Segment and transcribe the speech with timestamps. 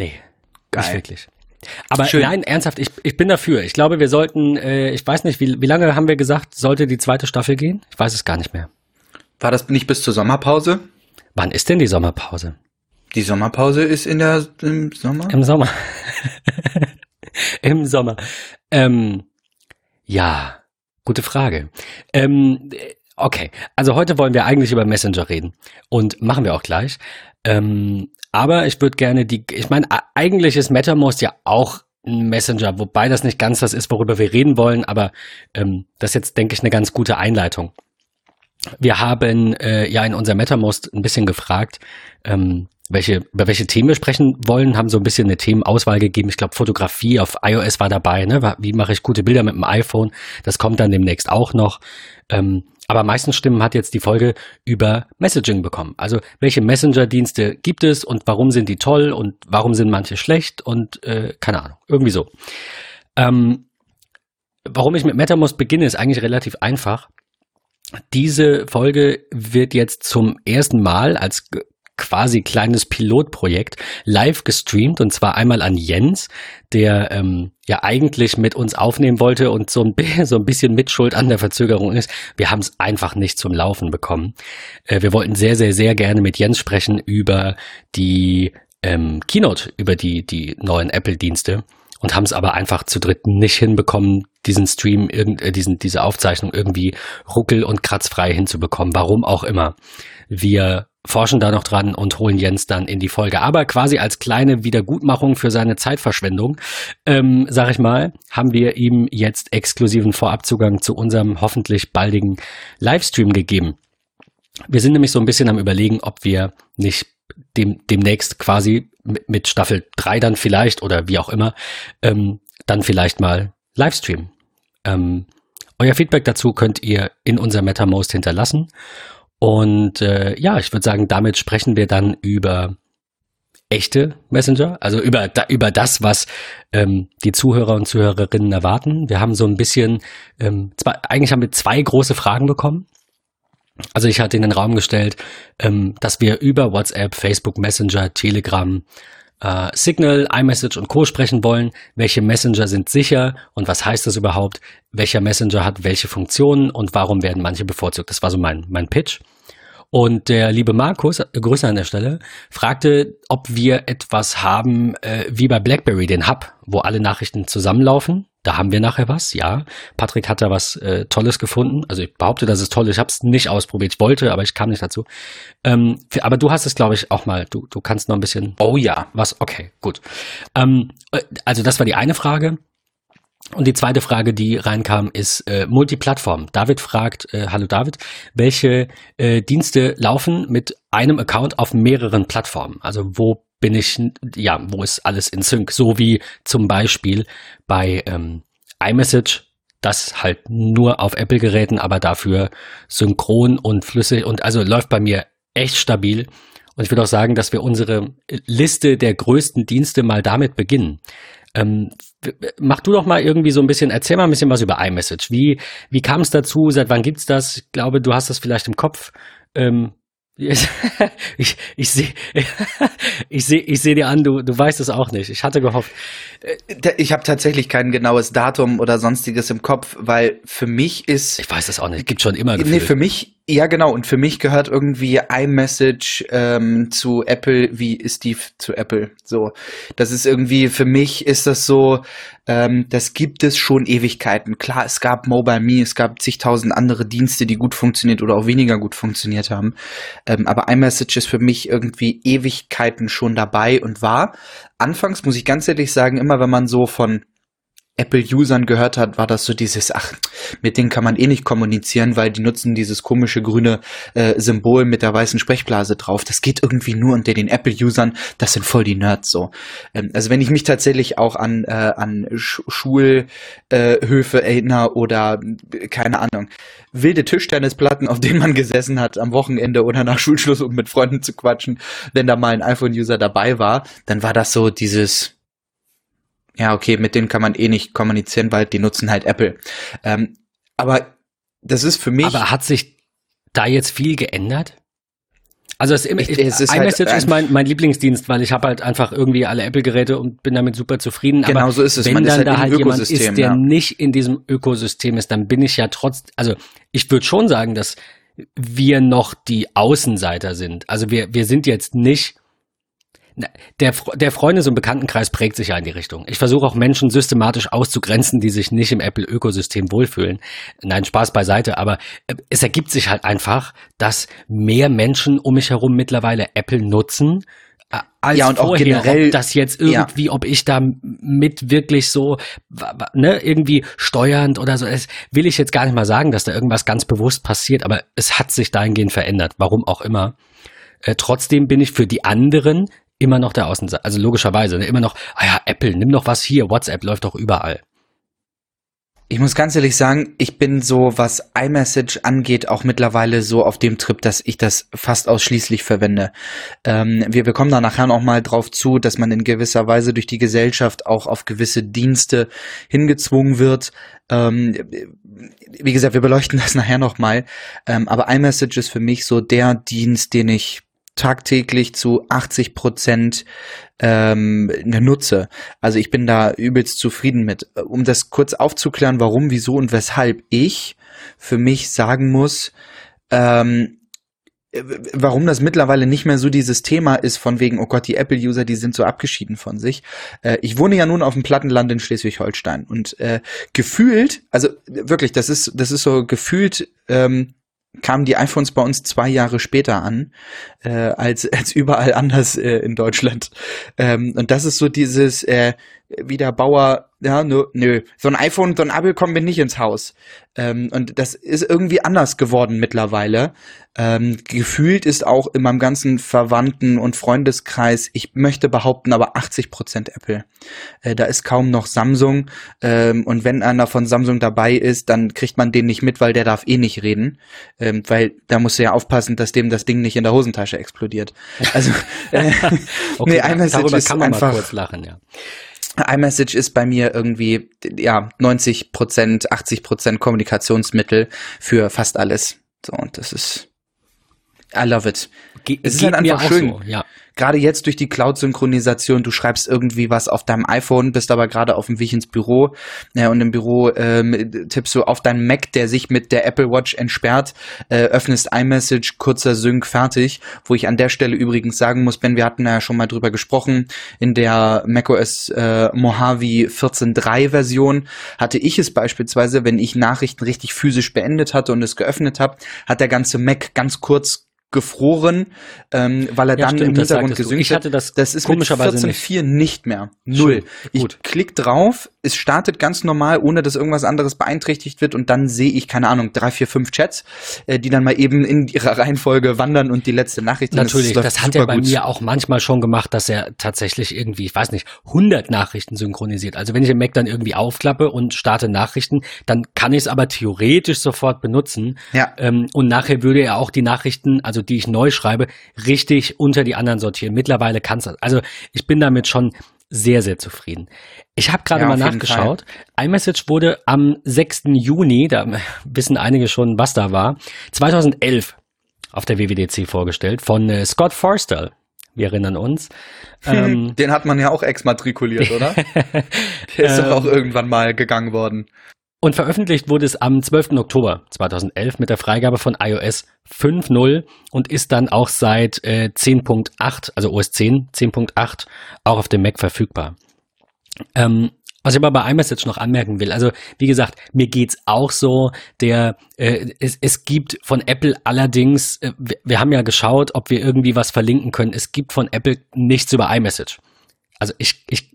[0.00, 0.14] Nee,
[0.70, 0.82] Geil.
[0.82, 1.28] nicht wirklich.
[1.90, 2.22] Aber Schön.
[2.22, 3.62] nein, ernsthaft, ich, ich bin dafür.
[3.62, 6.86] Ich glaube, wir sollten, äh, ich weiß nicht, wie, wie lange haben wir gesagt, sollte
[6.86, 7.82] die zweite Staffel gehen?
[7.90, 8.70] Ich weiß es gar nicht mehr.
[9.40, 10.80] War das nicht bis zur Sommerpause?
[11.34, 12.54] Wann ist denn die Sommerpause?
[13.14, 15.28] Die Sommerpause ist in der im Sommer?
[15.30, 15.68] Im Sommer.
[17.60, 18.16] Im Sommer.
[18.70, 19.24] Ähm,
[20.06, 20.56] ja,
[21.04, 21.68] gute Frage.
[22.14, 22.70] Ähm,
[23.20, 25.54] okay, also heute wollen wir eigentlich über Messenger reden
[25.88, 26.98] und machen wir auch gleich.
[27.44, 32.78] Ähm, aber ich würde gerne die, ich meine, eigentlich ist MetaMost ja auch ein Messenger,
[32.78, 35.12] wobei das nicht ganz das ist, worüber wir reden wollen, aber
[35.54, 37.72] ähm, das ist jetzt, denke ich, eine ganz gute Einleitung.
[38.78, 41.80] Wir haben äh, ja in unser MetaMost ein bisschen gefragt,
[42.24, 46.28] ähm, welche, über welche Themen wir sprechen wollen, haben so ein bisschen eine Themenauswahl gegeben.
[46.28, 48.56] Ich glaube, Fotografie auf iOS war dabei, ne?
[48.58, 50.10] Wie mache ich gute Bilder mit dem iPhone?
[50.42, 51.80] Das kommt dann demnächst auch noch.
[52.28, 55.94] Ähm, aber meisten Stimmen hat jetzt die Folge über Messaging bekommen.
[55.96, 60.60] Also welche Messenger-Dienste gibt es und warum sind die toll und warum sind manche schlecht
[60.60, 62.26] und äh, keine Ahnung, irgendwie so.
[63.14, 63.66] Ähm,
[64.68, 67.08] warum ich mit MetaMost beginne, ist eigentlich relativ einfach.
[68.12, 71.48] Diese Folge wird jetzt zum ersten Mal als
[72.00, 76.28] quasi kleines Pilotprojekt live gestreamt und zwar einmal an Jens,
[76.72, 81.14] der ähm, ja eigentlich mit uns aufnehmen wollte und so ein, so ein bisschen Mitschuld
[81.14, 82.10] an der Verzögerung ist.
[82.36, 84.34] Wir haben es einfach nicht zum Laufen bekommen.
[84.84, 87.54] Äh, wir wollten sehr, sehr, sehr gerne mit Jens sprechen über
[87.94, 91.64] die ähm, Keynote, über die, die neuen Apple-Dienste
[92.00, 96.02] und haben es aber einfach zu dritt nicht hinbekommen, diesen Stream, irgend, äh, diesen, diese
[96.02, 96.94] Aufzeichnung irgendwie
[97.28, 98.94] ruckel- und kratzfrei hinzubekommen.
[98.94, 99.76] Warum auch immer.
[100.30, 103.40] Wir forschen da noch dran und holen Jens dann in die Folge.
[103.40, 106.56] Aber quasi als kleine Wiedergutmachung für seine Zeitverschwendung,
[107.04, 112.36] ähm, sag ich mal, haben wir ihm jetzt exklusiven Vorabzugang zu unserem hoffentlich baldigen
[112.78, 113.74] Livestream gegeben.
[114.68, 117.06] Wir sind nämlich so ein bisschen am überlegen, ob wir nicht
[117.56, 118.90] dem, demnächst quasi
[119.26, 121.54] mit Staffel 3 dann vielleicht oder wie auch immer,
[122.02, 124.28] ähm, dann vielleicht mal Livestream.
[124.84, 125.26] Ähm,
[125.78, 128.68] euer Feedback dazu könnt ihr in unser MetaMost hinterlassen.
[129.40, 132.76] Und äh, ja, ich würde sagen, damit sprechen wir dann über
[133.70, 136.26] echte Messenger, also über, da, über das, was
[136.72, 139.08] ähm, die Zuhörer und Zuhörerinnen erwarten.
[139.08, 140.00] Wir haben so ein bisschen,
[140.38, 142.86] ähm, zwei, eigentlich haben wir zwei große Fragen bekommen.
[143.94, 145.16] Also ich hatte in den Raum gestellt,
[145.58, 148.82] ähm, dass wir über WhatsApp, Facebook Messenger, Telegram,
[149.40, 151.06] äh, Signal, iMessage und Co.
[151.06, 151.70] sprechen wollen.
[151.94, 154.60] Welche Messenger sind sicher und was heißt das überhaupt?
[154.92, 158.10] Welcher Messenger hat welche Funktionen und warum werden manche bevorzugt?
[158.10, 159.20] Das war so mein, mein Pitch.
[159.90, 165.24] Und der liebe Markus, äh, Grüße an der Stelle, fragte, ob wir etwas haben äh,
[165.28, 168.26] wie bei BlackBerry, den Hub, wo alle Nachrichten zusammenlaufen.
[168.42, 169.64] Da haben wir nachher was, ja.
[169.98, 171.84] Patrick hat da was äh, Tolles gefunden.
[171.88, 172.94] Also ich behaupte, dass es toll ist.
[172.94, 173.94] Ich habe es nicht ausprobiert.
[173.94, 175.04] Ich wollte, aber ich kam nicht dazu.
[175.62, 177.46] Ähm, für, aber du hast es, glaube ich, auch mal.
[177.50, 178.54] Du, du kannst noch ein bisschen.
[178.58, 179.08] Oh ja.
[179.12, 179.38] Was?
[179.40, 180.00] Okay, gut.
[180.54, 182.56] Ähm, äh, also das war die eine Frage.
[183.54, 186.46] Und die zweite Frage, die reinkam, ist äh, Multiplattform.
[186.52, 187.98] David fragt, äh, hallo David,
[188.34, 192.78] welche äh, Dienste laufen mit einem Account auf mehreren Plattformen?
[192.80, 194.00] Also wo bin ich,
[194.36, 195.72] ja, wo ist alles in Sync?
[195.72, 197.26] So wie zum Beispiel
[197.66, 198.42] bei ähm,
[198.82, 199.48] iMessage,
[199.80, 202.50] das halt nur auf Apple-Geräten, aber dafür
[202.88, 206.26] synchron und flüssig und also läuft bei mir echt stabil.
[206.76, 208.14] Und ich würde auch sagen, dass wir unsere
[208.46, 211.00] Liste der größten Dienste mal damit beginnen.
[211.54, 211.90] Ähm,
[212.60, 215.30] mach du doch mal irgendwie so ein bisschen, erzähl mal ein bisschen was über iMessage.
[215.30, 215.58] Wie,
[215.90, 216.70] wie kam es dazu?
[216.70, 217.56] Seit wann gibt's das?
[217.56, 219.12] Ich glaube, du hast das vielleicht im Kopf.
[219.54, 219.92] Ähm,
[221.36, 222.08] ich, ich sehe
[223.28, 225.28] ich seh, ich seh dir an, du, du weißt es auch nicht.
[225.28, 225.92] Ich hatte gehofft.
[226.42, 231.40] Äh, ich habe tatsächlich kein genaues Datum oder sonstiges im Kopf, weil für mich ist.
[231.40, 232.06] Ich weiß es auch nicht.
[232.06, 232.56] Gibt schon immer.
[232.56, 232.72] Gefühl.
[232.72, 233.92] Nee, für mich ja, genau.
[233.92, 239.10] Und für mich gehört irgendwie iMessage ähm, zu Apple wie Steve zu Apple.
[239.24, 239.50] So,
[239.96, 242.02] das ist irgendwie für mich ist das so.
[242.46, 244.58] Ähm, das gibt es schon Ewigkeiten.
[244.58, 248.46] Klar, es gab Mobile Me, es gab zigtausend andere Dienste, die gut funktioniert oder auch
[248.46, 249.74] weniger gut funktioniert haben.
[250.26, 254.34] Ähm, aber iMessage ist für mich irgendwie Ewigkeiten schon dabei und war.
[254.78, 257.24] Anfangs muss ich ganz ehrlich sagen, immer wenn man so von
[258.00, 260.14] Apple-Usern gehört hat, war das so dieses, ach,
[260.62, 263.80] mit denen kann man eh nicht kommunizieren, weil die nutzen dieses komische grüne
[264.14, 266.24] äh, Symbol mit der weißen Sprechblase drauf.
[266.24, 268.14] Das geht irgendwie nur unter den Apple-Usern.
[268.38, 269.50] Das sind voll die Nerds so.
[269.92, 273.28] Ähm, also wenn ich mich tatsächlich auch an, äh, an Sch Schulhöfe
[274.42, 275.40] äh, erinnere oder
[275.90, 276.48] keine Ahnung,
[276.92, 281.22] wilde Tischtennisplatten, auf denen man gesessen hat am Wochenende oder nach Schulschluss, um mit Freunden
[281.22, 281.78] zu quatschen,
[282.12, 285.39] wenn da mal ein iPhone-User dabei war, dann war das so dieses
[286.60, 289.56] ja, okay, mit denen kann man eh nicht kommunizieren, weil die nutzen halt Apple.
[290.04, 290.36] Ähm,
[290.76, 291.14] aber
[291.62, 292.26] das ist für mich.
[292.26, 292.98] Aber hat sich
[293.54, 294.76] da jetzt viel geändert?
[295.78, 298.82] Also es, ich, es ist iMessage halt ist mein, mein Lieblingsdienst, weil ich habe halt
[298.82, 301.40] einfach irgendwie alle Apple-Geräte und bin damit super zufrieden.
[301.40, 302.04] Genau Aber so ist es.
[302.04, 303.56] Wenn Man dann halt da halt jemand ist, der ja.
[303.56, 306.54] nicht in diesem Ökosystem ist, dann bin ich ja trotz, also
[306.92, 307.96] ich würde schon sagen, dass
[308.54, 310.86] wir noch die Außenseiter sind.
[310.90, 312.39] Also wir, wir sind jetzt nicht
[313.80, 316.24] der, der Freundes- und Bekanntenkreis prägt sich ja in die Richtung.
[316.28, 320.40] Ich versuche auch Menschen systematisch auszugrenzen, die sich nicht im Apple-Ökosystem wohlfühlen.
[320.82, 325.70] Nein, Spaß beiseite, aber äh, es ergibt sich halt einfach, dass mehr Menschen um mich
[325.70, 327.44] herum mittlerweile Apple nutzen,
[327.90, 330.32] äh, als ja, und vorher, auch generell, ob das jetzt irgendwie, ja.
[330.32, 332.36] ob ich da mit wirklich so,
[333.14, 336.52] ne, irgendwie steuernd oder so, das will ich jetzt gar nicht mal sagen, dass da
[336.52, 340.34] irgendwas ganz bewusst passiert, aber es hat sich dahingehend verändert, warum auch immer.
[341.02, 342.88] Äh, trotzdem bin ich für die anderen
[343.20, 344.04] immer noch der Außenseiter.
[344.04, 344.86] Also logischerweise, ne?
[344.86, 347.80] immer noch, ah ja, Apple, nimm doch was hier, WhatsApp läuft doch überall.
[349.32, 353.78] Ich muss ganz ehrlich sagen, ich bin so, was iMessage angeht, auch mittlerweile so auf
[353.78, 356.32] dem Trip, dass ich das fast ausschließlich verwende.
[356.82, 360.12] Ähm, wir, wir kommen da nachher noch mal drauf zu, dass man in gewisser Weise
[360.12, 362.48] durch die Gesellschaft auch auf gewisse Dienste
[362.88, 363.92] hingezwungen wird.
[364.30, 364.74] Ähm,
[365.78, 367.44] wie gesagt, wir beleuchten das nachher noch mal.
[367.86, 370.82] Ähm, aber iMessage ist für mich so der Dienst, den ich
[371.20, 373.44] tagtäglich zu 80 Prozent
[373.98, 375.50] ähm, nutze.
[375.82, 377.68] Also ich bin da übelst zufrieden mit.
[377.84, 380.96] Um das kurz aufzuklären, warum, wieso und weshalb ich
[381.36, 382.72] für mich sagen muss,
[383.30, 383.98] ähm,
[385.12, 388.64] warum das mittlerweile nicht mehr so dieses Thema ist von wegen, oh Gott, die Apple-User,
[388.64, 390.02] die sind so abgeschieden von sich.
[390.40, 393.40] Äh, ich wohne ja nun auf dem Plattenland in Schleswig-Holstein und äh,
[393.74, 397.54] gefühlt, also wirklich, das ist, das ist so gefühlt ähm,
[398.02, 400.32] kamen die iPhones bei uns zwei Jahre später an,
[400.82, 403.50] äh, als, als überall anders äh, in Deutschland.
[403.98, 405.74] Ähm, und das ist so dieses, äh,
[406.22, 408.00] wie der Bauer ja, nö, nö.
[408.16, 410.14] So ein iPhone, so ein Apple kommen wir nicht ins Haus.
[410.56, 413.52] Ähm, und das ist irgendwie anders geworden mittlerweile.
[413.96, 419.70] Ähm, gefühlt ist auch in meinem ganzen Verwandten- und Freundeskreis, ich möchte behaupten, aber 80
[419.70, 420.46] Prozent Apple.
[421.02, 422.50] Äh, da ist kaum noch Samsung.
[422.80, 426.32] Ähm, und wenn einer von Samsung dabei ist, dann kriegt man den nicht mit, weil
[426.32, 427.38] der darf eh nicht reden.
[427.78, 430.78] Ähm, weil da musst du ja aufpassen, dass dem das Ding nicht in der Hosentasche
[430.78, 431.34] explodiert.
[431.74, 431.90] Also,
[432.30, 432.50] äh,
[433.18, 434.52] okay, nee, iMessage ist einfach.
[434.52, 435.18] kurz lachen, ja
[436.08, 442.56] iMessage ist bei mir irgendwie ja 90 Prozent, 80 Prozent Kommunikationsmittel für fast alles.
[442.84, 443.68] So und das ist
[444.74, 445.28] I love it.
[445.64, 446.70] Ge es ist halt einfach schön.
[446.70, 447.04] So, ja
[447.40, 451.74] gerade jetzt durch die Cloud-Synchronisation, du schreibst irgendwie was auf deinem iPhone, bist aber gerade
[451.74, 452.74] auf dem Weg ins Büro
[453.14, 456.70] ja, und im Büro ähm, tippst du auf deinen Mac, der sich mit der Apple
[456.70, 457.54] Watch entsperrt,
[457.88, 460.40] äh, öffnest iMessage, kurzer Sync, fertig.
[460.66, 463.30] Wo ich an der Stelle übrigens sagen muss, Ben, wir hatten ja schon mal drüber
[463.30, 470.44] gesprochen, in der macOS äh, Mojave 14.3 Version hatte ich es beispielsweise, wenn ich Nachrichten
[470.44, 475.46] richtig physisch beendet hatte und es geöffnet habe, hat der ganze Mac ganz kurz gefroren,
[475.92, 479.06] ähm, weil er ja, dann stimmt, im Hintergrund gesynkt Ich hatte das, das ist komischerweise
[479.06, 479.44] mit 14.4 nicht.
[479.44, 480.10] nicht mehr.
[480.24, 480.64] Null.
[480.92, 485.48] Ich klick drauf, es startet ganz normal, ohne dass irgendwas anderes beeinträchtigt wird und dann
[485.48, 487.24] sehe ich, keine Ahnung, drei, vier, fünf Chats,
[487.66, 490.74] äh, die dann mal eben in ihrer Reihenfolge wandern und die letzte Nachricht.
[490.74, 491.86] Natürlich, das, das hat er bei gut.
[491.86, 496.56] mir auch manchmal schon gemacht, dass er tatsächlich irgendwie, ich weiß nicht, 100 Nachrichten synchronisiert.
[496.56, 500.08] Also wenn ich den Mac dann irgendwie aufklappe und starte Nachrichten, dann kann ich es
[500.08, 501.98] aber theoretisch sofort benutzen.
[502.12, 502.32] Ja.
[502.36, 505.46] Ähm, und nachher würde er auch die Nachrichten, also die ich neu schreibe,
[505.86, 507.32] richtig unter die anderen sortieren.
[507.34, 508.40] Mittlerweile kann es, also
[508.72, 509.52] ich bin damit schon
[509.90, 510.88] sehr, sehr zufrieden.
[511.34, 512.64] Ich habe gerade ja, mal nachgeschaut.
[512.98, 514.62] iMessage wurde am 6.
[514.74, 515.46] Juni, da
[515.84, 517.36] wissen einige schon, was da war,
[517.72, 518.56] 2011
[519.12, 521.72] auf der WWDC vorgestellt von äh, Scott Forstall.
[522.14, 522.88] Wir erinnern uns.
[523.46, 525.74] Ähm, Den hat man ja auch exmatrikuliert, oder?
[526.76, 528.66] Der ist doch auch ähm, irgendwann mal gegangen worden.
[529.22, 530.72] Und veröffentlicht wurde es am 12.
[530.72, 537.12] Oktober 2011 mit der Freigabe von iOS 5.0 und ist dann auch seit äh, 10.8,
[537.14, 538.66] also OS 10 10.8,
[539.04, 540.16] auch auf dem Mac verfügbar.
[541.14, 541.50] Ähm,
[541.82, 545.50] was ich aber bei iMessage noch anmerken will, also wie gesagt, mir geht's auch so,
[545.80, 550.48] der äh, es, es gibt von Apple allerdings, äh, wir, wir haben ja geschaut, ob
[550.48, 551.72] wir irgendwie was verlinken können.
[551.74, 553.80] Es gibt von Apple nichts über iMessage.
[554.38, 555.10] Also ich, ich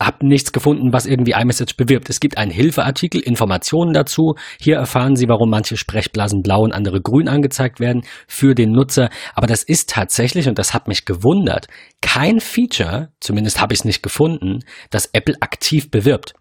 [0.00, 2.08] habe nichts gefunden, was irgendwie iMessage bewirbt.
[2.08, 4.34] Es gibt einen Hilfeartikel, Informationen dazu.
[4.58, 9.10] Hier erfahren Sie, warum manche Sprechblasen blau und andere grün angezeigt werden für den Nutzer.
[9.34, 11.66] Aber das ist tatsächlich, und das hat mich gewundert,
[12.00, 14.60] kein Feature, zumindest habe ich es nicht gefunden,
[14.90, 16.34] das Apple aktiv bewirbt.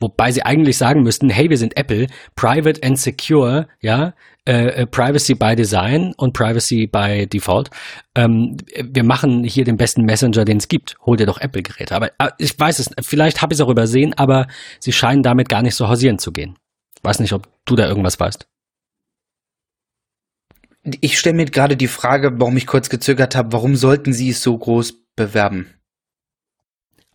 [0.00, 4.14] Wobei sie eigentlich sagen müssten, hey, wir sind Apple, private and secure, ja,
[4.46, 7.70] äh, äh, Privacy by Design und Privacy by Default.
[8.14, 10.96] Ähm, wir machen hier den besten Messenger, den es gibt.
[11.06, 11.94] Hol dir doch Apple-Geräte.
[11.94, 14.46] Aber äh, ich weiß es, vielleicht habe ich es auch übersehen, aber
[14.80, 16.58] sie scheinen damit gar nicht so hausieren zu gehen.
[17.02, 18.46] Weiß nicht, ob du da irgendwas weißt.
[21.00, 24.42] Ich stelle mir gerade die Frage, warum ich kurz gezögert habe, warum sollten Sie es
[24.42, 25.73] so groß bewerben?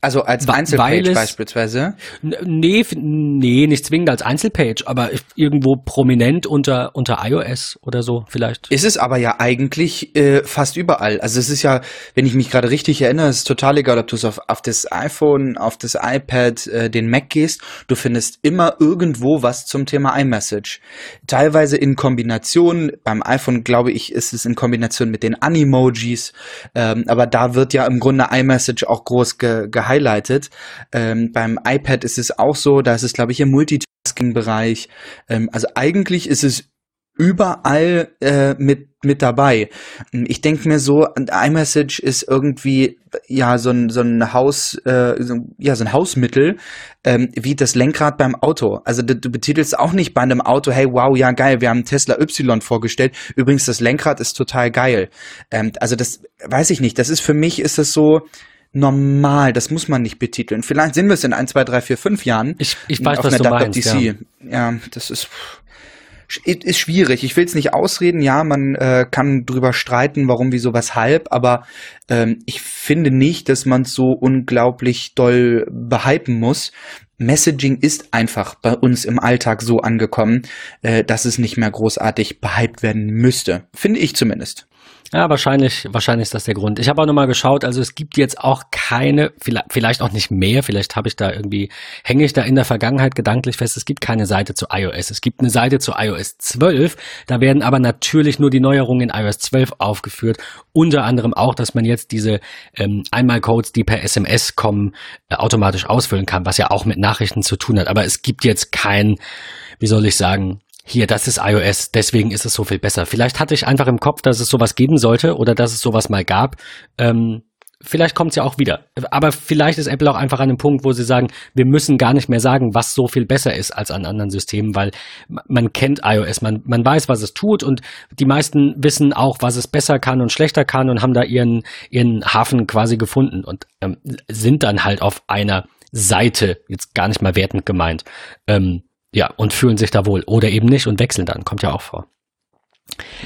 [0.02, 1.96] Also als Einzelpage beispielsweise?
[2.22, 8.72] Nee, nee, nicht zwingend als Einzelpage, aber irgendwo prominent unter, unter iOS oder so vielleicht.
[8.72, 11.20] Ist es aber ja eigentlich äh, fast überall.
[11.20, 11.82] Also es ist ja,
[12.16, 14.62] wenn ich mich gerade richtig erinnere, es ist total egal, ob du es auf, auf
[14.62, 19.86] das iPhone, auf das iPad, äh, den Mac gehst, du findest immer irgendwo was zum
[19.86, 20.80] Thema iMessage.
[21.28, 26.32] Teilweise in Kombination, beim iPhone glaube ich, ist es in Kombination mit den Animojis,
[26.74, 30.50] ähm, aber da wird ja im Grunde iMessage auch groß ge gehighlightet.
[30.92, 34.90] Ähm, beim iPad ist es auch so, da ist es, glaube ich, im Multitasking-Bereich.
[35.28, 36.70] Ähm, also eigentlich ist es
[37.18, 39.70] überall äh, mit mit dabei.
[40.12, 45.16] Ich denke mir so, iMessage ist irgendwie ja so ein so ein Haus äh,
[45.58, 46.58] ja so ein Hausmittel
[47.06, 48.82] ähm, wie das Lenkrad beim Auto.
[48.84, 51.86] Also du, du betitelst auch nicht bei einem Auto, hey wow ja geil, wir haben
[51.86, 53.16] Tesla Y vorgestellt.
[53.38, 55.10] Übrigens das Lenkrad ist total geil.
[55.50, 57.00] Ähm, also das weiß ich nicht.
[57.00, 58.22] Das ist für mich ist das so
[58.72, 59.54] normal.
[59.54, 60.64] Das muss man nicht betiteln.
[60.64, 62.56] Vielleicht sind wir es in ein, zwei, drei, vier, fünf Jahren.
[62.60, 63.94] Ich, ich weiß, was du meinst.
[63.94, 64.14] Ja.
[64.50, 65.30] ja, das ist
[66.46, 67.24] ist schwierig.
[67.24, 68.22] Ich will es nicht ausreden.
[68.22, 71.32] Ja, man äh, kann drüber streiten, warum, wieso, weshalb.
[71.32, 71.66] Aber
[72.08, 76.72] ähm, ich finde nicht, dass man es so unglaublich doll behypen muss.
[77.18, 80.44] Messaging ist einfach bei uns im Alltag so angekommen,
[80.84, 83.64] äh, dass es nicht mehr großartig behypt werden müsste.
[83.74, 84.68] Finde ich zumindest.
[85.12, 86.78] Ja, wahrscheinlich, wahrscheinlich ist das der Grund.
[86.78, 89.32] Ich habe auch nochmal geschaut, also es gibt jetzt auch keine,
[89.70, 91.72] vielleicht auch nicht mehr, vielleicht habe ich da irgendwie,
[92.04, 95.10] hänge ich da in der Vergangenheit gedanklich fest, es gibt keine Seite zu iOS.
[95.10, 99.16] Es gibt eine Seite zu iOS 12, da werden aber natürlich nur die Neuerungen in
[99.16, 100.38] iOS 12 aufgeführt,
[100.74, 102.40] unter anderem auch, dass man jetzt diese
[102.76, 104.94] ähm, Einmalcodes, die per SMS kommen,
[105.30, 107.88] äh, automatisch ausfüllen kann, was ja auch mit Nachrichten zu tun hat.
[107.88, 109.16] Aber es gibt jetzt kein,
[109.80, 113.06] wie soll ich sagen, hier, das ist iOS, deswegen ist es so viel besser.
[113.06, 116.10] Vielleicht hatte ich einfach im Kopf, dass es sowas geben sollte oder dass es sowas
[116.10, 116.56] mal gab.
[116.98, 117.44] Ähm,
[117.82, 118.86] vielleicht kommt es ja auch wieder.
[119.12, 122.14] Aber vielleicht ist Apple auch einfach an einem Punkt, wo sie sagen, wir müssen gar
[122.14, 124.92] nicht mehr sagen, was so viel besser ist als an anderen Systemen, weil
[125.48, 127.82] man kennt iOS, man, man weiß, was es tut und
[128.12, 131.64] die meisten wissen auch, was es besser kann und schlechter kann und haben da ihren,
[131.90, 137.22] ihren Hafen quasi gefunden und ähm, sind dann halt auf einer Seite, jetzt gar nicht
[137.22, 138.04] mal wertend gemeint,
[138.48, 140.24] ähm, ja, und fühlen sich da wohl.
[140.28, 141.46] Oder eben nicht und wechseln dann.
[141.46, 142.08] Kommt ja auch vor.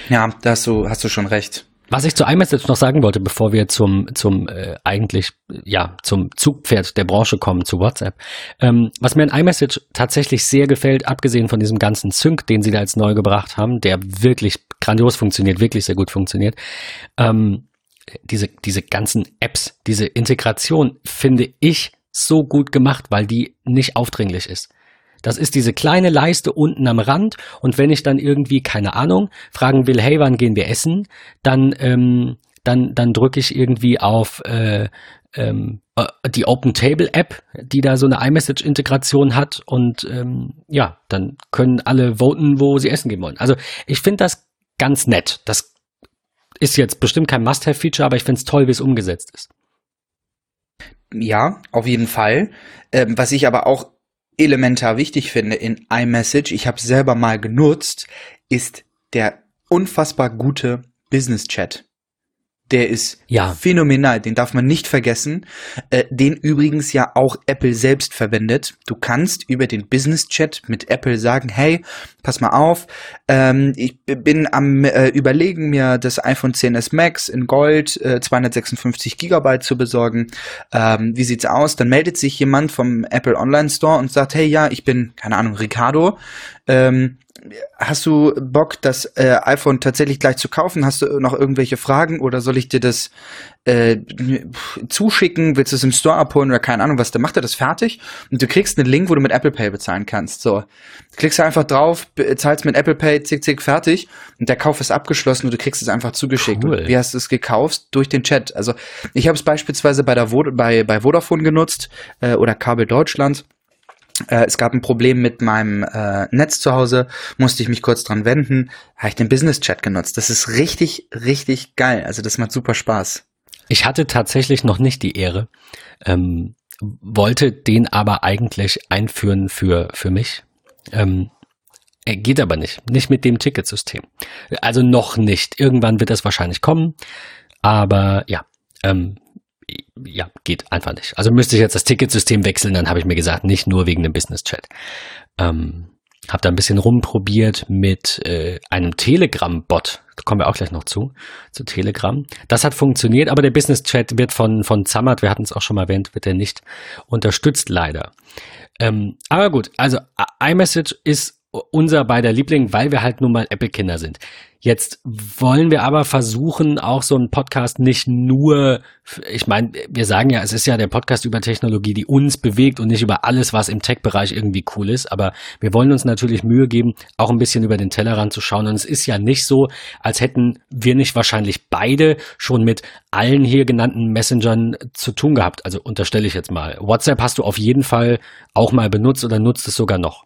[0.09, 1.65] Ja, da hast du, hast du schon recht.
[1.89, 5.31] Was ich zu iMessage noch sagen wollte, bevor wir zum, zum äh, eigentlich,
[5.63, 8.15] ja, zum Zugpferd der Branche kommen, zu WhatsApp.
[8.59, 12.71] Ähm, was mir an iMessage tatsächlich sehr gefällt, abgesehen von diesem ganzen Sync, den sie
[12.71, 16.55] da jetzt neu gebracht haben, der wirklich grandios funktioniert, wirklich sehr gut funktioniert,
[17.17, 17.67] ähm,
[18.23, 24.49] diese, diese ganzen Apps, diese Integration finde ich so gut gemacht, weil die nicht aufdringlich
[24.49, 24.69] ist.
[25.23, 29.29] Das ist diese kleine Leiste unten am Rand und wenn ich dann irgendwie, keine Ahnung,
[29.51, 31.07] fragen will, hey, wann gehen wir essen,
[31.41, 34.89] dann, ähm, dann, dann drücke ich irgendwie auf äh,
[35.35, 40.99] ähm, äh, die Open Table App, die da so eine iMessage-Integration hat und ähm, ja,
[41.09, 43.37] dann können alle voten, wo sie essen gehen wollen.
[43.37, 43.55] Also
[43.87, 45.41] ich finde das ganz nett.
[45.45, 45.73] Das
[46.59, 49.49] ist jetzt bestimmt kein Must-Have-Feature, aber ich finde es toll, wie es umgesetzt ist.
[51.13, 52.51] Ja, auf jeden Fall.
[52.91, 53.92] Ähm, was ich aber auch
[54.37, 58.07] elementar wichtig finde in iMessage, ich habe selber mal genutzt,
[58.49, 61.85] ist der unfassbar gute Business Chat.
[62.71, 63.51] Der ist ja.
[63.53, 65.45] phänomenal, den darf man nicht vergessen.
[65.89, 68.75] Äh, den übrigens ja auch Apple selbst verwendet.
[68.87, 71.83] Du kannst über den Business Chat mit Apple sagen, hey,
[72.23, 72.87] pass mal auf,
[73.27, 79.17] ähm, ich bin am äh, überlegen, mir das iPhone 10s Max in Gold äh, 256
[79.17, 80.27] Gigabyte zu besorgen.
[80.71, 81.75] Ähm, wie sieht's aus?
[81.75, 85.37] Dann meldet sich jemand vom Apple Online Store und sagt, hey, ja, ich bin, keine
[85.37, 86.17] Ahnung, Ricardo.
[86.67, 87.17] Ähm,
[87.77, 90.85] hast du Bock, das äh, iPhone tatsächlich gleich zu kaufen?
[90.85, 93.11] Hast du noch irgendwelche Fragen oder soll ich dir das
[93.65, 93.97] äh,
[94.87, 95.57] zuschicken?
[95.57, 97.11] Willst du es im Store abholen oder keine Ahnung was?
[97.11, 97.99] Dann macht er das fertig
[98.31, 100.41] und du kriegst einen Link, wo du mit Apple Pay bezahlen kannst.
[100.41, 100.63] So,
[101.17, 104.07] klickst du einfach drauf, zahlst mit Apple Pay, zick, zick, fertig
[104.39, 106.63] und der Kauf ist abgeschlossen und du kriegst es einfach zugeschickt.
[106.63, 106.87] Cool.
[106.87, 107.87] wie hast du es gekauft?
[107.91, 108.55] Durch den Chat.
[108.55, 108.73] Also
[109.13, 111.89] ich habe es beispielsweise bei der Vo bei, bei Vodafone genutzt
[112.21, 113.45] äh, oder Kabel Deutschland
[114.27, 118.03] äh, es gab ein Problem mit meinem äh, Netz zu Hause, musste ich mich kurz
[118.03, 120.17] dran wenden, habe ich den Business Chat genutzt.
[120.17, 122.03] Das ist richtig, richtig geil.
[122.05, 123.25] Also das macht super Spaß.
[123.69, 125.47] Ich hatte tatsächlich noch nicht die Ehre,
[126.05, 130.43] ähm, wollte den aber eigentlich einführen für, für mich.
[130.91, 131.31] Ähm,
[132.05, 132.87] geht aber nicht.
[132.89, 134.03] Nicht mit dem Ticketsystem.
[134.61, 135.59] Also noch nicht.
[135.59, 136.95] Irgendwann wird das wahrscheinlich kommen.
[137.61, 138.45] Aber ja,
[138.83, 139.15] ähm,
[140.05, 141.17] ja, geht einfach nicht.
[141.17, 144.03] Also müsste ich jetzt das Ticketsystem wechseln, dann habe ich mir gesagt, nicht nur wegen
[144.03, 144.67] dem Business Chat.
[145.37, 145.89] Ähm,
[146.29, 150.01] habe da ein bisschen rumprobiert mit äh, einem Telegram-Bot.
[150.15, 151.11] Da kommen wir auch gleich noch zu,
[151.51, 152.25] zu Telegram.
[152.47, 155.75] Das hat funktioniert, aber der Business-Chat wird von, von Zammert, wir hatten es auch schon
[155.75, 156.61] mal erwähnt, wird er nicht
[157.07, 158.11] unterstützt, leider.
[158.79, 159.99] Ähm, aber gut, also
[160.41, 164.17] iMessage ist unser beider Liebling, weil wir halt nun mal Apple-Kinder sind.
[164.59, 168.79] Jetzt wollen wir aber versuchen, auch so einen Podcast nicht nur,
[169.29, 172.79] ich meine, wir sagen ja, es ist ja der Podcast über Technologie, die uns bewegt
[172.79, 175.11] und nicht über alles, was im Tech-Bereich irgendwie cool ist.
[175.11, 178.67] Aber wir wollen uns natürlich Mühe geben, auch ein bisschen über den Tellerrand zu schauen.
[178.67, 179.67] Und es ist ja nicht so,
[179.99, 185.65] als hätten wir nicht wahrscheinlich beide schon mit allen hier genannten Messengern zu tun gehabt.
[185.65, 186.77] Also unterstelle ich jetzt mal.
[186.79, 188.17] WhatsApp hast du auf jeden Fall
[188.53, 190.23] auch mal benutzt oder nutzt es sogar noch.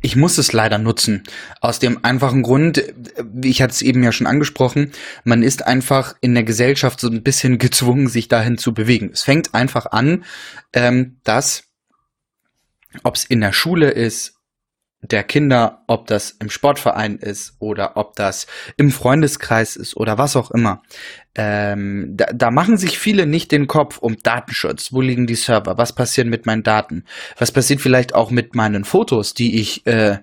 [0.00, 1.24] Ich muss es leider nutzen.
[1.60, 2.82] Aus dem einfachen Grund,
[3.22, 4.92] wie ich hatte es eben ja schon angesprochen,
[5.24, 9.10] man ist einfach in der Gesellschaft so ein bisschen gezwungen, sich dahin zu bewegen.
[9.12, 10.24] Es fängt einfach an,
[10.72, 11.64] ähm, dass,
[13.02, 14.39] ob es in der Schule ist,
[15.02, 20.36] der Kinder, ob das im Sportverein ist oder ob das im Freundeskreis ist oder was
[20.36, 20.82] auch immer.
[21.34, 24.92] Ähm, da, da machen sich viele nicht den Kopf um Datenschutz.
[24.92, 25.78] Wo liegen die Server?
[25.78, 27.04] Was passiert mit meinen Daten?
[27.38, 30.18] Was passiert vielleicht auch mit meinen Fotos, die ich äh,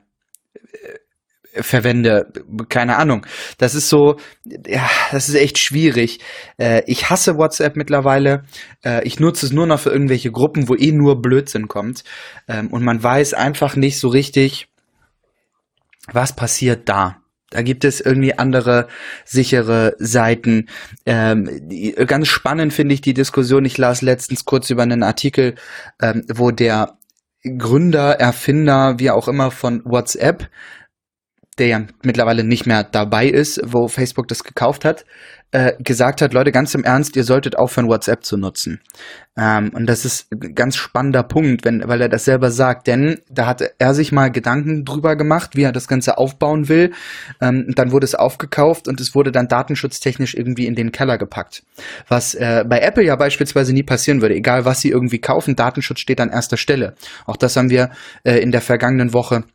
[1.62, 2.32] verwende,
[2.70, 3.26] keine Ahnung.
[3.58, 6.20] Das ist so, ja, das ist echt schwierig.
[6.58, 8.44] Äh, ich hasse WhatsApp mittlerweile.
[8.84, 12.04] Äh, ich nutze es nur noch für irgendwelche Gruppen, wo eh nur Blödsinn kommt.
[12.48, 14.68] Ähm, und man weiß einfach nicht so richtig,
[16.12, 17.18] was passiert da.
[17.50, 18.88] Da gibt es irgendwie andere
[19.24, 20.68] sichere Seiten.
[21.06, 23.64] Ähm, die, ganz spannend finde ich die Diskussion.
[23.64, 25.56] Ich las letztens kurz über einen Artikel,
[26.02, 26.98] ähm, wo der
[27.58, 30.50] Gründer, Erfinder, wie auch immer von WhatsApp
[31.58, 35.06] der ja mittlerweile nicht mehr dabei ist, wo Facebook das gekauft hat,
[35.52, 38.82] äh, gesagt hat, Leute, ganz im Ernst, ihr solltet aufhören, WhatsApp zu nutzen.
[39.38, 43.22] Ähm, und das ist ein ganz spannender Punkt, wenn, weil er das selber sagt, denn
[43.30, 46.92] da hat er sich mal Gedanken drüber gemacht, wie er das Ganze aufbauen will.
[47.40, 51.64] Ähm, dann wurde es aufgekauft und es wurde dann datenschutztechnisch irgendwie in den Keller gepackt.
[52.10, 56.02] Was äh, bei Apple ja beispielsweise nie passieren würde, egal was sie irgendwie kaufen, Datenschutz
[56.02, 56.96] steht an erster Stelle.
[57.26, 57.92] Auch das haben wir
[58.24, 59.46] äh, in der vergangenen Woche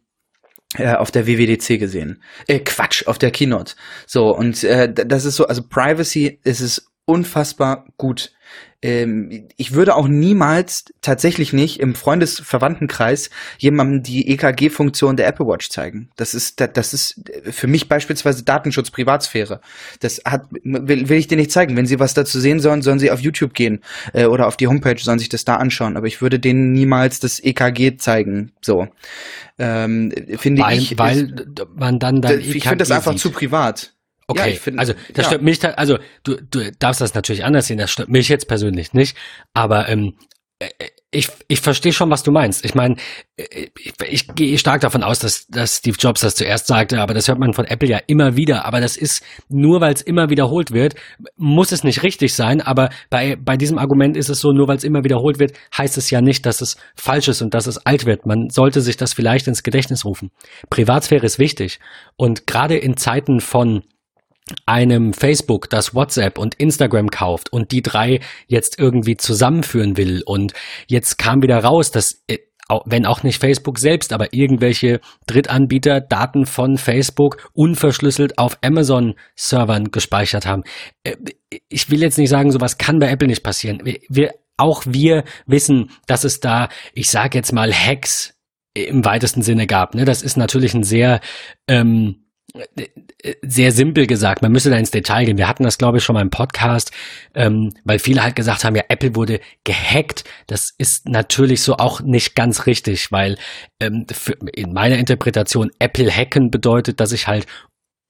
[0.78, 2.22] äh, auf der WWDC gesehen.
[2.46, 3.74] Äh, Quatsch, auf der Keynote.
[4.06, 8.32] So, und äh, das ist so, also Privacy ist es unfassbar gut.
[8.82, 15.70] Ähm, ich würde auch niemals, tatsächlich nicht, im Freundesverwandtenkreis jemandem die EKG-Funktion der Apple Watch
[15.70, 16.10] zeigen.
[16.16, 19.60] Das ist, das ist für mich beispielsweise Datenschutz, Privatsphäre.
[20.00, 21.76] Das hat, will, will ich dir nicht zeigen.
[21.76, 23.80] Wenn sie was dazu sehen sollen, sollen sie auf YouTube gehen
[24.12, 25.96] äh, oder auf die Homepage, sollen sich das da anschauen.
[25.96, 28.52] Aber ich würde denen niemals das EKG zeigen.
[28.60, 28.88] So.
[29.58, 30.98] Ähm, finde weil, ich.
[30.98, 33.20] Weil ist, man dann, dann ich finde das einfach sieht.
[33.20, 33.92] zu privat.
[34.32, 35.24] Okay, ja, find, also das ja.
[35.24, 38.92] stört mich, also du, du darfst das natürlich anders sehen, das stört mich jetzt persönlich
[38.92, 39.16] nicht,
[39.54, 40.14] aber ähm,
[40.58, 40.68] äh,
[41.14, 42.64] ich, ich verstehe schon, was du meinst.
[42.64, 42.96] Ich meine,
[43.36, 47.12] äh, ich, ich gehe stark davon aus, dass, dass Steve Jobs das zuerst sagte, aber
[47.12, 48.64] das hört man von Apple ja immer wieder.
[48.64, 50.94] Aber das ist nur, weil es immer wiederholt wird,
[51.36, 52.62] muss es nicht richtig sein.
[52.62, 55.98] Aber bei, bei diesem Argument ist es so, nur weil es immer wiederholt wird, heißt
[55.98, 58.24] es ja nicht, dass es falsch ist und dass es alt wird.
[58.24, 60.30] Man sollte sich das vielleicht ins Gedächtnis rufen.
[60.70, 61.78] Privatsphäre ist wichtig.
[62.16, 63.82] Und gerade in Zeiten von
[64.66, 70.22] einem Facebook, das WhatsApp und Instagram kauft und die drei jetzt irgendwie zusammenführen will.
[70.24, 70.52] Und
[70.88, 72.38] jetzt kam wieder raus, dass äh,
[72.86, 80.46] wenn auch nicht Facebook selbst, aber irgendwelche Drittanbieter Daten von Facebook unverschlüsselt auf Amazon-Servern gespeichert
[80.46, 80.62] haben.
[81.04, 81.16] Äh,
[81.68, 83.80] ich will jetzt nicht sagen, sowas kann bei Apple nicht passieren.
[84.08, 88.34] Wir, auch wir wissen, dass es da, ich sage jetzt mal, Hacks
[88.74, 89.94] im weitesten Sinne gab.
[89.94, 90.04] Ne?
[90.04, 91.20] Das ist natürlich ein sehr
[91.68, 92.21] ähm,
[93.42, 95.38] sehr simpel gesagt, man müsste da ins Detail gehen.
[95.38, 96.92] Wir hatten das, glaube ich, schon mal im Podcast,
[97.34, 100.24] ähm, weil viele halt gesagt haben, ja, Apple wurde gehackt.
[100.48, 103.38] Das ist natürlich so auch nicht ganz richtig, weil
[103.80, 104.06] ähm,
[104.52, 107.46] in meiner Interpretation Apple hacken bedeutet, dass ich halt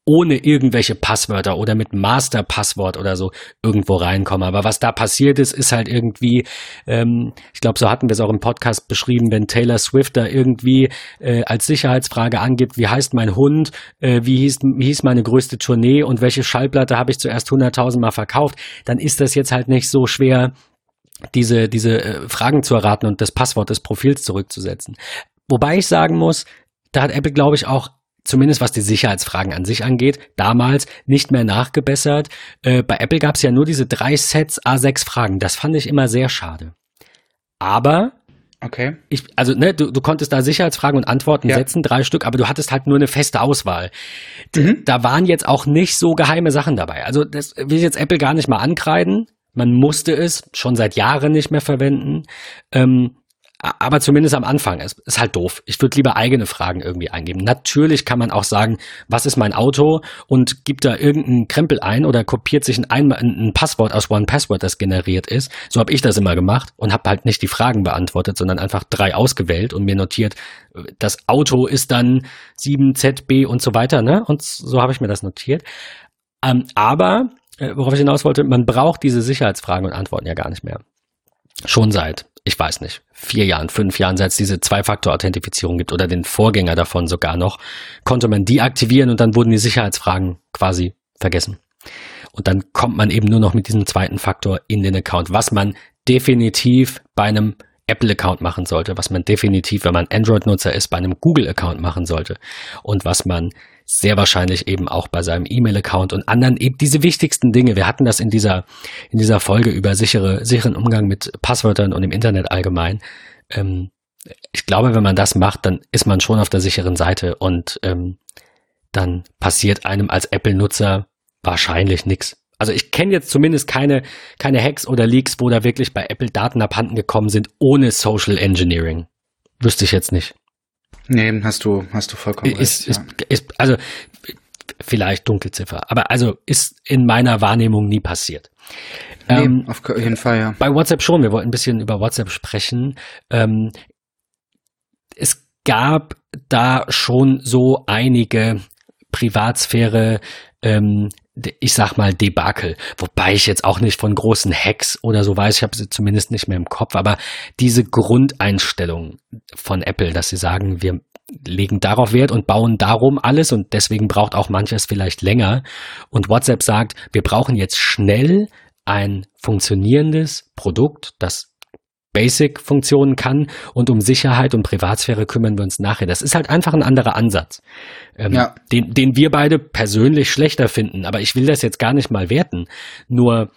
[0.05, 3.31] ohne irgendwelche Passwörter oder mit Master-Passwort oder so
[3.62, 4.45] irgendwo reinkomme.
[4.45, 6.45] Aber was da passiert ist, ist halt irgendwie,
[6.87, 10.27] ähm, ich glaube, so hatten wir es auch im Podcast beschrieben, wenn Taylor Swift da
[10.27, 10.88] irgendwie
[11.21, 15.59] äh, als Sicherheitsfrage angibt, wie heißt mein Hund, äh, wie, hieß, wie hieß meine größte
[15.59, 19.69] Tournee und welche Schallplatte habe ich zuerst 100.000 Mal verkauft, dann ist das jetzt halt
[19.69, 20.53] nicht so schwer,
[21.37, 24.97] diese, diese äh, Fragen zu erraten und das Passwort des Profils zurückzusetzen.
[25.49, 26.45] Wobei ich sagen muss,
[26.91, 27.91] da hat Apple, glaube ich, auch
[28.24, 32.28] zumindest was die Sicherheitsfragen an sich angeht, damals nicht mehr nachgebessert.
[32.62, 35.38] Äh, bei Apple gab es ja nur diese drei Sets A6 Fragen.
[35.38, 36.74] Das fand ich immer sehr schade.
[37.58, 38.12] Aber
[38.64, 38.96] Okay.
[39.08, 41.56] Ich, also, ne, du, du konntest da Sicherheitsfragen und Antworten ja.
[41.56, 43.90] setzen, drei Stück, aber du hattest halt nur eine feste Auswahl.
[44.54, 44.85] Mhm.
[44.85, 47.04] Da waren jetzt auch nicht so geheime Sachen dabei.
[47.04, 49.26] Also, das will ich jetzt Apple gar nicht mal ankreiden.
[49.52, 52.22] Man musste es schon seit Jahren nicht mehr verwenden.
[52.70, 53.16] Ähm,
[53.62, 54.81] aber zumindest am Anfang.
[54.81, 55.62] Es ist halt doof.
[55.66, 57.44] Ich würde lieber eigene Fragen irgendwie eingeben.
[57.44, 62.05] Natürlich kann man auch sagen, was ist mein Auto und gibt da irgendeinen Krempel ein
[62.05, 65.53] oder kopiert sich ein, ein, ein Passwort aus One Password, das generiert ist.
[65.68, 68.83] So habe ich das immer gemacht und habe halt nicht die Fragen beantwortet, sondern einfach
[68.83, 70.35] drei ausgewählt und mir notiert,
[70.98, 72.27] das Auto ist dann
[72.59, 74.03] 7ZB und so weiter.
[74.03, 74.25] Ne?
[74.25, 75.62] Und so habe ich mir das notiert.
[76.44, 80.51] Ähm, aber, äh, worauf ich hinaus wollte, man braucht diese Sicherheitsfragen und Antworten ja gar
[80.51, 80.81] nicht mehr.
[81.64, 86.09] Schon seit, ich weiß nicht, vier Jahren, fünf Jahren, seit es diese Zwei-Faktor-Authentifizierung gibt oder
[86.09, 87.59] den Vorgänger davon sogar noch,
[88.05, 91.59] konnte man die aktivieren und dann wurden die Sicherheitsfragen quasi vergessen.
[92.33, 95.52] Und dann kommt man eben nur noch mit diesem zweiten Faktor in den Account, was
[95.52, 95.76] man
[96.09, 97.55] definitiv bei einem
[97.87, 102.37] Apple-Account machen sollte, was man definitiv, wenn man Android-Nutzer ist, bei einem Google-Account machen sollte
[102.83, 103.50] und was man
[103.98, 107.76] sehr wahrscheinlich eben auch bei seinem E-Mail-Account und anderen eben diese wichtigsten Dinge.
[107.76, 108.64] Wir hatten das in dieser,
[109.11, 113.00] in dieser Folge über sichere, sicheren Umgang mit Passwörtern und im Internet allgemein.
[113.50, 113.90] Ähm,
[114.52, 117.81] ich glaube, wenn man das macht, dann ist man schon auf der sicheren Seite und
[117.83, 118.18] ähm,
[118.92, 121.09] dann passiert einem als Apple-Nutzer
[121.42, 122.38] wahrscheinlich nichts.
[122.59, 124.02] Also ich kenne jetzt zumindest keine,
[124.38, 128.38] keine Hacks oder Leaks, wo da wirklich bei Apple Daten abhanden gekommen sind ohne Social
[128.38, 129.07] Engineering.
[129.59, 130.35] Wüsste ich jetzt nicht.
[131.09, 132.88] Nee, hast du, hast du vollkommen ist, recht.
[132.88, 133.27] Ist, ja.
[133.29, 133.77] ist, also
[134.81, 138.51] vielleicht Dunkelziffer, aber also ist in meiner Wahrnehmung nie passiert.
[139.29, 140.55] Nee, ähm, auf jeden Fall, ja.
[140.59, 142.99] Bei WhatsApp schon, wir wollten ein bisschen über WhatsApp sprechen.
[143.31, 143.71] Ähm,
[145.17, 146.17] es gab
[146.49, 148.61] da schon so einige
[149.12, 150.21] Privatsphäre,
[150.62, 155.37] ähm, ich sag mal Debakel, wobei ich jetzt auch nicht von großen Hacks oder so
[155.37, 157.16] weiß, ich habe sie zumindest nicht mehr im Kopf, aber
[157.59, 159.16] diese Grundeinstellung
[159.55, 161.01] von Apple, dass sie sagen, wir
[161.47, 165.62] legen darauf Wert und bauen darum alles und deswegen braucht auch manches vielleicht länger.
[166.11, 168.49] Und WhatsApp sagt, wir brauchen jetzt schnell
[168.85, 171.52] ein funktionierendes Produkt, das
[172.12, 176.07] Basic-Funktionen kann und um Sicherheit und Privatsphäre kümmern wir uns nachher.
[176.07, 177.62] Das ist halt einfach ein anderer Ansatz,
[178.16, 178.55] ähm, ja.
[178.70, 181.05] den, den wir beide persönlich schlechter finden.
[181.05, 182.66] Aber ich will das jetzt gar nicht mal werten.
[183.09, 183.51] Nur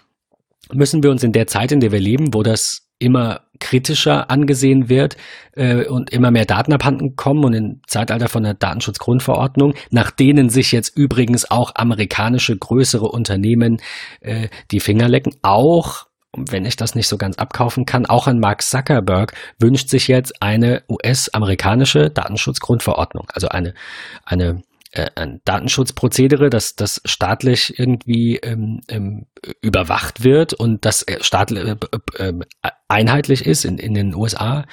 [0.72, 4.90] müssen wir uns in der Zeit, in der wir leben, wo das immer kritischer angesehen
[4.90, 5.18] wird
[5.54, 10.50] äh, und immer mehr Daten abhanden kommen und im Zeitalter von der Datenschutzgrundverordnung, nach denen
[10.50, 13.82] sich jetzt übrigens auch amerikanische größere Unternehmen
[14.22, 18.40] äh, die Finger lecken, auch wenn ich das nicht so ganz abkaufen kann, auch ein
[18.40, 23.74] Mark Zuckerberg wünscht sich jetzt eine US-amerikanische Datenschutzgrundverordnung, also eine,
[24.26, 24.64] eine
[24.96, 29.26] äh, ein Datenschutzprozedere, das, das staatlich irgendwie ähm, ähm,
[29.62, 31.76] überwacht wird und das äh, staatlich äh,
[32.18, 32.34] äh,
[32.88, 34.66] einheitlich ist in, in den USA.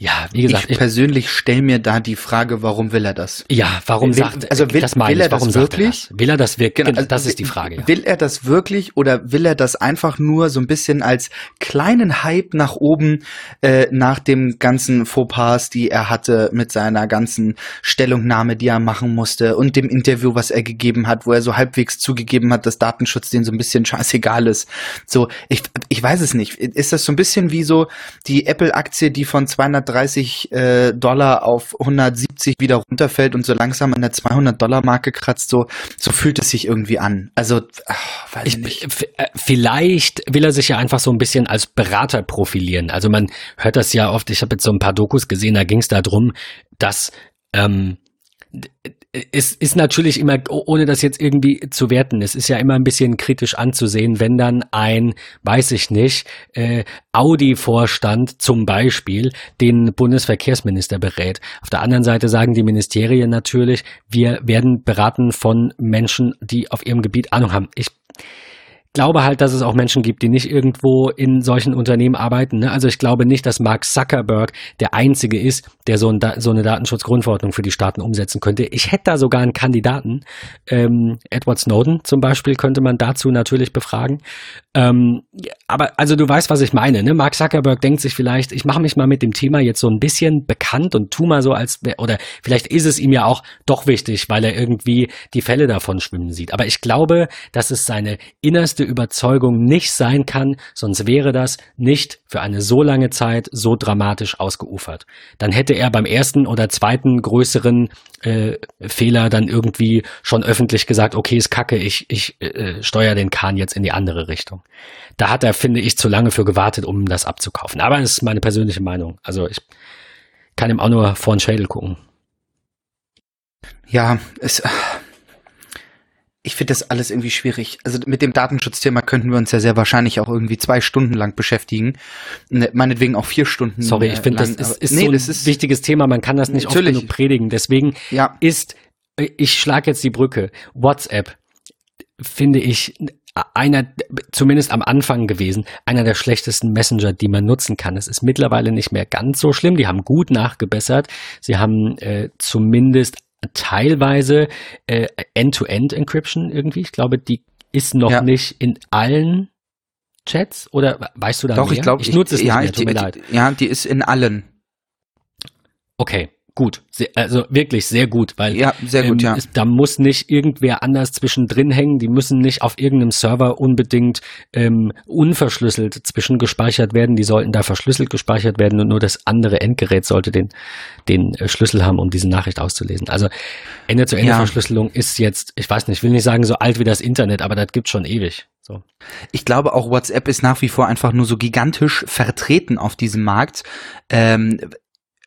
[0.00, 3.44] Ja, wie gesagt, ich, ich persönlich stelle mir da die Frage, warum will er das?
[3.50, 5.86] Ja, warum will, sagt also will, das will er warum das wirklich?
[5.86, 6.20] Er das?
[6.20, 6.86] Will er das wirklich?
[6.86, 7.76] Genau, also das ist die Frage.
[7.78, 7.88] Ja.
[7.88, 12.22] Will er das wirklich oder will er das einfach nur so ein bisschen als kleinen
[12.22, 13.24] Hype nach oben
[13.60, 19.16] äh, nach dem ganzen Fauxpas, die er hatte mit seiner ganzen Stellungnahme, die er machen
[19.16, 22.78] musste und dem Interview, was er gegeben hat, wo er so halbwegs zugegeben hat, dass
[22.78, 24.68] Datenschutz denen so ein bisschen scheißegal ist.
[25.06, 26.54] So, ich ich weiß es nicht.
[26.54, 27.88] Ist das so ein bisschen wie so
[28.28, 33.94] die Apple-Aktie, die von 200 130 äh, Dollar auf 170 wieder runterfällt und so langsam
[33.94, 37.30] an der 200 Dollar Marke kratzt, so, so fühlt es sich irgendwie an.
[37.34, 39.08] Also, ach, weiß ich, nicht.
[39.16, 42.90] Äh, vielleicht will er sich ja einfach so ein bisschen als Berater profilieren.
[42.90, 45.64] Also man hört das ja oft, ich habe jetzt so ein paar Dokus gesehen, da
[45.64, 46.32] ging es darum,
[46.78, 47.12] dass
[47.52, 47.96] ähm,
[49.32, 52.84] es ist natürlich immer, ohne das jetzt irgendwie zu werten, es ist ja immer ein
[52.84, 60.98] bisschen kritisch anzusehen, wenn dann ein, weiß ich nicht, äh, Audi-Vorstand zum Beispiel den Bundesverkehrsminister
[60.98, 61.40] berät.
[61.62, 66.84] Auf der anderen Seite sagen die Ministerien natürlich, wir werden beraten von Menschen, die auf
[66.86, 67.68] ihrem Gebiet Ahnung haben.
[67.74, 67.88] Ich
[68.98, 72.58] glaube halt, dass es auch Menschen gibt, die nicht irgendwo in solchen Unternehmen arbeiten.
[72.58, 72.72] Ne?
[72.72, 76.64] Also ich glaube nicht, dass Mark Zuckerberg der Einzige ist, der so, ein, so eine
[76.64, 78.64] Datenschutzgrundverordnung für die Staaten umsetzen könnte.
[78.64, 80.24] Ich hätte da sogar einen Kandidaten.
[80.66, 84.18] Ähm, Edward Snowden zum Beispiel könnte man dazu natürlich befragen.
[84.74, 85.22] Ähm,
[85.68, 87.04] aber also du weißt, was ich meine.
[87.04, 87.14] Ne?
[87.14, 90.00] Mark Zuckerberg denkt sich vielleicht, ich mache mich mal mit dem Thema jetzt so ein
[90.00, 93.86] bisschen bekannt und tu mal so als, oder vielleicht ist es ihm ja auch doch
[93.86, 96.52] wichtig, weil er irgendwie die Fälle davon schwimmen sieht.
[96.52, 102.20] Aber ich glaube, dass es seine innerste Überzeugung nicht sein kann, sonst wäre das nicht
[102.26, 105.06] für eine so lange Zeit so dramatisch ausgeufert.
[105.38, 107.88] Dann hätte er beim ersten oder zweiten größeren
[108.22, 113.30] äh, Fehler dann irgendwie schon öffentlich gesagt, okay, ist kacke, ich, ich äh, steuere den
[113.30, 114.62] Kahn jetzt in die andere Richtung.
[115.16, 117.80] Da hat er, finde ich, zu lange für gewartet, um das abzukaufen.
[117.80, 119.18] Aber das ist meine persönliche Meinung.
[119.22, 119.58] Also ich
[120.56, 121.96] kann ihm auch nur vor den Schädel gucken.
[123.86, 124.62] Ja, es,
[126.48, 127.78] ich finde das alles irgendwie schwierig.
[127.84, 131.36] Also mit dem Datenschutzthema könnten wir uns ja sehr wahrscheinlich auch irgendwie zwei Stunden lang
[131.36, 131.98] beschäftigen.
[132.48, 133.82] Ne, meinetwegen auch vier Stunden.
[133.82, 136.06] Sorry, ich finde, das ist, ist nee, so ein ist, wichtiges Thema.
[136.06, 136.96] Man kann das nicht natürlich.
[136.96, 137.50] oft genug predigen.
[137.50, 138.38] Deswegen ja.
[138.40, 138.76] ist,
[139.18, 140.50] ich schlage jetzt die Brücke.
[140.72, 141.36] WhatsApp
[142.18, 142.94] finde ich
[143.52, 143.86] einer,
[144.32, 147.98] zumindest am Anfang gewesen, einer der schlechtesten Messenger, die man nutzen kann.
[147.98, 149.76] Es ist mittlerweile nicht mehr ganz so schlimm.
[149.76, 151.08] Die haben gut nachgebessert.
[151.42, 153.18] Sie haben äh, zumindest
[153.54, 154.48] teilweise
[154.86, 156.80] äh, End-to-End-Encryption irgendwie.
[156.80, 158.22] Ich glaube, die ist noch ja.
[158.22, 159.50] nicht in allen
[160.26, 161.78] Chats oder weißt du da Doch, mehr?
[161.78, 163.18] ich glaube, ich nutze es ja, nicht mehr, tut mir leid.
[163.30, 164.44] Ja, die ist in allen.
[165.96, 169.36] Okay, gut, sehr, also wirklich sehr gut, weil ja, sehr gut, ähm, ja.
[169.36, 174.22] Es, da muss nicht irgendwer anders zwischendrin hängen, die müssen nicht auf irgendeinem Server unbedingt
[174.52, 180.04] ähm, unverschlüsselt zwischengespeichert werden, die sollten da verschlüsselt gespeichert werden und nur das andere Endgerät
[180.04, 180.48] sollte den,
[181.08, 183.08] den äh, Schlüssel haben, um diese Nachricht auszulesen.
[183.08, 183.28] Also
[183.86, 184.94] Ende-zu-Ende-Verschlüsselung ja.
[184.94, 187.54] ist jetzt, ich weiß nicht, ich will nicht sagen so alt wie das Internet, aber
[187.54, 188.48] das gibt schon ewig.
[188.62, 188.82] So.
[189.30, 193.22] Ich glaube auch WhatsApp ist nach wie vor einfach nur so gigantisch vertreten auf diesem
[193.22, 193.62] Markt.
[194.10, 194.58] Ähm,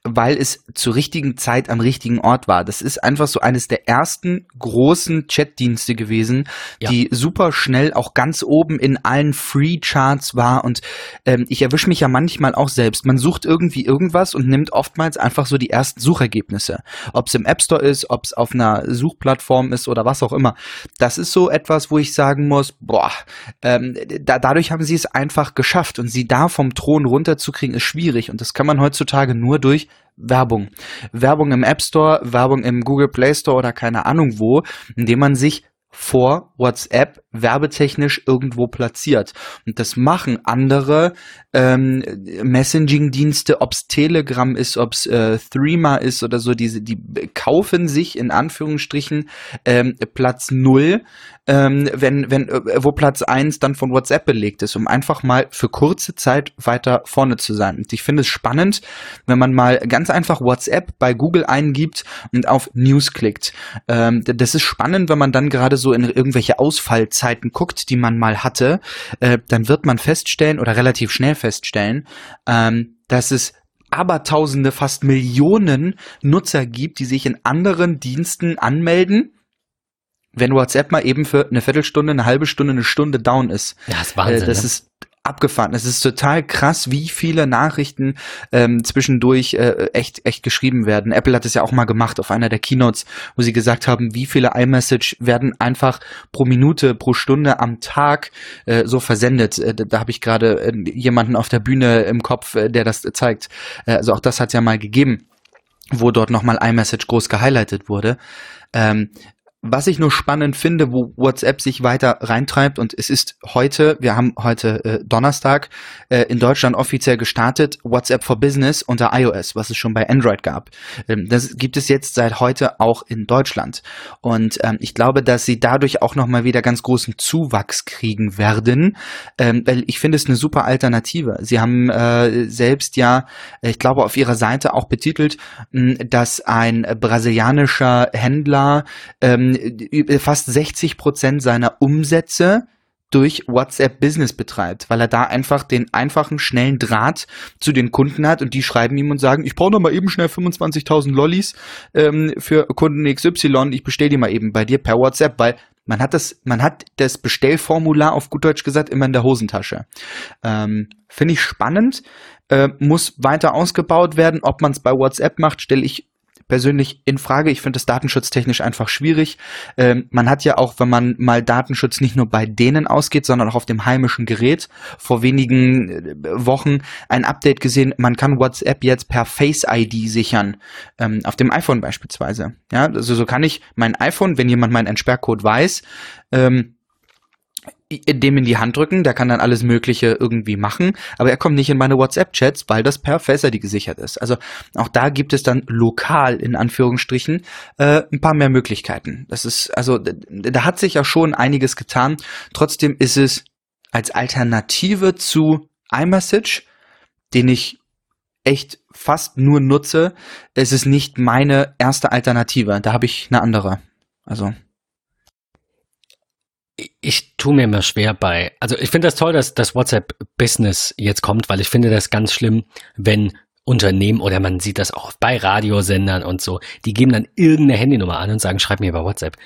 [0.04, 2.64] weil es zur richtigen Zeit am richtigen Ort war.
[2.64, 6.48] Das ist einfach so eines der ersten großen Chatdienste gewesen,
[6.80, 6.90] ja.
[6.90, 10.64] die super schnell auch ganz oben in allen Free-Charts war.
[10.64, 10.82] Und
[11.26, 13.06] ähm, ich erwische mich ja manchmal auch selbst.
[13.06, 16.80] Man sucht irgendwie irgendwas und nimmt oftmals einfach so die ersten Suchergebnisse.
[17.14, 20.34] Ob es im App Store ist, ob es auf einer Suchplattform ist oder was auch
[20.34, 20.56] immer.
[20.98, 23.12] Das ist so etwas, wo ich sagen muss, boah,
[23.62, 26.00] ähm, da, dadurch haben sie es einfach geschafft.
[26.00, 28.32] Und sie da vom Thron runterzukriegen, ist schwierig.
[28.32, 30.70] Und das kann man heutzutage nur durch Werbung.
[31.12, 34.64] Werbung im App Store, Werbung im Google Play Store oder keine Ahnung wo,
[34.96, 39.34] indem man sich vor WhatsApp werbetechnisch irgendwo platziert.
[39.66, 41.14] Und das machen andere
[41.54, 42.04] ähm,
[42.44, 46.98] Messaging-Dienste, ob's Telegram ist, ob's äh, Threema ist oder so, diese, die
[47.34, 49.30] kaufen sich in Anführungsstrichen
[49.66, 51.04] ähm, Platz null,
[51.48, 55.48] ähm, wenn, wenn, äh, wo Platz eins dann von WhatsApp belegt ist, um einfach mal
[55.52, 57.78] für kurze Zeit weiter vorne zu sein.
[57.78, 58.82] Und ich finde es spannend,
[59.26, 63.54] wenn man mal ganz einfach WhatsApp bei Google eingibt und auf News klickt.
[63.88, 68.18] Ähm, das ist spannend, wenn man dann gerade so in irgendwelche Ausfallzeiten guckt, die man
[68.18, 68.80] mal hatte,
[69.20, 72.08] äh, dann wird man feststellen oder relativ schnell feststellen,
[72.48, 73.54] ähm, dass es
[73.94, 79.34] Abertausende, fast Millionen Nutzer gibt, die sich in anderen Diensten anmelden,
[80.32, 83.76] wenn WhatsApp mal eben für eine Viertelstunde, eine halbe Stunde, eine Stunde down ist.
[83.88, 84.44] Ja, das ist Wahnsinn.
[84.44, 84.66] Äh, das ne?
[84.66, 84.92] ist
[85.24, 85.74] abgefahren.
[85.74, 88.16] Es ist total krass, wie viele Nachrichten
[88.52, 91.12] ähm, zwischendurch äh, echt echt geschrieben werden.
[91.12, 93.06] Apple hat es ja auch mal gemacht auf einer der Keynotes,
[93.36, 96.00] wo sie gesagt haben, wie viele iMessage werden einfach
[96.32, 98.32] pro Minute, pro Stunde am Tag
[98.66, 99.60] äh, so versendet.
[99.60, 103.02] Äh, da habe ich gerade äh, jemanden auf der Bühne im Kopf, äh, der das
[103.14, 103.50] zeigt.
[103.86, 105.28] Äh, also auch das hat es ja mal gegeben
[105.94, 108.18] wo dort nochmal iMessage groß gehighlightet wurde.
[108.72, 109.10] Ähm,
[109.62, 114.16] was ich nur spannend finde, wo WhatsApp sich weiter reintreibt, und es ist heute, wir
[114.16, 115.70] haben heute äh, Donnerstag,
[116.10, 120.42] äh, in Deutschland offiziell gestartet, WhatsApp for Business unter iOS, was es schon bei Android
[120.42, 120.72] gab.
[121.08, 123.84] Ähm, das gibt es jetzt seit heute auch in Deutschland.
[124.22, 128.98] Und ähm, ich glaube, dass sie dadurch auch nochmal wieder ganz großen Zuwachs kriegen werden,
[129.38, 131.38] ähm, weil ich finde es eine super Alternative.
[131.42, 133.28] Sie haben äh, selbst ja,
[133.62, 135.38] ich glaube, auf ihrer Seite auch betitelt,
[135.72, 138.86] mh, dass ein brasilianischer Händler
[139.22, 139.51] ähm,
[140.20, 142.68] fast 60 Prozent seiner Umsätze
[143.12, 147.28] durch WhatsApp Business betreibt, weil er da einfach den einfachen, schnellen Draht
[147.60, 150.10] zu den Kunden hat und die schreiben ihm und sagen, ich brauche noch mal eben
[150.10, 151.54] schnell 25.000 Lollis
[151.94, 156.00] ähm, für Kunden XY, ich bestell die mal eben bei dir per WhatsApp, weil man
[156.00, 159.86] hat das, man hat das Bestellformular auf gut Deutsch gesagt immer in der Hosentasche.
[160.44, 162.04] Ähm, Finde ich spannend,
[162.48, 164.40] äh, muss weiter ausgebaut werden.
[164.44, 166.08] Ob man es bei WhatsApp macht, stelle ich
[166.52, 167.50] persönlich in Frage.
[167.50, 169.38] Ich finde das datenschutztechnisch einfach schwierig.
[169.78, 173.48] Ähm, man hat ja auch, wenn man mal Datenschutz nicht nur bei denen ausgeht, sondern
[173.48, 178.84] auch auf dem heimischen Gerät, vor wenigen äh, Wochen ein Update gesehen, man kann WhatsApp
[178.84, 180.58] jetzt per Face ID sichern,
[181.00, 182.52] ähm, auf dem iPhone beispielsweise.
[182.70, 185.84] Ja, also so kann ich mein iPhone, wenn jemand meinen Entsperrcode weiß,
[186.34, 186.76] ähm,
[188.00, 191.56] dem in die Hand drücken, der kann dann alles Mögliche irgendwie machen, aber er kommt
[191.56, 194.18] nicht in meine WhatsApp-Chats, weil das per Face ID gesichert ist.
[194.18, 194.38] Also
[194.76, 197.44] auch da gibt es dann lokal in Anführungsstrichen
[197.78, 199.26] äh, ein paar mehr Möglichkeiten.
[199.30, 202.18] Das ist also da hat sich ja schon einiges getan.
[202.54, 203.44] Trotzdem ist es
[203.92, 206.66] als Alternative zu iMessage,
[207.34, 207.80] den ich
[208.44, 210.14] echt fast nur nutze,
[210.54, 212.80] es ist nicht meine erste Alternative.
[212.82, 213.80] Da habe ich eine andere.
[214.26, 214.54] Also
[217.02, 220.94] ich tue mir immer schwer bei, also ich finde das toll, dass das WhatsApp Business
[220.98, 222.64] jetzt kommt, weil ich finde das ganz schlimm,
[222.96, 227.80] wenn Unternehmen oder man sieht das auch bei Radiosendern und so, die geben dann irgendeine
[227.80, 229.38] Handynummer an und sagen, schreib mir über WhatsApp.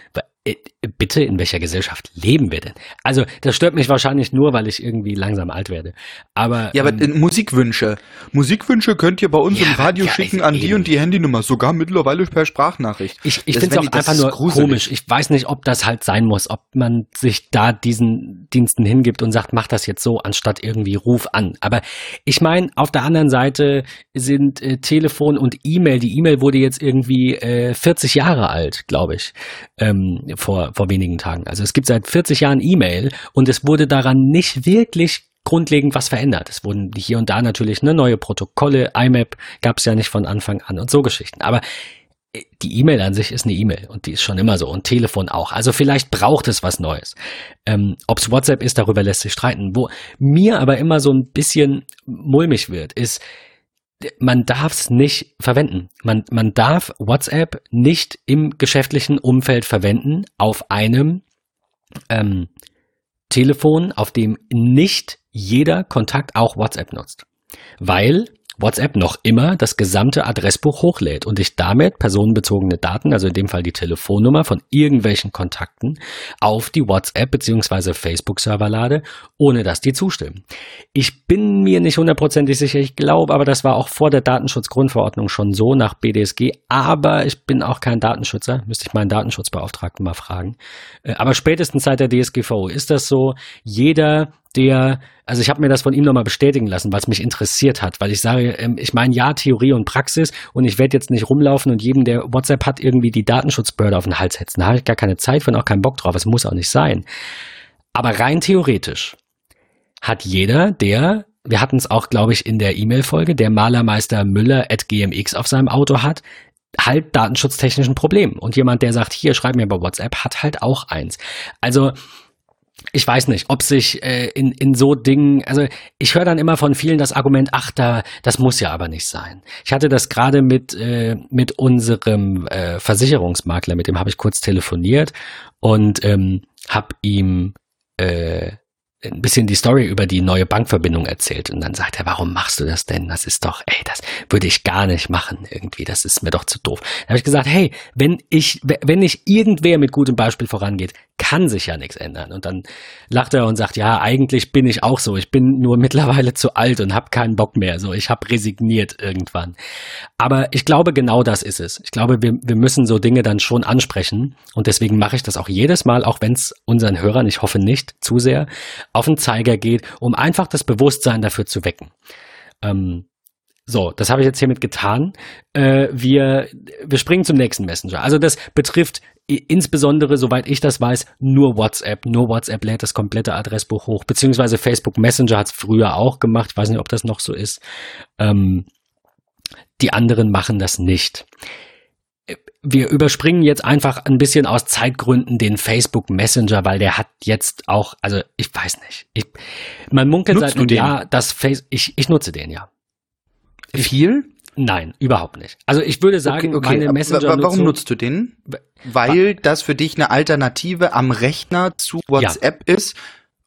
[0.45, 0.55] Äh,
[0.97, 2.73] bitte, in welcher Gesellschaft leben wir denn?
[3.03, 5.93] Also, das stört mich wahrscheinlich nur, weil ich irgendwie langsam alt werde.
[6.35, 6.71] Aber.
[6.73, 7.97] Ja, aber ähm, Musikwünsche.
[8.31, 11.41] Musikwünsche könnt ihr bei uns ja, im Radio ja, schicken an die und die Handynummer,
[11.41, 13.17] sogar mittlerweile per Sprachnachricht.
[13.23, 14.67] Ich, ich finde es auch einfach nur gruselig.
[14.67, 14.91] komisch.
[14.91, 19.23] Ich weiß nicht, ob das halt sein muss, ob man sich da diesen Diensten hingibt
[19.23, 21.57] und sagt, mach das jetzt so, anstatt irgendwie ruf an.
[21.61, 21.81] Aber
[22.23, 26.83] ich meine, auf der anderen Seite sind äh, Telefon und E-Mail, die E-Mail wurde jetzt
[26.83, 29.33] irgendwie äh, 40 Jahre alt, glaube ich.
[29.79, 31.47] Ähm, vor, vor wenigen Tagen.
[31.47, 36.09] Also es gibt seit 40 Jahren E-Mail und es wurde daran nicht wirklich grundlegend was
[36.09, 36.49] verändert.
[36.49, 40.25] Es wurden hier und da natürlich ne, neue Protokolle, IMAP gab es ja nicht von
[40.25, 41.41] Anfang an und so Geschichten.
[41.41, 41.61] Aber
[42.33, 44.83] äh, die E-Mail an sich ist eine E-Mail und die ist schon immer so und
[44.83, 45.51] Telefon auch.
[45.51, 47.15] Also vielleicht braucht es was Neues.
[47.65, 49.75] Ähm, Ob es WhatsApp ist, darüber lässt sich streiten.
[49.75, 53.21] Wo mir aber immer so ein bisschen mulmig wird, ist,
[54.19, 55.89] man darf es nicht verwenden.
[56.03, 61.21] Man, man darf WhatsApp nicht im geschäftlichen Umfeld verwenden auf einem
[62.09, 62.49] ähm,
[63.29, 67.25] Telefon, auf dem nicht jeder Kontakt auch WhatsApp nutzt.
[67.79, 68.25] Weil
[68.57, 73.47] WhatsApp noch immer das gesamte Adressbuch hochlädt und ich damit personenbezogene Daten, also in dem
[73.47, 75.99] Fall die Telefonnummer von irgendwelchen Kontakten,
[76.39, 77.93] auf die WhatsApp bzw.
[77.93, 79.03] Facebook-Server lade,
[79.37, 80.43] ohne dass die zustimmen.
[80.93, 85.29] Ich bin mir nicht hundertprozentig sicher, ich glaube aber, das war auch vor der Datenschutzgrundverordnung
[85.29, 90.13] schon so nach BDSG, aber ich bin auch kein Datenschützer, müsste ich meinen Datenschutzbeauftragten mal
[90.13, 90.57] fragen.
[91.03, 95.69] Äh, aber spätestens seit der DSGVO ist das so, jeder der, also ich habe mir
[95.69, 98.77] das von ihm nochmal bestätigen lassen, weil es mich interessiert hat, weil ich sage, ähm,
[98.77, 102.23] ich meine ja Theorie und Praxis und ich werde jetzt nicht rumlaufen und jedem, der
[102.31, 104.61] WhatsApp hat, irgendwie die Datenschutzbehörde auf den Hals hetzen.
[104.61, 106.15] Da habe ich gar keine Zeit für und auch keinen Bock drauf.
[106.15, 107.05] Es muss auch nicht sein.
[107.93, 109.15] Aber rein theoretisch
[110.01, 114.67] hat jeder, der, wir hatten es auch, glaube ich, in der E-Mail-Folge, der Malermeister Müller
[114.69, 116.21] at GMX auf seinem Auto hat,
[116.79, 118.37] halt datenschutztechnischen Problem.
[118.37, 121.17] Und jemand, der sagt, hier, schreib mir bei WhatsApp, hat halt auch eins.
[121.61, 121.93] Also
[122.91, 125.65] ich weiß nicht, ob sich äh, in, in so Dingen, also
[125.97, 129.07] ich höre dann immer von vielen das Argument, ach, da, das muss ja aber nicht
[129.07, 129.41] sein.
[129.65, 134.39] Ich hatte das gerade mit, äh, mit unserem äh, Versicherungsmakler, mit dem habe ich kurz
[134.39, 135.13] telefoniert
[135.59, 137.53] und ähm, habe ihm
[137.97, 138.53] äh,
[139.03, 142.59] ein bisschen die Story über die neue Bankverbindung erzählt und dann sagt er, warum machst
[142.59, 143.07] du das denn?
[143.07, 146.45] Das ist doch, ey, das würde ich gar nicht machen irgendwie, das ist mir doch
[146.45, 146.79] zu doof.
[146.81, 151.47] Da habe ich gesagt, hey, wenn ich, wenn nicht irgendwer mit gutem Beispiel vorangeht, kann
[151.47, 152.31] sich ja nichts ändern.
[152.31, 152.63] Und dann
[153.09, 155.15] lacht er und sagt, ja, eigentlich bin ich auch so.
[155.15, 157.79] Ich bin nur mittlerweile zu alt und habe keinen Bock mehr.
[157.79, 159.55] So, ich habe resigniert irgendwann.
[160.17, 161.79] Aber ich glaube, genau das ist es.
[161.83, 164.35] Ich glaube, wir, wir müssen so Dinge dann schon ansprechen.
[164.55, 167.59] Und deswegen mache ich das auch jedes Mal, auch wenn es unseren Hörern, ich hoffe
[167.59, 168.47] nicht zu sehr,
[168.95, 171.91] auf den Zeiger geht, um einfach das Bewusstsein dafür zu wecken.
[172.61, 173.05] Ähm,
[173.67, 175.13] so, das habe ich jetzt hiermit getan.
[175.53, 176.47] Äh, wir,
[176.85, 178.01] wir springen zum nächsten Messenger.
[178.01, 182.05] Also das betrifft insbesondere, soweit ich das weiß, nur WhatsApp.
[182.05, 186.51] Nur WhatsApp lädt das komplette Adressbuch hoch, beziehungsweise Facebook Messenger hat es früher auch gemacht.
[186.51, 187.59] Ich weiß nicht, ob das noch so ist.
[188.19, 188.65] Ähm,
[189.81, 191.25] die anderen machen das nicht.
[192.67, 197.67] Wir überspringen jetzt einfach ein bisschen aus Zeitgründen den Facebook Messenger, weil der hat jetzt
[197.67, 199.07] auch, also ich weiß nicht.
[199.13, 199.25] Ich,
[199.91, 202.69] man munkelt Nutzt seit einem Jahr, dass Facebook, ich, ich nutze den ja.
[203.73, 204.25] Viel?
[204.55, 205.57] Nein, überhaupt nicht.
[205.65, 206.77] Also ich würde sagen, okay, okay.
[206.79, 207.37] meine Messenger.
[207.41, 208.37] Warum nutzt du den?
[208.83, 212.75] Weil das für dich eine Alternative am Rechner zu WhatsApp ja.
[212.75, 212.95] ist.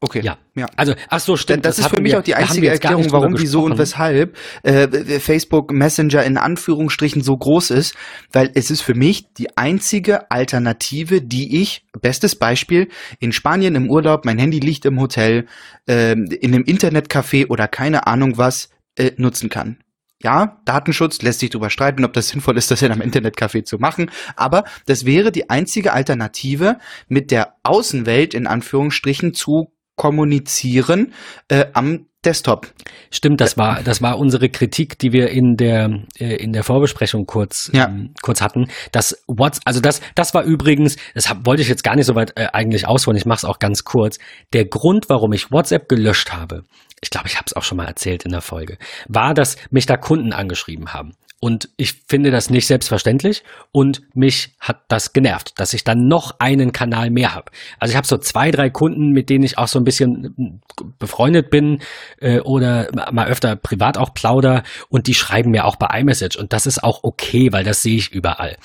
[0.01, 0.21] Okay.
[0.23, 0.39] Ja.
[0.55, 0.67] ja.
[0.77, 1.65] Also, ach so, stimmt.
[1.65, 5.19] Das, das ist für mich wir, auch die einzige Erklärung, warum, wieso und weshalb äh,
[5.19, 7.97] Facebook Messenger in Anführungsstrichen so groß ist,
[8.33, 13.91] weil es ist für mich die einzige Alternative, die ich, bestes Beispiel, in Spanien im
[13.91, 15.47] Urlaub, mein Handy liegt im Hotel,
[15.89, 19.79] äh, in einem Internetcafé oder keine Ahnung was, äh, nutzen kann
[20.21, 23.79] ja, Datenschutz lässt sich darüber streiten, ob das sinnvoll ist, das in einem Internetcafé zu
[23.79, 24.11] machen.
[24.37, 31.13] Aber das wäre die einzige Alternative, mit der Außenwelt in Anführungsstrichen zu kommunizieren
[31.49, 32.73] äh, am Desktop.
[33.11, 37.27] Stimmt, das war das war unsere Kritik, die wir in der äh, in der Vorbesprechung
[37.27, 37.87] kurz ja.
[37.87, 38.69] ähm, kurz hatten.
[38.93, 42.15] Das What's also das das war übrigens, das hab, wollte ich jetzt gar nicht so
[42.15, 43.17] weit äh, eigentlich ausholen.
[43.17, 44.19] Ich mache es auch ganz kurz.
[44.53, 46.65] Der Grund, warum ich WhatsApp gelöscht habe,
[47.01, 49.87] ich glaube, ich habe es auch schon mal erzählt in der Folge, war, dass mich
[49.87, 51.13] da Kunden angeschrieben haben.
[51.41, 56.41] Und ich finde das nicht selbstverständlich und mich hat das genervt, dass ich dann noch
[56.41, 57.53] einen Kanal mehr habe.
[57.79, 60.61] Also ich habe so zwei, drei Kunden, mit denen ich auch so ein bisschen hm,
[60.99, 61.81] befreundet bin
[62.21, 66.53] äh, oder mal öfter privat auch plauder und die schreiben mir auch bei iMessage und
[66.53, 68.57] das ist auch okay, weil das sehe ich überall.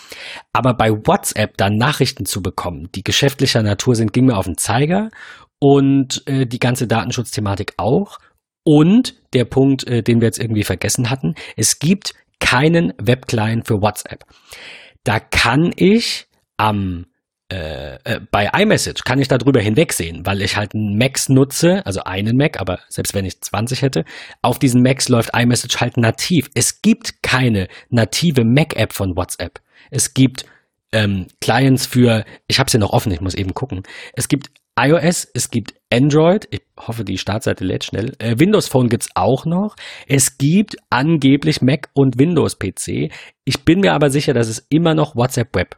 [0.52, 4.58] Aber bei WhatsApp dann Nachrichten zu bekommen, die geschäftlicher Natur sind, ging mir auf den
[4.58, 5.12] Zeiger
[5.60, 8.18] und äh, die ganze Datenschutzthematik auch.
[8.66, 12.14] Und der Punkt, äh, den wir jetzt irgendwie vergessen hatten, es gibt
[12.44, 14.26] keinen Webclient für WhatsApp.
[15.04, 16.28] Da kann ich
[16.58, 17.06] am
[17.52, 22.04] äh, äh, bei iMessage kann ich darüber hinwegsehen, weil ich halt einen Macs nutze, also
[22.04, 24.06] einen Mac, aber selbst wenn ich 20 hätte,
[24.42, 26.50] auf diesen Macs läuft iMessage halt nativ.
[26.56, 29.62] Es gibt keine native Mac-App von WhatsApp.
[29.92, 30.46] Es gibt
[30.94, 33.84] ähm, Clients für, ich habe sie noch offen, ich muss eben gucken.
[34.14, 38.16] Es gibt iOS, es gibt Android, ich hoffe, die Startseite lädt schnell.
[38.18, 39.76] Äh, Windows Phone gibt's auch noch.
[40.08, 43.12] Es gibt angeblich Mac und Windows PC.
[43.46, 45.78] Ich bin mir aber sicher, dass es immer noch WhatsApp Web.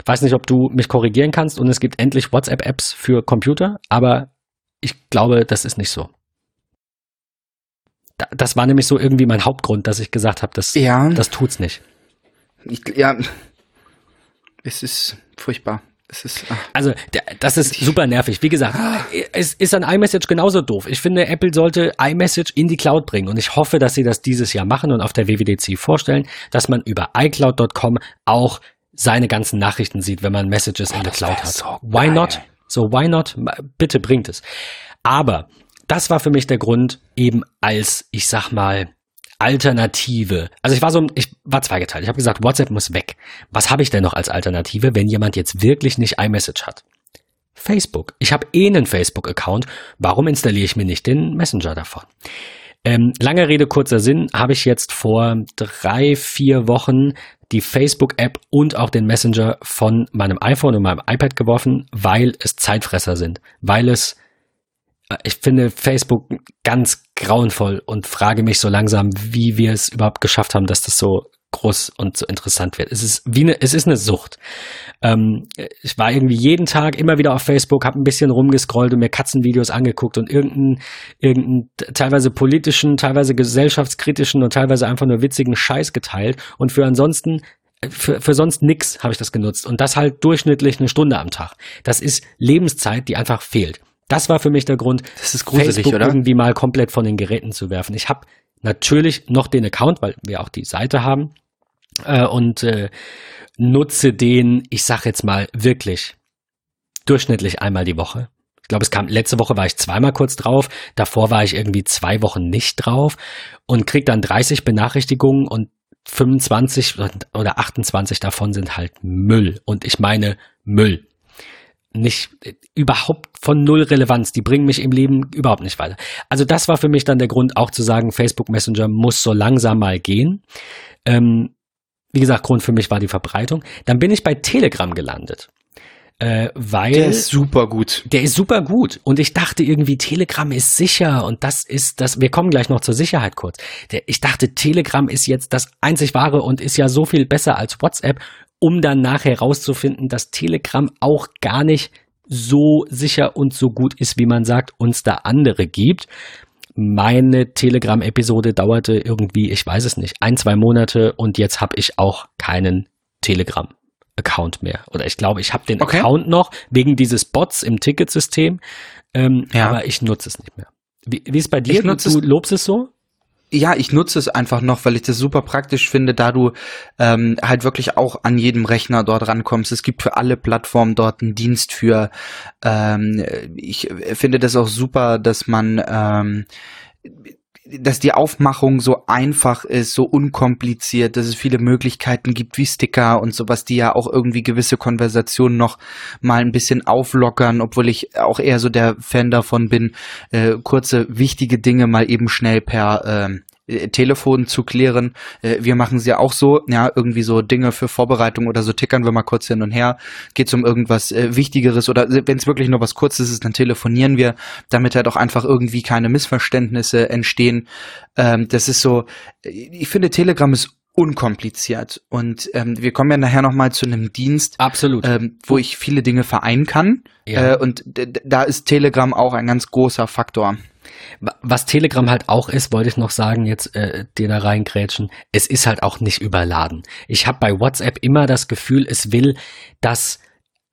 [0.00, 3.78] Ich weiß nicht, ob du mich korrigieren kannst und es gibt endlich WhatsApp-Apps für Computer,
[3.88, 4.32] aber
[4.80, 6.08] ich glaube, das ist nicht so.
[8.30, 11.08] Das war nämlich so irgendwie mein Hauptgrund, dass ich gesagt habe, das, ja.
[11.10, 11.82] das tut's nicht.
[12.64, 13.16] Ich, ja,
[14.62, 15.82] es ist furchtbar.
[16.10, 16.92] Ist, also,
[17.38, 18.42] das ist super nervig.
[18.42, 18.76] Wie gesagt,
[19.32, 20.86] es ist an iMessage genauso doof.
[20.88, 24.20] Ich finde, Apple sollte iMessage in die Cloud bringen und ich hoffe, dass sie das
[24.20, 28.60] dieses Jahr machen und auf der WWDC vorstellen, dass man über iCloud.com auch
[28.92, 31.46] seine ganzen Nachrichten sieht, wenn man Messages oh, in der Cloud hat.
[31.46, 32.40] So why not?
[32.68, 33.36] So why not?
[33.78, 34.42] Bitte bringt es.
[35.02, 35.48] Aber
[35.86, 38.90] das war für mich der Grund, eben als, ich sag mal,
[39.40, 40.50] Alternative.
[40.62, 42.02] Also ich war so, ich war zweigeteilt.
[42.02, 43.16] Ich habe gesagt, WhatsApp muss weg.
[43.50, 46.84] Was habe ich denn noch als Alternative, wenn jemand jetzt wirklich nicht iMessage hat?
[47.54, 48.14] Facebook.
[48.18, 49.66] Ich habe eh einen Facebook-Account.
[49.98, 52.02] Warum installiere ich mir nicht den Messenger davon?
[52.84, 57.12] Ähm, lange Rede, kurzer Sinn, habe ich jetzt vor drei, vier Wochen
[57.52, 62.56] die Facebook-App und auch den Messenger von meinem iPhone und meinem iPad geworfen, weil es
[62.56, 64.16] Zeitfresser sind, weil es
[65.24, 66.28] ich finde Facebook
[66.62, 70.96] ganz grauenvoll und frage mich so langsam, wie wir es überhaupt geschafft haben, dass das
[70.96, 72.92] so groß und so interessant wird.
[72.92, 74.38] Es ist wie eine, es ist eine Sucht.
[75.02, 75.48] Ähm,
[75.82, 79.08] ich war irgendwie jeden Tag immer wieder auf Facebook, habe ein bisschen rumgescrollt und mir
[79.08, 80.80] Katzenvideos angeguckt und irgendeinen,
[81.18, 87.40] irgendeinen teilweise politischen, teilweise gesellschaftskritischen und teilweise einfach nur witzigen Scheiß geteilt und für ansonsten
[87.88, 91.30] für, für sonst nix habe ich das genutzt und das halt durchschnittlich eine Stunde am
[91.30, 91.54] Tag.
[91.82, 93.80] Das ist Lebenszeit, die einfach fehlt.
[94.10, 96.06] Das war für mich der Grund, das ist gruselig, Facebook oder?
[96.08, 97.94] irgendwie mal komplett von den Geräten zu werfen.
[97.94, 98.26] Ich habe
[98.60, 101.30] natürlich noch den Account, weil wir auch die Seite haben
[102.04, 102.90] äh, und äh,
[103.56, 106.16] nutze den, ich sag jetzt mal wirklich
[107.06, 108.28] durchschnittlich einmal die Woche.
[108.60, 111.84] Ich glaube, es kam letzte Woche war ich zweimal kurz drauf, davor war ich irgendwie
[111.84, 113.16] zwei Wochen nicht drauf
[113.66, 115.70] und krieg dann 30 Benachrichtigungen und
[116.08, 116.96] 25
[117.32, 121.06] oder 28 davon sind halt Müll und ich meine Müll
[121.92, 122.30] nicht
[122.74, 124.32] überhaupt von null Relevanz.
[124.32, 125.96] Die bringen mich im Leben überhaupt nicht weiter.
[126.28, 129.32] Also das war für mich dann der Grund, auch zu sagen, Facebook Messenger muss so
[129.32, 130.42] langsam mal gehen.
[131.04, 131.54] Ähm,
[132.12, 133.64] wie gesagt, Grund für mich war die Verbreitung.
[133.84, 135.48] Dann bin ich bei Telegram gelandet.
[136.20, 138.04] Äh, weil der ist super gut.
[138.04, 139.00] Der ist super gut.
[139.04, 142.20] Und ich dachte irgendwie, Telegram ist sicher und das ist das.
[142.20, 143.56] Wir kommen gleich noch zur Sicherheit kurz.
[143.90, 147.56] Der, ich dachte, Telegram ist jetzt das einzig wahre und ist ja so viel besser
[147.56, 148.20] als WhatsApp
[148.60, 151.90] um dann nachher herauszufinden, dass Telegram auch gar nicht
[152.26, 156.06] so sicher und so gut ist, wie man sagt, uns da andere gibt.
[156.76, 161.98] Meine Telegram-Episode dauerte irgendwie, ich weiß es nicht, ein, zwei Monate und jetzt habe ich
[161.98, 162.88] auch keinen
[163.22, 164.84] Telegram-Account mehr.
[164.92, 165.98] Oder ich glaube, ich habe den okay.
[165.98, 168.60] Account noch wegen dieses Bots im Ticketsystem,
[169.12, 169.68] ähm, ja.
[169.68, 170.68] aber ich nutze es nicht mehr.
[171.04, 171.82] Wie, wie ist bei dir?
[171.82, 172.90] Du, du lobst es so?
[173.52, 176.52] Ja, ich nutze es einfach noch, weil ich das super praktisch finde, da du
[176.98, 179.72] ähm, halt wirklich auch an jedem Rechner dort rankommst.
[179.72, 182.10] Es gibt für alle Plattformen dort einen Dienst für.
[182.62, 183.24] Ähm,
[183.56, 186.46] ich finde das auch super, dass man ähm,
[187.78, 193.20] dass die Aufmachung so einfach ist, so unkompliziert, dass es viele Möglichkeiten gibt wie Sticker
[193.20, 195.78] und sowas, die ja auch irgendwie gewisse Konversationen noch
[196.20, 199.92] mal ein bisschen auflockern, obwohl ich auch eher so der Fan davon bin,
[200.30, 203.40] äh, kurze wichtige Dinge mal eben schnell per äh,
[203.70, 205.14] äh, Telefon zu klären.
[205.42, 208.72] Äh, wir machen es ja auch so, ja, irgendwie so Dinge für Vorbereitung oder so
[208.72, 209.98] tickern wir mal kurz hin und her.
[210.34, 213.52] Geht es um irgendwas äh, Wichtigeres oder wenn es wirklich nur was Kurzes ist, dann
[213.52, 214.34] telefonieren wir,
[214.68, 217.68] damit halt auch einfach irgendwie keine Missverständnisse entstehen.
[218.16, 219.04] Ähm, das ist so,
[219.42, 224.12] ich finde Telegram ist unkompliziert und ähm, wir kommen ja nachher noch mal zu einem
[224.12, 227.52] Dienst, absolut, ähm, wo ich viele Dinge vereinen kann ja.
[227.52, 230.56] äh, und da ist Telegram auch ein ganz großer Faktor.
[231.20, 235.46] Was Telegram halt auch ist, wollte ich noch sagen, jetzt äh, dir da reingrätschen, es
[235.46, 236.82] ist halt auch nicht überladen.
[237.08, 239.36] Ich habe bei WhatsApp immer das Gefühl, es will
[239.80, 240.20] das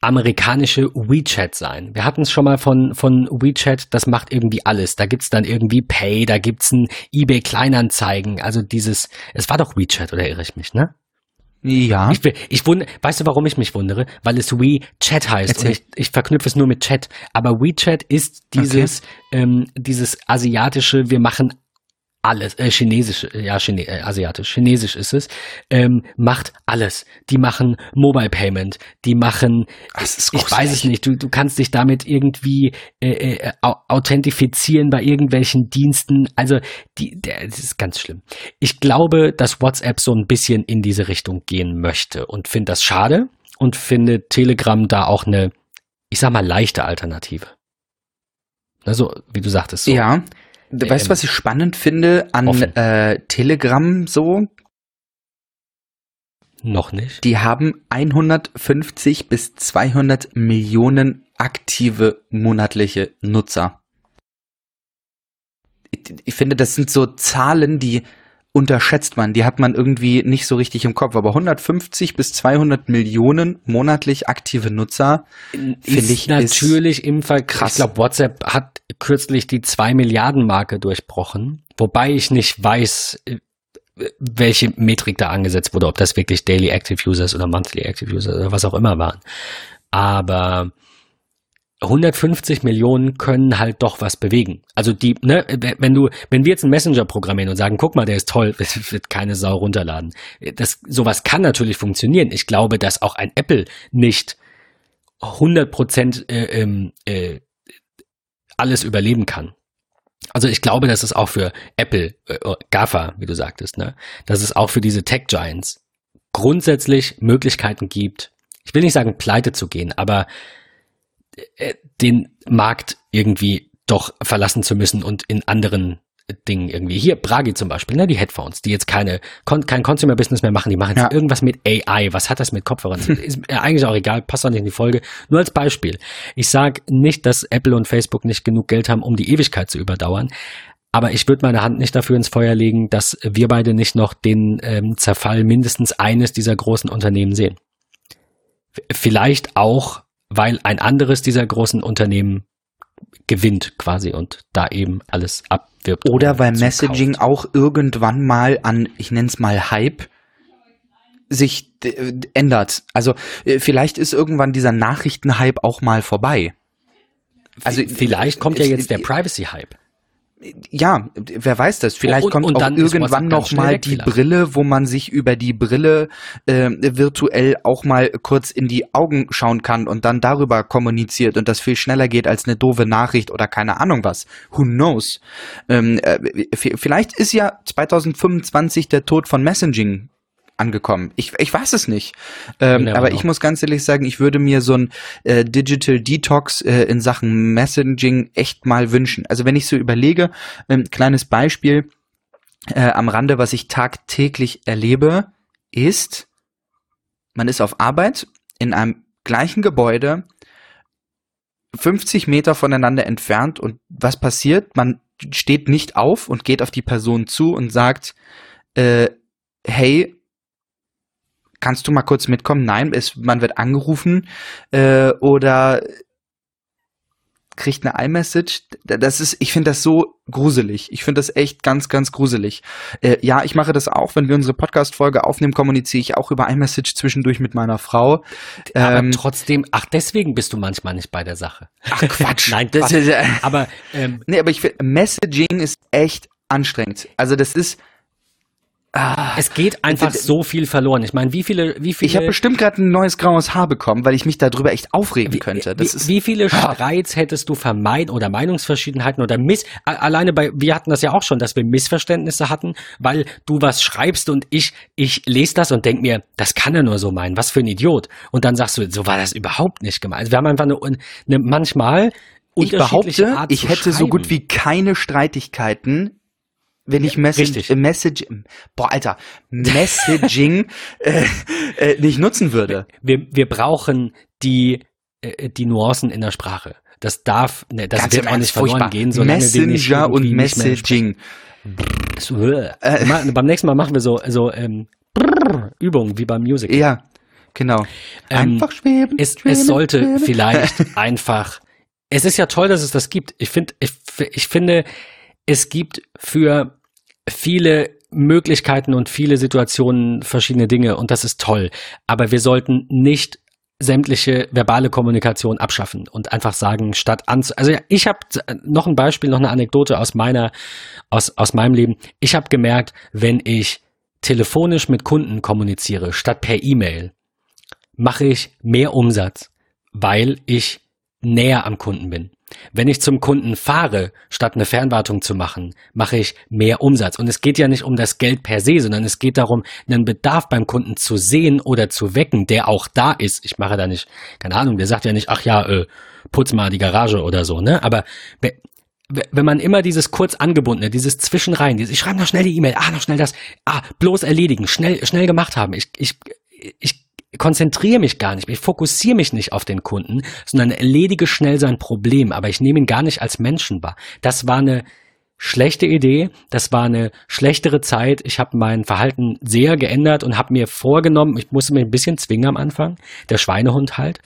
[0.02, 1.96] amerikanische WeChat sein.
[1.96, 4.96] Wir hatten es schon mal von, von WeChat, das macht irgendwie alles.
[4.96, 9.76] Da gibt's dann irgendwie Pay, da gibt's ein eBay Kleinanzeigen, also dieses, es war doch
[9.76, 10.94] WeChat, oder irre ich mich, ne?
[11.68, 12.12] Ja.
[12.12, 14.06] Ich, ich wundere, weißt du, warum ich mich wundere?
[14.24, 15.68] Weil es WeChat heißt Erzähl.
[15.68, 17.10] und ich, ich verknüpfe es nur mit Chat.
[17.34, 19.02] Aber WeChat ist dieses,
[19.32, 19.44] okay.
[19.44, 21.54] ähm, dieses asiatische, wir machen
[22.24, 25.28] alles, äh, chinesisch, äh, ja, Chine äh, asiatisch, chinesisch ist es,
[25.70, 27.06] ähm, macht alles.
[27.30, 29.66] Die machen Mobile Payment, die machen,
[29.98, 35.02] ich weiß es nicht, du, du kannst dich damit irgendwie äh, äh, au- authentifizieren bei
[35.04, 36.28] irgendwelchen Diensten.
[36.36, 36.60] Also,
[36.98, 38.22] die, der, das ist ganz schlimm.
[38.60, 42.84] Ich glaube, dass WhatsApp so ein bisschen in diese Richtung gehen möchte und finde das
[42.84, 45.52] schade und finde Telegram da auch eine,
[46.10, 47.48] ich sag mal, leichte Alternative.
[48.84, 49.92] Also, wie du sagtest, so.
[49.92, 50.24] Ja.
[50.70, 54.48] Weißt Ähm, du, was ich spannend finde an äh, Telegram so?
[56.64, 57.24] Noch nicht.
[57.24, 63.82] Die haben 150 bis 200 Millionen aktive monatliche Nutzer.
[65.92, 68.04] Ich, ich finde, das sind so Zahlen, die
[68.52, 69.34] unterschätzt man.
[69.34, 71.16] Die hat man irgendwie nicht so richtig im Kopf.
[71.16, 77.46] Aber 150 bis 200 Millionen monatlich aktive Nutzer, finde ist ich, ist natürlich im Fall
[77.46, 77.74] krass.
[77.74, 83.38] Ich glaube, WhatsApp hat kürzlich die 2 Milliarden Marke durchbrochen, wobei ich nicht weiß, äh,
[84.20, 88.36] welche Metrik da angesetzt wurde, ob das wirklich Daily Active Users oder Monthly Active Users
[88.36, 89.20] oder was auch immer waren.
[89.92, 90.72] Aber
[91.82, 94.64] 150 Millionen können halt doch was bewegen.
[94.74, 95.46] Also die, ne,
[95.78, 98.56] wenn du, wenn wir jetzt einen Messenger programmieren und sagen, guck mal, der ist toll,
[98.58, 100.12] wird keine Sau runterladen.
[100.56, 102.32] Das, sowas kann natürlich funktionieren.
[102.32, 104.38] Ich glaube, dass auch ein Apple nicht
[105.22, 107.42] 100 Prozent äh, ähm, äh,
[108.58, 109.54] alles überleben kann.
[110.34, 112.38] Also ich glaube, dass es auch für Apple, äh,
[112.72, 115.86] GAFA, wie du sagtest, ne, dass es auch für diese Tech Giants
[116.34, 118.32] grundsätzlich Möglichkeiten gibt.
[118.66, 120.28] Ich will nicht sagen, pleite zu gehen, aber
[122.02, 126.00] den Markt irgendwie doch verlassen zu müssen und in anderen
[126.48, 127.00] Dingen irgendwie.
[127.00, 130.70] Hier, Bragi zum Beispiel, ne, die Headphones, die jetzt keine, kon, kein Consumer-Business mehr machen,
[130.70, 131.12] die machen jetzt Ja.
[131.12, 132.10] irgendwas mit AI.
[132.12, 133.00] Was hat das mit Kopfhörern?
[133.24, 135.00] Ist eigentlich auch egal, passt auch nicht in die Folge.
[135.30, 135.98] Nur als Beispiel.
[136.36, 139.78] Ich sage nicht, dass Apple und Facebook nicht genug Geld haben, um die Ewigkeit zu
[139.78, 140.28] überdauern.
[140.92, 144.14] Aber ich würde meine Hand nicht dafür ins Feuer legen, dass wir beide nicht noch
[144.14, 147.56] den ähm, Zerfall mindestens eines dieser großen Unternehmen sehen.
[148.92, 152.46] Vielleicht auch, weil ein anderes dieser großen Unternehmen
[153.28, 156.10] gewinnt quasi und da eben alles abwirbt.
[156.10, 156.52] Oder weil.
[156.54, 160.08] Messaging auch irgendwann mal an, ich nenne es mal Hype,
[161.30, 162.84] sich äh, ändert.
[162.94, 163.16] Also
[163.46, 166.54] äh, vielleicht ist irgendwann dieser Nachrichtenhype auch mal vorbei.
[167.64, 169.76] Also Vielleicht kommt ja jetzt der Privacy-Hype.
[170.70, 171.96] Ja, wer weiß das?
[171.96, 173.98] Vielleicht Und- kommt und auch irgendwann noch mal die.
[173.98, 176.10] Brille, wo man sich über die Brille
[176.46, 181.48] äh, virtuell auch mal kurz in die Augen schauen kann und dann darüber kommuniziert und
[181.48, 184.28] das viel schneller geht als eine doofe Nachricht oder keine Ahnung was.
[184.52, 185.22] Who knows?
[185.70, 186.20] Ähm, äh,
[186.56, 190.10] vielleicht ist ja 2025 der Tod von Messaging
[190.58, 191.12] angekommen.
[191.16, 192.16] Ich, ich weiß es nicht.
[192.60, 194.92] Ähm, never aber ich muss ganz ehrlich sagen, ich würde mir so ein
[195.24, 199.26] äh, Digital Detox äh, in Sachen Messaging echt mal wünschen.
[199.28, 200.32] Also wenn ich so überlege,
[200.68, 201.90] ein kleines Beispiel
[202.74, 205.28] äh, am Rande, was ich tagtäglich erlebe,
[205.72, 206.28] ist,
[207.34, 208.28] man ist auf Arbeit
[208.60, 210.24] in einem gleichen Gebäude,
[211.76, 214.76] 50 Meter voneinander entfernt und was passiert?
[214.76, 215.02] Man
[215.32, 218.16] steht nicht auf und geht auf die Person zu und sagt,
[218.74, 219.10] äh,
[219.66, 220.17] hey,
[221.60, 222.66] kannst du mal kurz mitkommen?
[222.66, 224.28] Nein, es, man wird angerufen
[224.72, 225.82] äh, oder
[227.56, 228.62] kriegt eine iMessage.
[228.84, 230.92] Das ist, ich finde das so gruselig.
[230.92, 232.62] Ich finde das echt ganz, ganz gruselig.
[233.02, 236.48] Äh, ja, ich mache das auch, wenn wir unsere Podcast-Folge aufnehmen, kommuniziere ich auch über
[236.50, 238.24] iMessage zwischendurch mit meiner Frau.
[238.76, 241.68] Aber Ähm, trotzdem, ach, deswegen bist du manchmal nicht bei der Sache.
[241.90, 242.52] ach Quatsch.
[242.52, 242.94] Nein, das Quatsch.
[242.94, 247.10] ist, äh, Aber ähm, nee, aber ich finde, Messaging ist echt anstrengend.
[247.18, 247.80] Also das ist,
[248.98, 251.04] ah, es geht einfach d- so viel verloren.
[251.04, 254.04] Ich meine, wie viele, wie viele, ich habe bestimmt gerade ein neues graues Haar bekommen,
[254.06, 255.76] weil ich mich darüber echt aufregen wie, könnte.
[255.76, 256.74] Das wie, ist, wie viele Ah.
[256.74, 261.22] Streits hättest du vermeiden oder Meinungsverschiedenheiten oder Miss, alleine bei, wir hatten das ja auch
[261.24, 265.86] schon, dass wir Missverständnisse hatten, weil du was schreibst und ich, ich lese das und
[265.86, 268.08] denk mir, das kann er nur so meinen, was für ein Idiot.
[268.32, 270.22] Und dann sagst du, so war das überhaupt nicht gemeint.
[270.22, 272.12] Also wir haben einfach eine, eine manchmal
[272.56, 274.10] ich behaupte, ich hätte so schreiben.
[274.10, 276.20] gut wie keine Streitigkeiten,
[276.88, 278.26] wenn ich Message, äh, Message,
[278.76, 279.18] boah, Alter,
[279.50, 280.68] Messaging
[281.00, 281.26] äh,
[281.78, 282.88] äh, nicht nutzen würde.
[283.02, 284.80] wir, wir brauchen die,
[285.22, 286.76] äh, die Nuancen in der Sprache.
[287.00, 288.90] Das darf, ne, das Ganz wird auch nicht verloren furchtbar.
[288.90, 291.16] gehen, solange Messenger und Messaging.
[291.62, 294.88] Äh, Ma- beim nächsten Mal machen wir so, so ähm,
[295.80, 296.74] Übungen wie beim Music.
[296.74, 297.04] Ja,
[297.54, 297.86] genau.
[298.30, 299.18] Ähm, Einfach schweben.
[299.20, 300.20] Es, schweben, es sollte schweben.
[300.20, 301.60] vielleicht einfach.
[302.10, 303.36] Es ist ja toll, dass es das gibt.
[303.38, 303.92] Ich finde, ich,
[304.32, 304.86] ich finde,
[305.46, 306.77] es gibt für
[307.30, 311.70] viele Möglichkeiten und viele Situationen verschiedene Dinge und das ist toll.
[312.08, 313.40] Aber wir sollten nicht
[313.80, 318.20] sämtliche verbale Kommunikation abschaffen und einfach sagen, statt an, also ich habe
[318.64, 320.52] noch ein Beispiel, noch eine Anekdote aus meiner,
[321.10, 321.96] aus, aus meinem Leben.
[322.20, 323.82] Ich habe gemerkt, wenn ich
[324.22, 327.12] telefonisch mit Kunden kommuniziere, statt per E-Mail,
[327.96, 329.52] mache ich mehr Umsatz,
[329.92, 330.82] weil ich
[331.22, 332.32] näher am Kunden bin.
[332.72, 337.20] Wenn ich zum Kunden fahre, statt eine Fernwartung zu machen, mache ich mehr Umsatz.
[337.20, 340.06] Und es geht ja nicht um das Geld per se, sondern es geht darum, einen
[340.06, 343.44] Bedarf beim Kunden zu sehen oder zu wecken, der auch da ist.
[343.44, 344.08] Ich mache da nicht,
[344.40, 345.88] keine Ahnung, der sagt ja nicht, ach ja, äh,
[346.32, 347.84] putz mal die Garage oder so, ne?
[347.84, 348.04] Aber
[349.10, 352.76] wenn man immer dieses kurz angebundene, dieses Zwischenrein, dieses, ich schreibe noch schnell die E-Mail,
[352.76, 353.34] ah, noch schnell das,
[353.66, 355.74] ah, bloß erledigen, schnell, schnell gemacht haben.
[355.74, 356.20] Ich, ich,
[356.80, 357.07] ich
[357.38, 361.78] konzentriere mich gar nicht, ich fokussiere mich nicht auf den Kunden, sondern erledige schnell sein
[361.78, 363.96] Problem, aber ich nehme ihn gar nicht als Menschen wahr.
[364.22, 364.84] Das war eine
[365.38, 368.22] schlechte Idee, das war eine schlechtere Zeit.
[368.24, 372.18] Ich habe mein Verhalten sehr geändert und habe mir vorgenommen, ich musste mich ein bisschen
[372.18, 372.98] zwingen am Anfang,
[373.30, 374.20] der Schweinehund halt,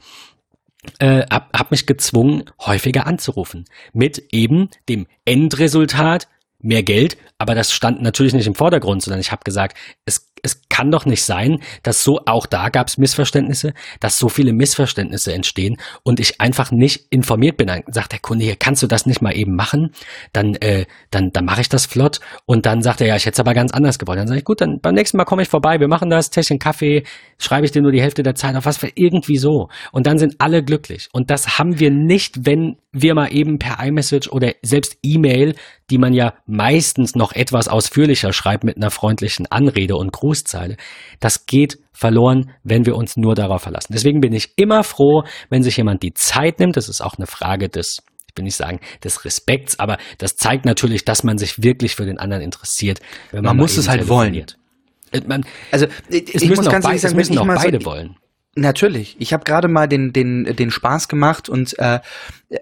[1.00, 3.66] äh, hab, hab mich gezwungen, häufiger anzurufen.
[3.94, 6.28] Mit eben dem Endresultat,
[6.60, 10.68] mehr Geld, aber das stand natürlich nicht im Vordergrund, sondern ich habe gesagt, es es
[10.70, 15.34] kann doch nicht sein, dass so, auch da gab es Missverständnisse, dass so viele Missverständnisse
[15.34, 17.68] entstehen und ich einfach nicht informiert bin.
[17.68, 19.92] Dann sagt der Kunde hier, kannst du das nicht mal eben machen?
[20.34, 22.20] Dann, äh, dann, dann mache ich das flott.
[22.46, 24.20] Und dann sagt er, ja, ich hätte es aber ganz anders gewollt.
[24.20, 26.60] Dann sage ich, gut, dann beim nächsten Mal komme ich vorbei, wir machen das, Täschchen
[26.60, 27.04] Kaffee,
[27.38, 29.68] schreibe ich dir nur die Hälfte der Zeit auf, was für irgendwie so.
[29.92, 31.10] Und dann sind alle glücklich.
[31.12, 35.56] Und das haben wir nicht, wenn wir mal eben per iMessage oder selbst E-Mail,
[35.90, 40.78] die man ja meistens noch etwas ausführlicher schreibt mit einer freundlichen Anrede und Gruß, Grußzeile.
[41.20, 43.94] Das geht verloren, wenn wir uns nur darauf verlassen.
[43.94, 46.78] Deswegen bin ich immer froh, wenn sich jemand die Zeit nimmt.
[46.78, 50.64] Das ist auch eine Frage des ich will nicht sagen des Respekts, aber das zeigt
[50.64, 53.02] natürlich, dass man sich wirklich für den anderen interessiert.
[53.34, 54.46] man, man muss es halt wollen.
[55.12, 58.16] Äh, man, also es müssen auch, beid, sagen, es müssen auch beide so, wollen.
[58.56, 59.16] Natürlich.
[59.20, 62.00] Ich habe gerade mal den, den, den Spaß gemacht und äh,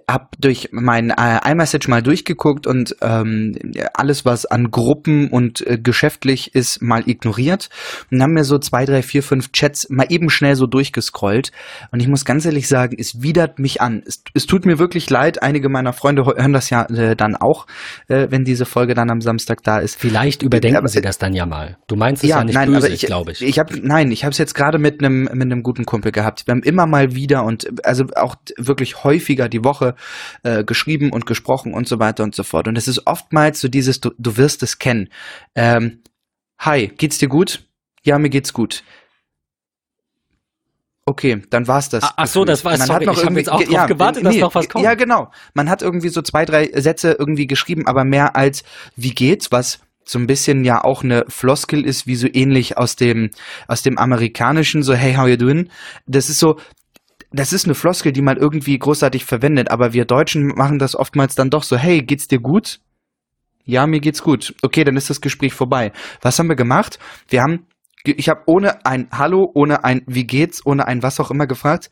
[0.08, 3.58] habe durch mein äh, iMessage mal durchgeguckt und ähm,
[3.94, 7.70] alles, was an Gruppen und äh, geschäftlich ist, mal ignoriert
[8.12, 11.52] und haben mir so zwei, drei, vier, fünf Chats mal eben schnell so durchgescrollt.
[11.92, 14.04] Und ich muss ganz ehrlich sagen, es widert mich an.
[14.06, 15.42] Es, es tut mir wirklich leid.
[15.42, 17.66] Einige meiner Freunde hören das ja äh, dann auch,
[18.08, 20.00] äh, wenn diese Folge dann am Samstag da ist.
[20.00, 21.78] Vielleicht überdenken aber, sie das dann ja mal.
[21.88, 23.42] Du meinst es ja, ja nicht nein, böse, ich, glaube ich.
[23.42, 26.48] ich hab, nein, ich habe es jetzt gerade mit einem mit einem guten Kumpel gehabt.
[26.48, 29.96] Wir haben immer mal wieder und also auch wirklich häufiger die Woche
[30.44, 32.68] äh, geschrieben und gesprochen und so weiter und so fort.
[32.68, 35.10] Und es ist oftmals so dieses, du, du wirst es kennen.
[35.56, 36.02] Ähm,
[36.60, 37.64] Hi, geht's dir gut?
[38.04, 38.84] Ja, mir geht's gut.
[41.06, 42.04] Okay, dann war's das.
[42.04, 43.86] Ach, ach so, das war Man sorry, hat noch ich irgendwie jetzt auch drauf ja,
[43.88, 44.84] gewartet, nee, dass noch was kommt.
[44.84, 45.32] Ja, genau.
[45.54, 48.64] Man hat irgendwie so zwei, drei Sätze irgendwie geschrieben, aber mehr als
[48.96, 49.80] wie geht's, was
[50.10, 53.30] so ein bisschen ja auch eine Floskel ist, wie so ähnlich aus dem,
[53.68, 55.70] aus dem amerikanischen, so hey, how you doing?
[56.08, 56.58] Das ist so,
[57.32, 61.36] das ist eine Floskel, die man irgendwie großartig verwendet, aber wir Deutschen machen das oftmals
[61.36, 62.80] dann doch so, hey, geht's dir gut?
[63.66, 64.56] Ja, mir geht's gut.
[64.64, 65.92] Okay, dann ist das Gespräch vorbei.
[66.22, 66.98] Was haben wir gemacht?
[67.28, 67.68] Wir haben,
[68.04, 71.92] ich habe ohne ein Hallo, ohne ein Wie geht's, ohne ein was auch immer gefragt,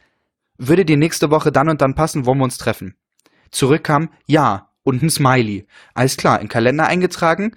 [0.58, 2.96] würde die nächste Woche dann und dann passen, wollen wir uns treffen?
[3.52, 5.68] Zurückkam, ja, und ein Smiley.
[5.94, 7.52] Alles klar, in Kalender eingetragen,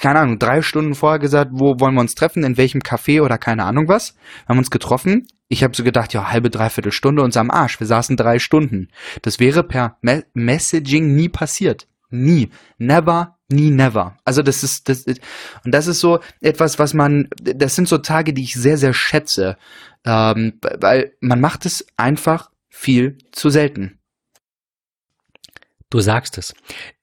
[0.00, 3.36] keine Ahnung, drei Stunden vorher gesagt, wo wollen wir uns treffen, in welchem Café oder
[3.36, 4.14] keine Ahnung was.
[4.46, 5.26] Wir haben uns getroffen.
[5.48, 7.78] Ich habe so gedacht, ja, halbe, dreiviertel Stunde uns am Arsch.
[7.78, 8.88] Wir saßen drei Stunden.
[9.20, 11.86] Das wäre per Me Messaging nie passiert.
[12.08, 12.50] Nie.
[12.78, 14.16] Never, nie, never.
[14.24, 18.32] Also das ist, das, und das ist so etwas, was man, das sind so Tage,
[18.32, 19.58] die ich sehr, sehr schätze.
[20.06, 23.98] Ähm, weil man macht es einfach viel zu selten.
[25.92, 26.54] Du sagst es.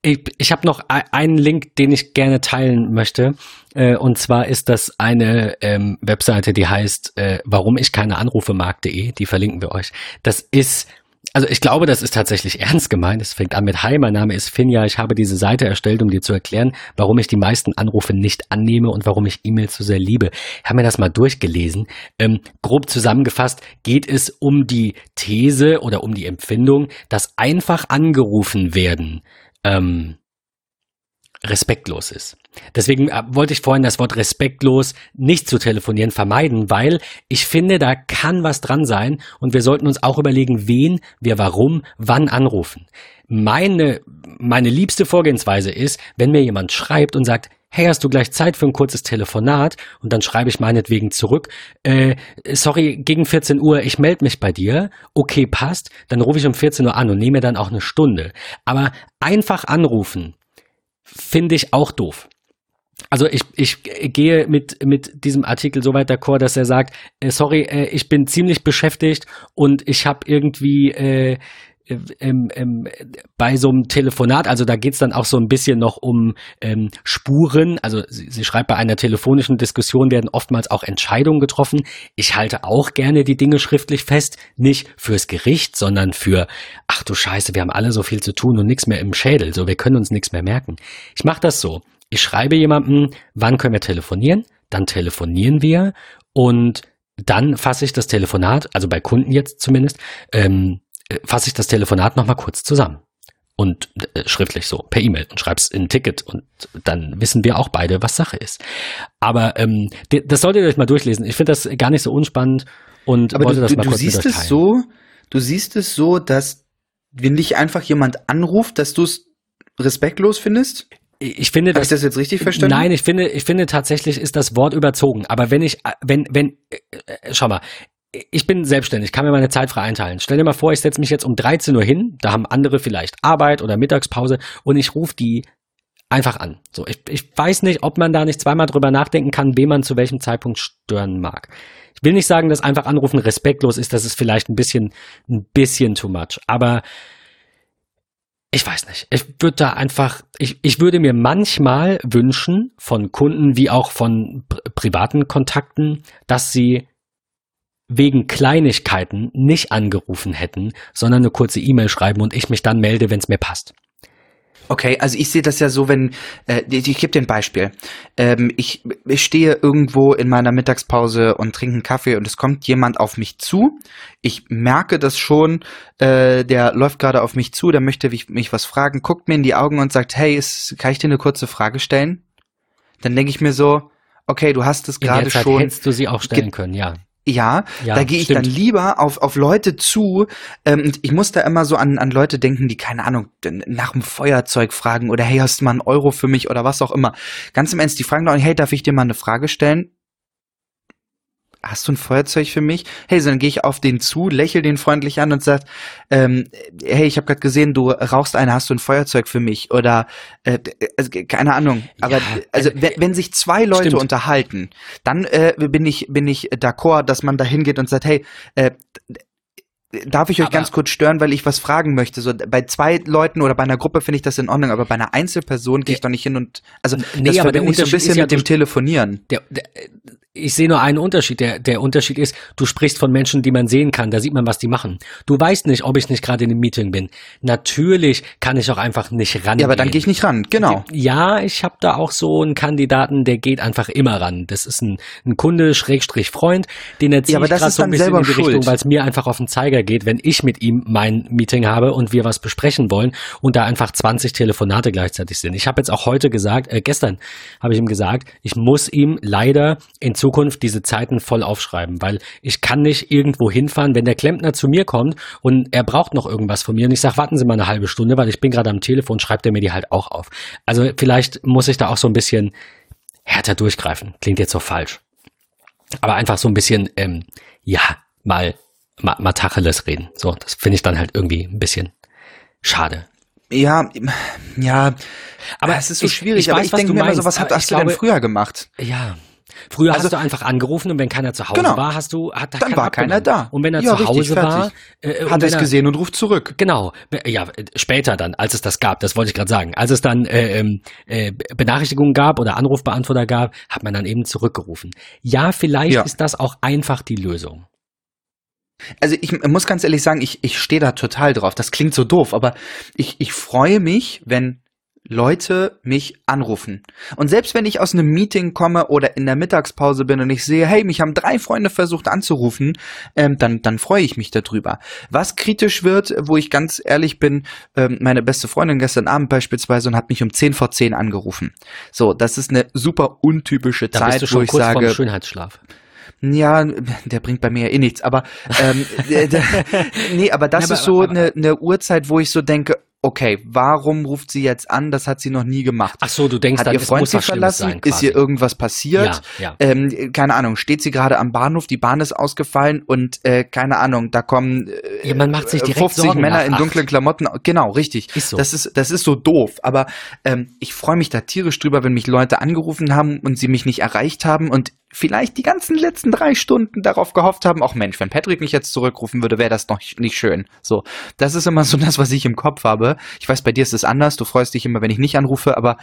[0.02, 3.36] Ich, ich habe noch einen Link, den ich gerne teilen möchte.
[3.76, 8.56] Äh, und zwar ist das eine ähm, Webseite, die heißt äh, warum ich keine Anrufe
[8.56, 9.12] mag.de.
[9.12, 9.92] Die verlinken wir euch.
[10.24, 10.88] Das ist
[11.34, 13.22] also ich glaube, das ist tatsächlich ernst gemeint.
[13.22, 14.86] Es fängt an mit Hi, mein Name ist Finja.
[14.86, 18.52] Ich habe diese Seite erstellt, um dir zu erklären, warum ich die meisten Anrufe nicht
[18.52, 20.32] annehme und warum ich E-Mails so sehr liebe.
[20.34, 21.88] Ich habe mir das mal durchgelesen.
[22.18, 28.74] Ähm, grob zusammengefasst geht es um die These oder um die Empfindung, dass einfach angerufen
[28.74, 29.22] werden
[29.64, 30.18] ähm,
[31.46, 32.38] respektlos ist.
[32.76, 37.80] Deswegen äh, wollte ich vorhin das Wort respektlos nicht zu telefonieren vermeiden, weil ich finde,
[37.80, 42.28] da kann was dran sein und wir sollten uns auch überlegen, wen wir warum, wann
[42.28, 42.88] anrufen.
[43.28, 44.02] Meine,
[44.40, 48.58] meine liebste Vorgehensweise ist, wenn mir jemand schreibt und sagt, hey, hast du gleich Zeit
[48.58, 49.76] für ein kurzes Telefonat?
[50.02, 51.50] Und dann schreibe ich meinetwegen zurück,
[51.84, 52.16] äh,
[52.52, 54.90] sorry, gegen 14 Uhr, ich melde mich bei dir.
[55.14, 55.92] Okay, passt.
[56.08, 58.32] Dann rufe ich um 14 Uhr an und nehme dann auch eine Stunde.
[58.66, 60.34] Aber einfach anrufen,
[61.04, 62.28] finde ich auch doof.
[63.10, 67.32] Also ich, ich gehe mit, mit diesem Artikel so weit d'accord, dass er sagt, äh,
[67.32, 69.26] sorry, äh, ich bin ziemlich beschäftigt
[69.56, 71.38] und ich habe irgendwie äh,
[72.20, 72.88] ähm, ähm,
[73.38, 76.90] bei so einem Telefonat, also da geht's dann auch so ein bisschen noch um ähm,
[77.04, 77.80] Spuren.
[77.82, 81.82] Also sie, sie schreibt, bei einer telefonischen Diskussion werden oftmals auch Entscheidungen getroffen.
[82.16, 86.48] Ich halte auch gerne die Dinge schriftlich fest, nicht fürs Gericht, sondern für,
[86.88, 89.54] ach du Scheiße, wir haben alle so viel zu tun und nichts mehr im Schädel,
[89.54, 90.76] so wir können uns nichts mehr merken.
[91.16, 91.82] Ich mache das so.
[92.10, 94.46] Ich schreibe jemandem, wann können wir telefonieren?
[94.70, 95.94] Dann telefonieren wir
[96.34, 96.82] und
[97.26, 99.98] dann fasse ich das Telefonat, also bei Kunden jetzt zumindest,
[100.32, 103.00] ähm, äh, fasse ich das Telefonat nochmal kurz zusammen.
[103.56, 106.44] Und äh, schriftlich so, per E-Mail und schreib's in ein Ticket und
[106.86, 108.64] dann wissen wir auch beide, was Sache ist.
[109.20, 111.26] Aber ähm, das solltet ihr euch mal durchlesen.
[111.26, 112.66] Ich finde das gar nicht so unspannend
[113.06, 114.84] und Aber wollte du, das du, mal du kurz siehst mit euch es so,
[115.30, 116.66] du siehst es so, dass
[117.12, 119.26] wenn dich einfach jemand anruft, dass du es
[119.80, 120.88] respektlos findest?
[121.22, 122.74] Ich finde, Habe ich das jetzt richtig verstanden?
[122.74, 125.26] Nein, ich finde, ich finde tatsächlich ist das Wort überzogen.
[125.26, 127.62] Aber wenn ich, wenn, wenn, äh, äh, schau mal,
[128.32, 130.20] ich bin selbstständig, kann mir meine Zeit frei einteilen.
[130.20, 132.80] Stell dir mal vor, ich setze mich jetzt um 13 Uhr hin, da haben andere
[132.80, 135.44] vielleicht Arbeit oder Mittagspause und ich rufe die
[136.10, 136.60] einfach an.
[136.72, 139.84] So, ich, ich weiß nicht, ob man da nicht zweimal drüber nachdenken kann, wen man
[139.84, 141.50] zu welchem Zeitpunkt stören mag.
[141.94, 144.94] Ich will nicht sagen, dass einfach anrufen respektlos ist, das ist vielleicht ein bisschen,
[145.30, 146.40] ein bisschen too much.
[146.48, 146.82] Aber
[148.52, 149.08] ich weiß nicht.
[149.12, 154.44] Ich würde da einfach, ich, ich würde mir manchmal wünschen von Kunden wie auch von
[154.50, 156.88] pri privaten Kontakten, dass sie
[157.88, 163.10] wegen Kleinigkeiten nicht angerufen hätten, sondern eine kurze E-Mail schreiben und ich mich dann melde,
[163.10, 163.74] wenn es mir passt.
[164.68, 166.12] Okay, also ich sehe das ja so, wenn,
[166.46, 167.72] äh, ich, ich gebe dir ein Beispiel.
[168.18, 172.68] Ähm, ich, ich stehe irgendwo in meiner Mittagspause und trinke einen Kaffee und es kommt
[172.68, 173.80] jemand auf mich zu.
[174.22, 175.62] Ich merke das schon,
[175.98, 179.36] äh, der läuft gerade auf mich zu, der möchte mich, mich was fragen, guckt mir
[179.36, 182.24] in die Augen und sagt, hey, ist, kann ich dir eine kurze Frage stellen?
[183.02, 183.90] Dann denke ich mir so,
[184.28, 185.60] okay, du hast es gerade schon.
[185.60, 186.94] hättest du sie auch stellen können, ja.
[187.30, 188.46] Ja, Ja, da gehe ich stimmt.
[188.46, 190.28] dann lieber auf, auf Leute zu.
[190.66, 193.92] Ähm, und ich muss da immer so an, an Leute denken, die, keine Ahnung, nach
[193.94, 196.92] dem Feuerzeug fragen oder hey, hast du mal einen Euro für mich oder was auch
[196.92, 197.14] immer.
[197.54, 199.92] Ganz im Ernst, die fragen doch, hey, darf ich dir mal eine Frage stellen?
[201.62, 202.86] Hast du ein Feuerzeug für mich?
[203.10, 205.62] Hey, so dann gehe ich auf den zu, lächel den freundlich an und sag,
[206.10, 206.46] ähm,
[206.82, 209.70] hey, ich habe gerade gesehen, du rauchst eine, hast du ein Feuerzeug für mich?
[209.72, 210.08] Oder
[210.44, 210.60] äh,
[210.98, 211.84] also, keine Ahnung.
[212.00, 214.02] Aber Ja, also äh, wenn, wenn sich zwei Leute stimmt.
[214.02, 214.70] unterhalten,
[215.04, 218.72] dann äh, bin ich bin ich d'accord, dass man da hingeht und sagt, hey, äh,
[220.06, 222.22] darf ich euch Aber- ganz kurz stören, weil ich was fragen möchte.
[222.22, 224.96] So bei zwei Leuten oder bei einer Gruppe finde ich das in Ordnung, aber bei
[224.96, 227.92] einer Einzelperson gehe ich doch nicht hin und also Nee, das verbinde ich so ein
[227.92, 229.26] bisschen mit dem Telefonieren.
[229.30, 229.64] Der, der,
[230.34, 231.40] ich sehe nur einen Unterschied.
[231.40, 234.12] Der, der Unterschied ist, du sprichst von Menschen, die man sehen kann.
[234.12, 235.00] Da sieht man, was die machen.
[235.26, 237.10] Du weißt nicht, ob ich nicht gerade in einem Meeting bin.
[237.42, 239.60] Natürlich kann ich auch einfach nicht rangehen.
[239.60, 240.46] Ja, aber dann gehe ich nicht ran.
[240.50, 240.86] Genau.
[240.92, 244.46] Ja, ich habe da auch so einen Kandidaten, der geht einfach immer ran.
[244.46, 246.68] Das ist ein, ein Kunde, Schrägstrich Freund,
[247.02, 248.48] den erziehe Ja, aber ich das gerade ist so ein bisschen selber in die schuld.
[248.48, 251.66] Richtung, weil es mir einfach auf den Zeiger geht, wenn ich mit ihm mein Meeting
[251.66, 255.56] habe und wir was besprechen wollen und da einfach 20 Telefonate gleichzeitig sind.
[255.56, 257.18] Ich habe jetzt auch heute gesagt, äh, gestern
[257.60, 262.20] habe ich ihm gesagt, ich muss ihm leider in Zukunft diese Zeiten voll aufschreiben, weil
[262.42, 266.26] ich kann nicht irgendwo hinfahren, wenn der Klempner zu mir kommt und er braucht noch
[266.28, 268.52] irgendwas von mir und ich sage, warten Sie mal eine halbe Stunde, weil ich bin
[268.52, 270.30] gerade am Telefon, schreibt er mir die halt auch auf.
[270.66, 272.52] Also vielleicht muss ich da auch so ein bisschen
[273.24, 274.14] härter durchgreifen.
[274.22, 275.00] Klingt jetzt so falsch.
[276.02, 277.24] Aber einfach so ein bisschen, ähm,
[277.64, 277.82] ja,
[278.24, 278.56] mal,
[279.02, 280.10] mal, mal Tacheles reden.
[280.16, 281.92] So, das finde ich dann halt irgendwie ein bisschen
[282.62, 283.08] schade.
[283.52, 283.90] Ja,
[284.58, 284.94] ja.
[285.60, 286.42] Aber es ist so ich- schwierig.
[286.42, 287.76] ich aber weiß, ich was denke mir immer so, meinst, was aber hast ich du
[287.76, 288.70] denn glaube- früher gemacht?
[288.78, 289.18] Ja.
[289.70, 291.78] Früher Also- hast du einfach angerufen und wenn keiner zu Hause Genau.
[291.78, 293.48] war, hast du, hat Dann war keiner da.
[293.52, 294.78] Und wenn er Ja, zu richtig, Hause war, fertig.
[295.02, 296.56] äh, und Hat wenn es er- gesehen und ruft zurück.
[296.58, 299.74] Genau, Be- ja, äh, später dann, als es das gab, das wollte ich gerade sagen.
[299.76, 304.26] Als es dann äh, ähm, äh, Benachrichtigungen gab oder Anrufbeantworter gab, hat man dann eben
[304.26, 304.92] zurückgerufen.
[305.22, 306.02] Ja, vielleicht Ja.
[306.04, 307.66] ist das auch einfach die Lösung.
[309.02, 311.54] Also ich muss ganz ehrlich sagen, ich, ich stehe da total drauf.
[311.54, 312.54] Das klingt so doof, aber
[312.96, 314.62] ich, ich freue mich, wenn
[315.12, 316.84] Leute mich anrufen.
[317.16, 320.46] Und selbst wenn ich aus einem Meeting komme oder in der Mittagspause bin und ich
[320.46, 322.78] sehe, hey, mich haben drei Freunde versucht anzurufen,
[323.16, 324.78] ähm, dann, dann freue ich mich darüber.
[325.10, 327.44] Was kritisch wird, wo ich ganz ehrlich bin,
[327.76, 331.54] ähm, meine beste Freundin gestern Abend beispielsweise und hat mich um 10 vor 10 angerufen.
[331.92, 335.60] So, das ist eine super untypische Da Zeit, wo ich sage, Schönheitsschlaf.
[336.22, 336.64] ja,
[337.06, 338.24] der bringt bei mir ja eh nichts, aber
[338.62, 339.28] ähm, äh,
[340.16, 343.40] nee, aber das Ja, aber- ist so eine, eine Uhrzeit, wo ich so denke, okay,
[343.46, 344.92] warum ruft sie jetzt an?
[344.92, 345.96] Das hat sie noch nie gemacht.
[346.02, 347.70] Ach so, du denkst, Hat dann ihr Freund sie verlassen?
[347.70, 349.22] sein, ist ihr irgendwas passiert?
[349.38, 349.56] Ja, ja.
[349.60, 353.78] Ähm, keine Ahnung, steht sie gerade am Bahnhof, die Bahn ist ausgefallen und äh, keine
[353.78, 357.28] Ahnung, da kommen äh, Ja, man macht sich direkt 50 Sorgen Männer in dunklen Klamotten.
[357.44, 358.16] Genau, richtig.
[358.16, 358.38] Ist so.
[358.38, 359.86] Das ist das ist so doof, aber
[360.26, 363.66] ähm, ich freue mich da tierisch drüber, wenn mich Leute angerufen haben und sie mich
[363.66, 368.00] nicht erreicht haben und vielleicht die ganzen letzten drei Stunden darauf gehofft haben, auch Mensch,
[368.00, 370.46] wenn Patrick mich jetzt zurückrufen würde, wäre das noch nicht schön.
[370.62, 370.84] So,
[371.18, 372.89] das ist immer so das, was ich im Kopf habe.
[373.20, 374.16] Ich weiß, bei dir ist es anders.
[374.16, 375.78] Du freust dich immer, wenn ich nicht anrufe, aber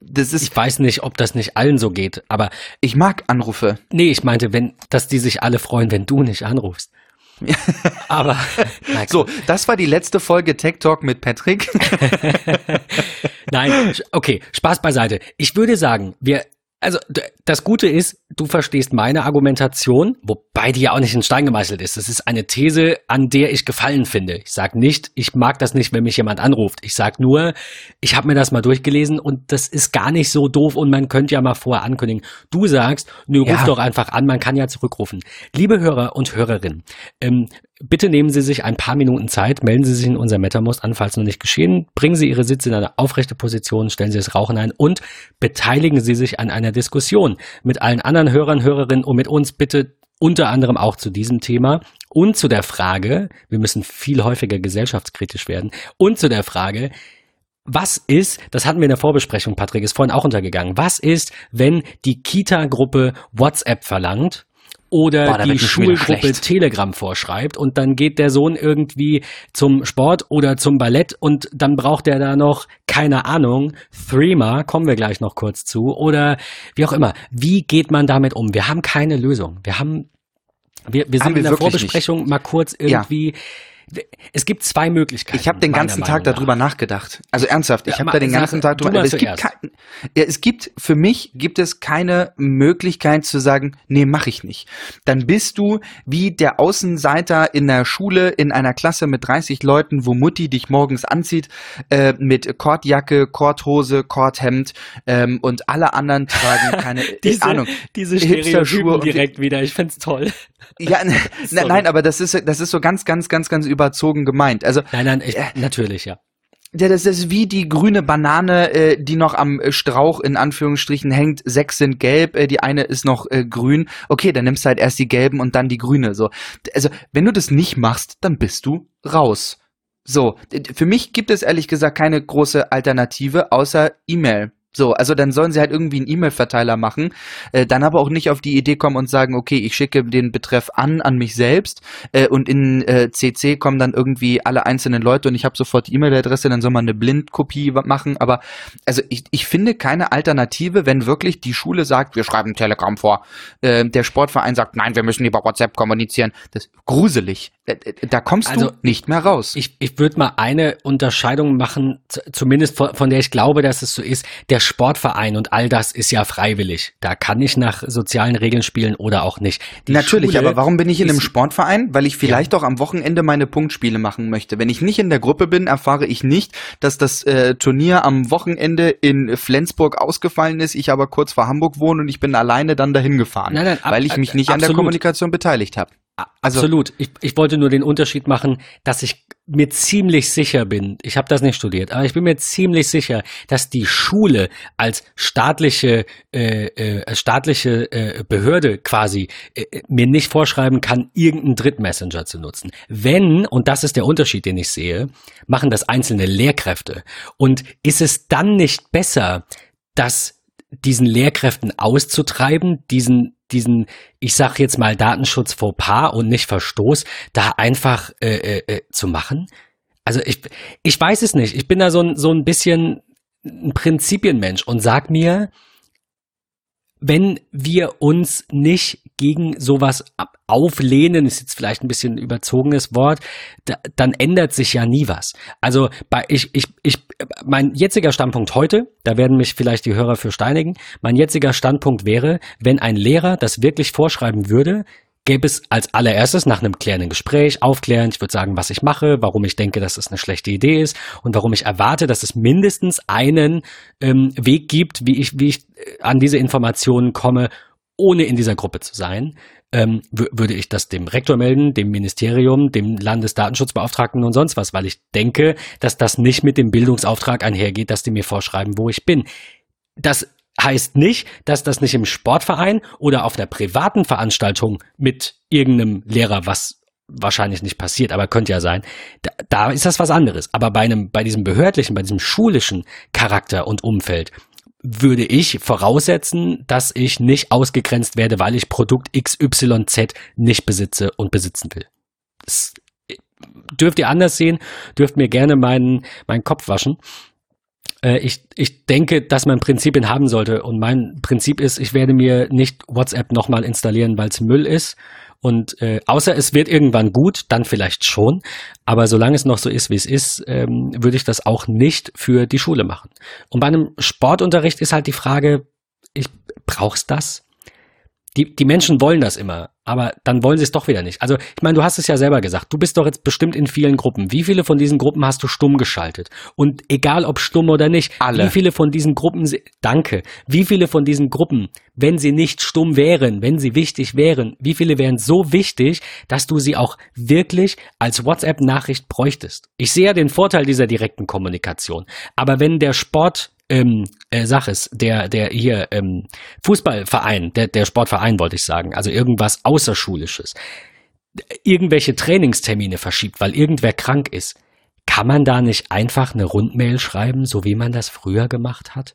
[0.00, 2.50] das ist, Ich weiß nicht, ob das nicht allen so geht, aber
[2.80, 3.78] ich mag Anrufe.
[3.92, 6.90] nee, ich meinte, wenn, dass die sich alle freuen, wenn du nicht anrufst.
[8.08, 8.36] aber
[9.08, 11.70] So, das war die letzte Folge Tech Talk mit Patrick.
[13.50, 15.20] Nein, okay, Spaß beiseite.
[15.36, 16.44] Ich würde sagen, wir,
[16.80, 16.98] also
[17.44, 21.82] das Gute ist, du verstehst meine Argumentation, wobei die ja auch nicht in Stein gemeißelt
[21.82, 21.98] ist.
[21.98, 24.38] Das ist eine These, an der ich Gefallen finde.
[24.38, 26.78] Ich sage nicht, ich mag das nicht, wenn mich jemand anruft.
[26.82, 27.52] Ich sage nur,
[28.00, 31.08] ich habe mir das mal durchgelesen und das ist gar nicht so doof und man
[31.08, 32.24] könnte ja mal vorher ankündigen.
[32.50, 33.66] Du sagst, nö, ruf Ja.
[33.66, 35.20] doch einfach an, man kann ja zurückrufen.
[35.54, 36.82] Liebe Hörer und Hörerinnen,
[37.20, 37.46] ähm,
[37.82, 40.92] Bitte nehmen Sie sich ein paar Minuten Zeit, melden Sie sich in unser MetaMost an,
[40.92, 44.34] falls noch nicht geschehen, bringen Sie Ihre Sitze in eine aufrechte Position, stellen Sie das
[44.34, 45.00] Rauchen ein und
[45.40, 47.38] beteiligen Sie sich an einer Diskussion.
[47.62, 51.80] Mit allen anderen Hörern, Hörerinnen und mit uns bitte unter anderem auch zu diesem Thema
[52.10, 56.90] und zu der Frage, wir müssen viel häufiger gesellschaftskritisch werden, und zu der Frage,
[57.64, 61.32] was ist, das hatten wir in der Vorbesprechung, Patrick, ist vorhin auch untergegangen, was ist,
[61.50, 64.46] wenn die Kita-Gruppe WhatsApp verlangt
[64.90, 66.32] oder Boah, die Schulgruppe.
[66.32, 71.76] Telegram vorschreibt und dann geht der Sohn irgendwie zum Sport oder zum Ballett und dann
[71.76, 73.72] braucht er da noch, keine Ahnung,
[74.08, 76.36] Threema, kommen wir gleich noch kurz zu, oder
[76.74, 77.14] wie auch immer.
[77.30, 78.52] Wie geht man damit um?
[78.52, 79.60] Wir haben keine Lösung.
[79.62, 80.10] Wir haben,
[80.88, 83.06] wir, wir sind wir in der Vorbesprechung mal kurz Ja.
[84.32, 85.38] Es gibt zwei Möglichkeiten.
[85.38, 86.70] Ich habe den ganzen Meinung Tag darüber nach.
[86.70, 87.20] nachgedacht.
[87.30, 88.98] Also ernsthaft, ich Ja, habe da den ganzen Tag drüber.
[88.98, 89.42] mal Es gibt, zuerst.
[89.42, 89.70] kein,
[90.16, 94.68] ja, es gibt für mich gibt es keine Möglichkeit zu sagen, nee, mache ich nicht.
[95.04, 100.06] Dann bist du wie der Außenseiter in der Schule in einer Klasse mit 30 Leuten,
[100.06, 101.48] wo Mutti dich morgens anzieht
[101.90, 104.72] äh, mit Kordjacke, Kordhose, Kordhemd
[105.06, 107.66] ähm, und alle anderen tragen keine Diese, Ahnung.
[107.96, 109.62] diese Stereotypen direkt wieder.
[109.62, 110.32] Ich find's toll.
[110.78, 111.14] Ja, ne,
[111.46, 111.66] Sorry.
[111.68, 114.64] nein, aber das ist das ist so ganz, ganz, ganz, ganz überzogen gemeint.
[114.64, 116.18] Also Nein, nein, ich, natürlich, ja.
[116.72, 121.10] Ja, das ist wie die grüne Banane, äh, die noch am äh, Strauch in Anführungsstrichen
[121.10, 121.42] hängt.
[121.44, 123.88] Sechs sind gelb, äh, die eine ist noch äh, grün.
[124.08, 126.14] Okay, dann nimmst du halt erst die gelben und dann die grüne.
[126.14, 126.30] So,
[126.72, 129.58] also wenn du das nicht machst, dann bist du raus.
[130.04, 130.38] So,
[130.74, 134.52] für mich gibt es ehrlich gesagt keine große Alternative außer E-Mail.
[134.72, 137.12] So, also dann sollen sie halt irgendwie einen E-Mail-Verteiler machen,
[137.52, 140.30] äh, dann aber auch nicht auf die Idee kommen und sagen, okay, ich schicke den
[140.30, 141.80] Betreff an an mich selbst
[142.12, 145.88] äh, und in äh, CC kommen dann irgendwie alle einzelnen Leute und ich habe sofort
[145.88, 148.16] die E-Mail-Adresse, dann soll man eine Blindkopie machen.
[148.18, 148.40] Aber
[148.86, 153.24] also ich, ich finde keine Alternative, wenn wirklich die Schule sagt, wir schreiben Telegram vor,
[153.62, 156.32] äh, der Sportverein sagt, nein, wir müssen über WhatsApp kommunizieren.
[156.52, 157.50] Das ist gruselig.
[157.66, 159.56] Äh, äh, Da kommst Also, du nicht mehr raus.
[159.56, 162.00] Ich, ich würde mal eine Unterscheidung machen,
[162.32, 164.24] zumindest von, von der ich glaube, dass es so ist.
[164.48, 166.92] Der Sportverein und all das ist ja freiwillig.
[167.00, 169.60] Da kann ich nach sozialen Regeln spielen oder auch nicht.
[169.88, 171.88] Die Natürlich, Schule aber warum bin ich in einem Sportverein?
[171.92, 174.58] Weil ich vielleicht auch am Wochenende meine Punktspiele machen möchte.
[174.58, 178.30] Wenn ich nicht in der Gruppe bin, erfahre ich nicht, dass das äh, Turnier am
[178.30, 182.76] Wochenende in Flensburg ausgefallen ist, ich aber kurz vor Hamburg wohne und ich bin alleine
[182.76, 184.76] dann dahin gefahren, Nein, nein, ab- weil ich mich nicht an der absolut.
[184.76, 185.90] Kommunikation beteiligt habe.
[186.42, 186.92] Also- Absolut.
[186.98, 191.28] Ich, ich wollte nur den Unterschied machen, dass ich mir ziemlich sicher bin, ich habe
[191.28, 196.66] das nicht studiert, aber ich bin mir ziemlich sicher, dass die Schule als staatliche, äh,
[196.66, 202.70] äh, staatliche äh, Behörde quasi äh, äh, mir nicht vorschreiben kann, irgendeinen Drittmessenger zu nutzen.
[202.88, 205.08] Wenn, und das ist der Unterschied, den ich sehe,
[205.48, 207.02] machen das einzelne Lehrkräfte.
[207.36, 209.46] Und ist es dann nicht besser,
[209.96, 210.40] dass
[210.70, 213.86] diesen Lehrkräften auszutreiben, diesen, diesen,
[214.18, 218.80] ich sag jetzt mal Datenschutz vor Paar und nicht Verstoß, da einfach äh, äh, äh,
[218.90, 219.46] zu machen?
[220.04, 220.40] Also ich,
[220.82, 221.54] ich weiß es nicht.
[221.54, 223.02] Ich bin da so ein, so ein bisschen
[223.44, 225.50] ein Prinzipienmensch und sag mir,
[227.00, 230.02] wenn wir uns nicht gegen sowas
[230.46, 233.20] auflehnen, ist jetzt vielleicht ein bisschen überzogenes Wort,
[233.66, 235.34] da, dann ändert sich ja nie was.
[235.60, 236.96] Also bei ich ich ich
[237.44, 240.74] mein jetziger Standpunkt heute, da werden mich vielleicht die Hörer für steinigen.
[241.02, 244.84] Mein jetziger Standpunkt wäre, wenn ein Lehrer das wirklich vorschreiben würde,
[245.26, 248.08] gäbe es als allererstes nach einem klärenden Gespräch aufklären.
[248.10, 250.96] Ich würde sagen, was ich mache, warum ich denke, dass es eine schlechte Idee ist
[251.22, 253.60] und warum ich erwarte, dass es mindestens einen
[254.00, 257.50] ähm, Weg gibt, wie ich, wie ich äh, an diese Informationen komme,
[258.00, 259.36] ohne in dieser Gruppe zu sein,
[259.72, 264.86] ähm, würde ich das dem Rektor melden, dem Ministerium, dem Landesdatenschutzbeauftragten und sonst was, weil
[264.86, 269.04] ich denke, dass das nicht mit dem Bildungsauftrag einhergeht, dass die mir vorschreiben, wo ich
[269.04, 269.24] bin.
[269.94, 270.28] Das
[270.60, 276.46] heißt nicht, dass das nicht im Sportverein oder auf der privaten Veranstaltung mit irgendeinem Lehrer
[276.46, 276.80] was
[277.12, 278.82] wahrscheinlich nicht passiert, aber könnte ja sein.
[279.22, 280.48] Da, da ist das was anderes.
[280.52, 284.30] Aber bei einem, bei diesem behördlichen, bei diesem schulischen Charakter und Umfeld
[284.82, 291.30] würde ich voraussetzen, dass ich nicht ausgegrenzt werde, weil ich Produkt XYZ nicht besitze und
[291.30, 291.86] besitzen will.
[292.44, 292.72] Das
[293.72, 294.58] dürft ihr anders sehen,
[294.98, 296.98] dürft mir gerne meinen, meinen Kopf waschen.
[298.02, 300.62] Äh, ich, ich denke, dass man Prinzipien haben sollte.
[300.62, 304.96] Und mein Prinzip ist, ich werde mir nicht WhatsApp nochmal installieren, weil es Müll ist.
[305.42, 308.42] Und äh, außer es wird irgendwann gut, dann vielleicht schon.
[308.84, 312.12] Aber solange es noch so ist, wie es ist, ähm, würde ich das auch nicht
[312.14, 313.10] für die Schule machen.
[313.48, 315.66] Und bei einem Sportunterricht ist halt die Frage,
[316.12, 316.26] ich
[316.66, 317.46] brauchst das?
[318.36, 321.20] Die, die Menschen wollen das immer, aber dann wollen sie es doch wieder nicht.
[321.20, 323.66] Also, ich meine, du hast es ja selber gesagt, du bist doch jetzt bestimmt in
[323.66, 324.30] vielen Gruppen.
[324.30, 326.30] Wie viele von diesen Gruppen hast du stumm geschaltet?
[326.54, 328.44] Und egal ob stumm oder nicht, Alle.
[328.44, 332.96] wie viele von diesen Gruppen, danke, wie viele von diesen Gruppen, wenn sie nicht stumm
[332.96, 337.76] wären, wenn sie wichtig wären, wie viele wären so wichtig, dass du sie auch wirklich
[337.98, 339.70] als WhatsApp-Nachricht bräuchtest?
[339.76, 342.06] Ich sehe ja den Vorteil dieser direkten Kommunikation.
[342.36, 346.24] Aber wenn der Sport ähm, äh, Saches, der, der hier ähm,
[346.64, 350.54] Fußballverein, der, der Sportverein wollte ich sagen, also irgendwas Außerschulisches,
[351.64, 354.58] irgendwelche Trainingstermine verschiebt, weil irgendwer krank ist,
[355.06, 359.14] kann man da nicht einfach eine Rundmail schreiben, so wie man das früher gemacht hat?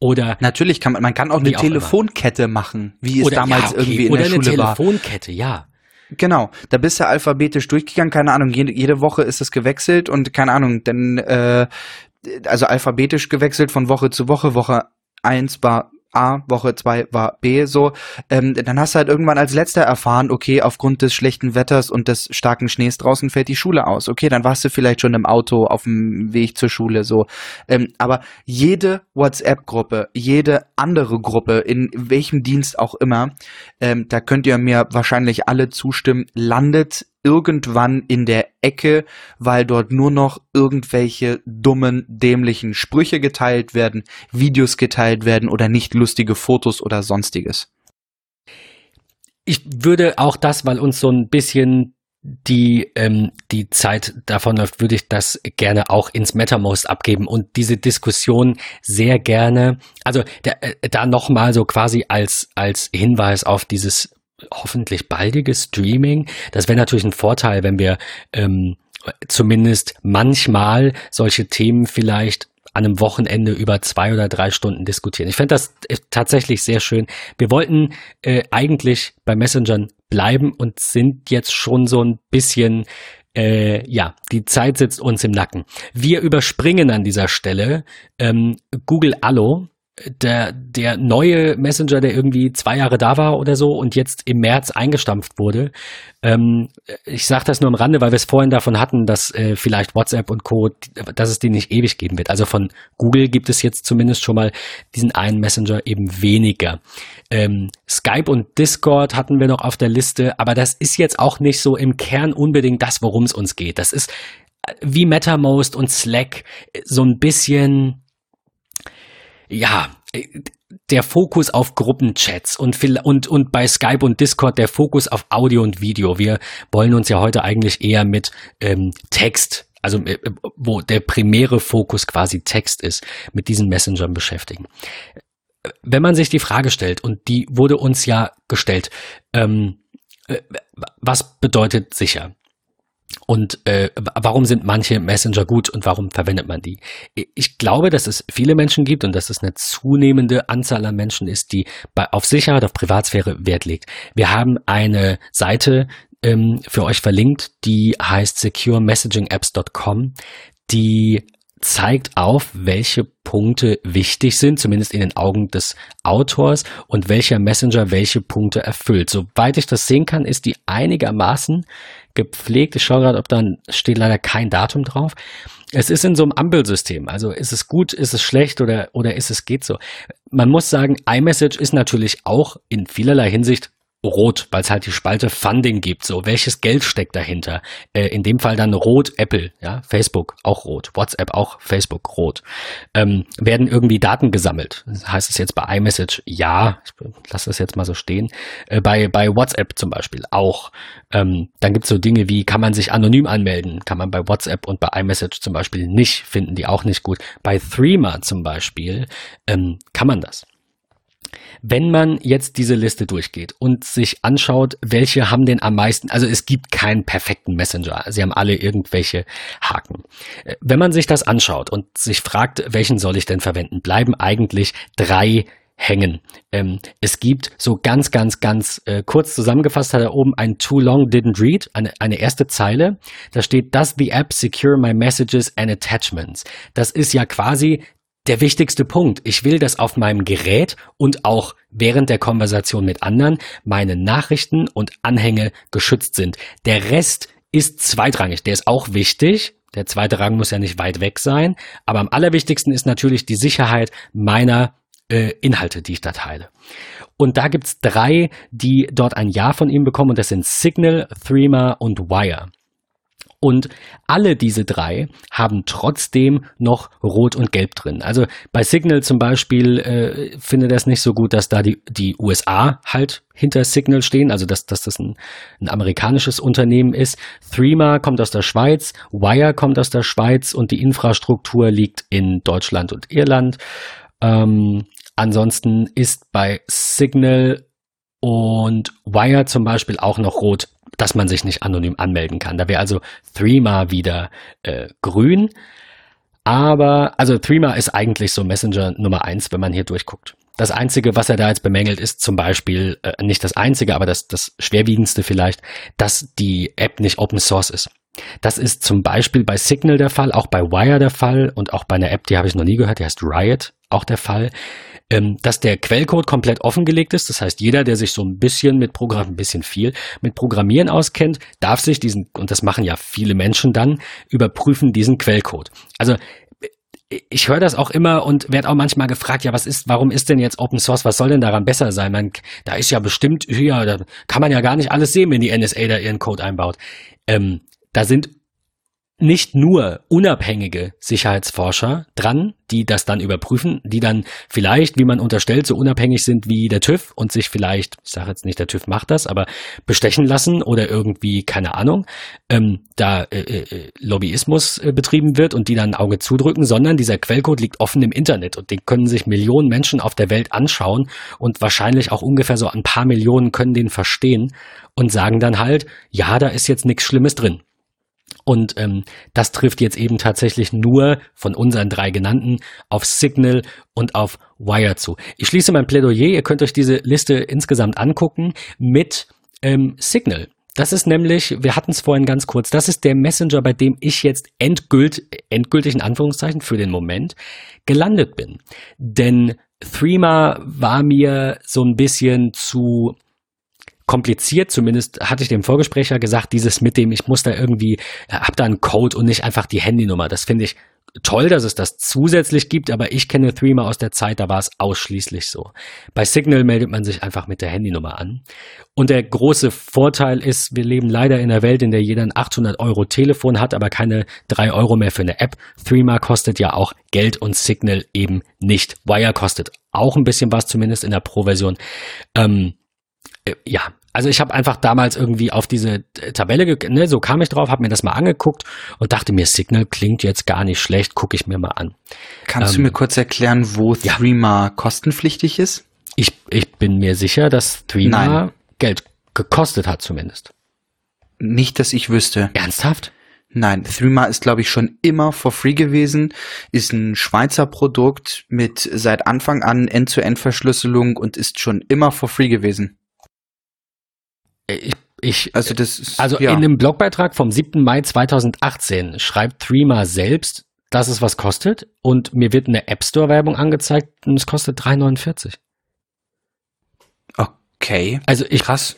[0.00, 3.68] Oder natürlich kann man, man kann auch eine Telefonkette machen, wie es oder, damals ja,
[3.70, 4.76] okay, irgendwie in oder der eine Schule war.
[4.76, 5.66] Telefonkette, ja.
[6.10, 10.32] Genau, da bist du alphabetisch durchgegangen, keine Ahnung, jede, jede Woche ist es gewechselt und
[10.32, 11.66] keine Ahnung, denn äh,
[12.46, 14.54] also alphabetisch gewechselt von Woche zu Woche.
[14.54, 14.84] Woche
[15.22, 17.92] eins war A, Woche zwei war B so.
[18.30, 22.08] Ähm, dann hast du halt irgendwann als letzter erfahren, okay, aufgrund des schlechten Wetters und
[22.08, 24.08] des starken Schnees draußen fällt die Schule aus.
[24.08, 27.26] Okay, dann warst du vielleicht schon im Auto auf dem Weg zur Schule so.
[27.68, 33.34] Ähm, aber jede WhatsApp-Gruppe, jede andere Gruppe, in welchem Dienst auch immer,
[33.80, 39.04] ähm, da könnt ihr mir wahrscheinlich alle zustimmen, landet irgendwann in der Ecke,
[39.38, 45.94] weil dort nur noch irgendwelche dummen, dämlichen Sprüche geteilt werden, Videos geteilt werden oder nicht
[45.94, 47.72] lustige Fotos oder sonstiges.
[49.46, 51.94] Ich würde auch das, weil uns so ein bisschen
[52.24, 57.56] die, ähm, die Zeit davon läuft, würde ich das gerne auch ins MetaMost abgeben und
[57.56, 64.14] diese Diskussion sehr gerne, also äh, da nochmal so quasi als, als Hinweis auf dieses
[64.52, 66.28] hoffentlich baldige Streaming.
[66.52, 67.98] Das wäre natürlich ein Vorteil, wenn wir
[68.32, 68.76] ähm,
[69.28, 75.28] zumindest manchmal solche Themen vielleicht an einem Wochenende über zwei oder drei Stunden diskutieren.
[75.28, 77.06] Ich fände das äh, tatsächlich sehr schön.
[77.38, 82.84] Wir wollten äh, eigentlich bei Messengern bleiben und sind jetzt schon so ein bisschen
[83.36, 85.64] äh, ja, die Zeit sitzt uns im Nacken.
[85.92, 87.84] Wir überspringen an dieser Stelle
[88.18, 88.56] ähm,
[88.86, 89.68] Google Allo,
[90.20, 94.38] der, der neue Messenger, der irgendwie zwei Jahre da war oder so und jetzt im
[94.38, 95.70] März eingestampft wurde.
[96.20, 96.68] Ähm,
[97.04, 99.94] ich sage das nur am Rande, weil wir es vorhin davon hatten, dass äh, vielleicht
[99.94, 100.70] WhatsApp und Co.,
[101.14, 102.28] dass es die nicht ewig geben wird.
[102.28, 104.50] Also von Google gibt es jetzt zumindest schon mal
[104.96, 106.80] diesen einen Messenger eben weniger.
[107.30, 111.38] Ähm, Skype und Discord hatten wir noch auf der Liste, aber das ist jetzt auch
[111.38, 113.78] nicht so im Kern unbedingt das, worum es uns geht.
[113.78, 114.10] Das ist
[114.66, 116.42] äh, wie MetaMost und Slack
[116.84, 118.03] so ein bisschen
[119.54, 119.90] ja,
[120.90, 125.62] der Fokus auf Gruppenchats und, und, und bei Skype und Discord der Fokus auf Audio
[125.62, 126.18] und Video.
[126.18, 126.38] Wir
[126.72, 128.30] wollen uns ja heute eigentlich eher mit
[128.60, 130.18] ähm, Text, also äh,
[130.56, 134.66] wo der primäre Fokus quasi Text ist, mit diesen Messengern beschäftigen.
[135.82, 138.90] Wenn man sich die Frage stellt, und die wurde uns ja gestellt,
[139.32, 139.78] ähm,
[140.28, 140.42] äh,
[141.00, 142.34] was bedeutet sicher?
[143.26, 146.78] Und äh, warum sind manche Messenger gut und warum verwendet man die?
[147.14, 151.28] Ich glaube, dass es viele Menschen gibt und dass es eine zunehmende Anzahl an Menschen
[151.28, 153.86] ist, die bei, auf Sicherheit, auf Privatsphäre Wert legt.
[154.14, 155.88] Wir haben eine Seite
[156.22, 160.14] ähm, für euch verlinkt, die heißt securemessagingapps.com,
[160.70, 161.22] die
[161.64, 167.90] zeigt auf, welche Punkte wichtig sind, zumindest in den Augen des Autors und welcher Messenger
[167.90, 169.08] welche Punkte erfüllt.
[169.08, 171.64] Soweit ich das sehen kann, ist die einigermaßen
[172.14, 172.76] gepflegt.
[172.76, 175.14] Ich schaue gerade, ob da steht leider kein Datum drauf.
[175.72, 177.08] Es ist in so einem Ampelsystem.
[177.08, 179.78] Also ist es gut, ist es schlecht oder, oder ist es geht so.
[180.30, 183.70] Man muss sagen, iMessage ist natürlich auch in vielerlei Hinsicht
[184.04, 186.04] rot, weil es halt die Spalte Funding gibt.
[186.04, 187.62] So, welches Geld steckt dahinter?
[187.92, 192.42] Äh, in dem Fall dann rot Apple, ja, Facebook auch rot, WhatsApp auch Facebook rot.
[192.94, 194.84] Ähm, werden irgendwie Daten gesammelt?
[195.06, 196.92] Heißt es jetzt bei iMessage ja, ich
[197.32, 198.28] lasse das jetzt mal so stehen.
[198.66, 200.70] Äh, bei, bei WhatsApp zum Beispiel auch.
[201.12, 203.80] Ähm, dann gibt es so Dinge wie, kann man sich anonym anmelden?
[203.84, 207.18] Kann man bei WhatsApp und bei iMessage zum Beispiel nicht, finden die auch nicht gut.
[207.42, 209.06] Bei Threema zum Beispiel
[209.46, 210.44] ähm, kann man das.
[211.62, 216.26] Wenn man jetzt diese Liste durchgeht und sich anschaut, welche haben denn am meisten, also
[216.26, 219.24] es gibt keinen perfekten Messenger, sie haben alle irgendwelche
[219.60, 220.04] Haken.
[220.44, 224.14] Äh, wenn man sich das anschaut und sich fragt, welchen soll ich denn verwenden, bleiben
[224.14, 225.44] eigentlich drei
[225.76, 226.20] hängen.
[226.52, 230.80] Ähm, es gibt so ganz, ganz, ganz äh, kurz zusammengefasst hat er oben ein Too
[230.80, 232.98] Long Didn't Read, eine, eine erste Zeile.
[233.32, 236.44] Da steht, Does the app secure my messages and attachments?
[236.74, 237.82] Das ist ja quasi
[238.26, 239.20] der wichtigste Punkt.
[239.24, 244.68] Ich will, dass auf meinem Gerät und auch während der Konversation mit anderen meine Nachrichten
[244.68, 246.36] und Anhänge geschützt sind.
[246.64, 248.42] Der Rest ist zweitrangig.
[248.42, 249.54] Der ist auch wichtig.
[249.74, 251.56] Der zweite Rang muss ja nicht weit weg sein.
[251.86, 254.74] Aber am allerwichtigsten ist natürlich die Sicherheit meiner
[255.08, 256.48] äh, Inhalte, die ich da teile.
[257.16, 260.10] Und da gibt's drei, die dort ein Ja von ihm bekommen.
[260.10, 262.50] Und das sind Signal, Threema und Wire.
[263.44, 263.68] Und
[264.06, 268.00] alle diese drei haben trotzdem noch Rot und Gelb drin.
[268.00, 271.82] Also bei Signal zum Beispiel äh, findet er es nicht so gut, dass da die,
[271.86, 275.18] die USA halt hinter Signal stehen, also dass, dass das ein,
[275.60, 277.18] ein amerikanisches Unternehmen ist.
[277.52, 282.40] Threema kommt aus der Schweiz, Wire kommt aus der Schweiz und die Infrastruktur liegt in
[282.44, 283.58] Deutschland und Irland.
[284.22, 284.86] Ähm,
[285.16, 287.66] ansonsten ist bei Signal
[288.20, 292.58] und Wire zum Beispiel auch noch rot dass man sich nicht anonym anmelden kann.
[292.58, 293.00] Da wäre also
[293.34, 294.30] Threema wieder
[294.62, 295.50] äh, grün.
[296.44, 300.34] Aber, also Threema ist eigentlich so Messenger Nummer eins, wenn man hier durchguckt.
[300.56, 304.06] Das Einzige, was er da jetzt bemängelt, ist zum Beispiel, äh, nicht das Einzige, aber
[304.06, 305.62] das, das Schwerwiegendste vielleicht,
[305.96, 307.90] dass die App nicht Open Source ist.
[308.40, 311.84] Das ist zum Beispiel bei Signal der Fall, auch bei Wire der Fall und auch
[311.84, 314.50] bei einer App, die habe ich noch nie gehört, die heißt Riot, auch der Fall
[315.10, 317.28] ähm, dass der Quellcode komplett offengelegt ist.
[317.28, 320.88] Das heißt, jeder, der sich so ein bisschen mit Programm, ein bisschen viel mit Programmieren
[320.88, 325.70] auskennt, darf sich diesen, und das machen ja viele Menschen dann, überprüfen diesen Quellcode.
[325.98, 326.16] Also
[327.30, 330.28] ich höre das auch immer und werde auch manchmal gefragt, ja, was ist, warum ist
[330.28, 332.12] denn jetzt Open Source, was soll denn daran besser sein?
[332.12, 332.32] Man,
[332.64, 335.56] da ist ja bestimmt, ja, da kann man ja gar nicht alles sehen, wenn die
[335.56, 336.76] NSA da ihren Code einbaut.
[337.26, 337.60] Ähm,
[337.92, 338.30] da sind
[339.18, 345.68] nicht nur unabhängige Sicherheitsforscher dran, die das dann überprüfen, die dann vielleicht, wie man unterstellt,
[345.68, 348.88] so unabhängig sind wie der TÜV und sich vielleicht, ich sage jetzt nicht, der TÜV
[348.88, 349.46] macht das, aber
[349.86, 352.06] bestechen lassen oder irgendwie, keine Ahnung,
[352.48, 356.96] ähm, da äh, äh, Lobbyismus äh, betrieben wird und die dann ein Auge zudrücken, sondern
[356.96, 360.52] dieser Quellcode liegt offen im Internet und den können sich Millionen Menschen auf der Welt
[360.52, 361.08] anschauen
[361.38, 364.52] und wahrscheinlich auch ungefähr so ein paar Millionen können den verstehen
[364.96, 367.62] und sagen dann halt, ja, da ist jetzt nichts Schlimmes drin.
[368.44, 372.58] Und ähm, das trifft jetzt eben tatsächlich nur von unseren drei genannten
[372.90, 373.62] auf Signal
[373.94, 375.16] und auf Wire zu.
[375.36, 376.28] Ich schließe mein Plädoyer.
[376.28, 379.28] Ihr könnt euch diese Liste insgesamt angucken mit
[379.62, 380.48] ähm, Signal.
[380.76, 383.96] Das ist nämlich, wir hatten es vorhin ganz kurz, das ist der Messenger, bei dem
[384.00, 387.36] ich jetzt endgült, endgültig in Anführungszeichen für den Moment
[387.86, 388.58] gelandet bin.
[388.98, 393.14] Denn Threema war mir so ein bisschen zu
[394.06, 397.98] kompliziert, zumindest hatte ich dem Vorgesprächer gesagt, dieses mit dem, ich muss da irgendwie,
[398.30, 400.28] hab da einen Code und nicht einfach die Handynummer.
[400.28, 400.76] Das finde ich
[401.22, 404.58] toll, dass es das zusätzlich gibt, aber ich kenne Threema aus der Zeit, da war
[404.58, 405.70] es ausschließlich so.
[406.12, 408.42] Bei Signal meldet man sich einfach mit der Handynummer an.
[408.94, 412.32] Und der große Vorteil ist, wir leben leider in einer Welt, in der jeder ein
[412.34, 415.56] 800 Euro Telefon hat, aber keine drei Euro mehr für eine App.
[415.84, 418.96] Threema kostet ja auch Geld und Signal eben nicht.
[419.04, 421.76] Wire kostet auch ein bisschen was, zumindest in der Pro-Version.
[422.34, 422.83] Ähm, äh,
[423.66, 427.68] ja, also ich habe einfach damals irgendwie auf diese Tabelle, ne, so kam ich drauf,
[427.68, 428.64] habe mir das mal angeguckt
[428.98, 431.94] und dachte mir, Signal klingt jetzt gar nicht schlecht, gucke ich mir mal an.
[432.46, 434.14] Kannst ähm, du mir kurz erklären, wo ja.
[434.14, 435.84] Threema kostenpflichtig ist?
[436.16, 438.50] Ich, ich bin mir sicher, dass Threema Nein.
[438.78, 440.54] Geld gekostet hat zumindest.
[441.38, 442.50] Nicht, dass ich wüsste.
[442.54, 443.12] Ernsthaft?
[443.50, 446.32] Nein, Threema ist, glaube ich, schon immer for free gewesen,
[446.72, 452.48] ist ein Schweizer Produkt mit seit Anfang an End-zu-End-Verschlüsselung und ist schon immer for free
[452.48, 452.98] gewesen.
[454.66, 456.50] Ich, ich, also das also ja.
[456.50, 457.82] in einem Blogbeitrag vom 7.
[457.82, 463.28] Mai 2018 schreibt Threema selbst, dass es was kostet und mir wird eine App Store
[463.28, 465.56] Werbung angezeigt und es kostet 3,49.
[467.36, 468.20] Okay.
[468.26, 468.96] Also ich krass.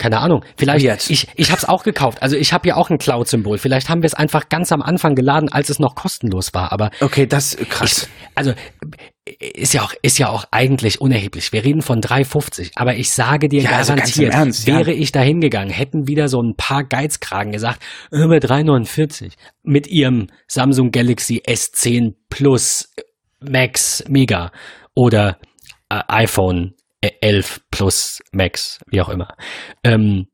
[0.00, 0.44] Keine Ahnung.
[0.56, 1.08] Vielleicht, Weird.
[1.10, 2.22] ich, ich habe es auch gekauft.
[2.22, 3.58] Also ich habe ja auch ein Cloud-Symbol.
[3.58, 6.72] Vielleicht haben wir es einfach ganz am Anfang geladen, als es noch kostenlos war.
[6.72, 8.02] Aber Okay, das krass.
[8.04, 8.54] ich, also
[9.38, 11.52] ist ja auch ist ja auch eigentlich unerheblich.
[11.52, 12.72] Wir reden von 3,50.
[12.76, 14.78] Aber ich sage dir Ja, also ganz garantiert, im Ernst, ja.
[14.78, 19.32] wäre ich da hingegangen, hätten wieder so ein paar Geizkragen gesagt, bei 3,49
[19.62, 22.92] mit ihrem Samsung Galaxy S10 Plus
[23.40, 24.50] Max Mega
[24.94, 25.38] oder
[25.90, 29.36] äh, iPhone 11 Plus Max, wie auch immer.
[29.84, 30.26] Ähm,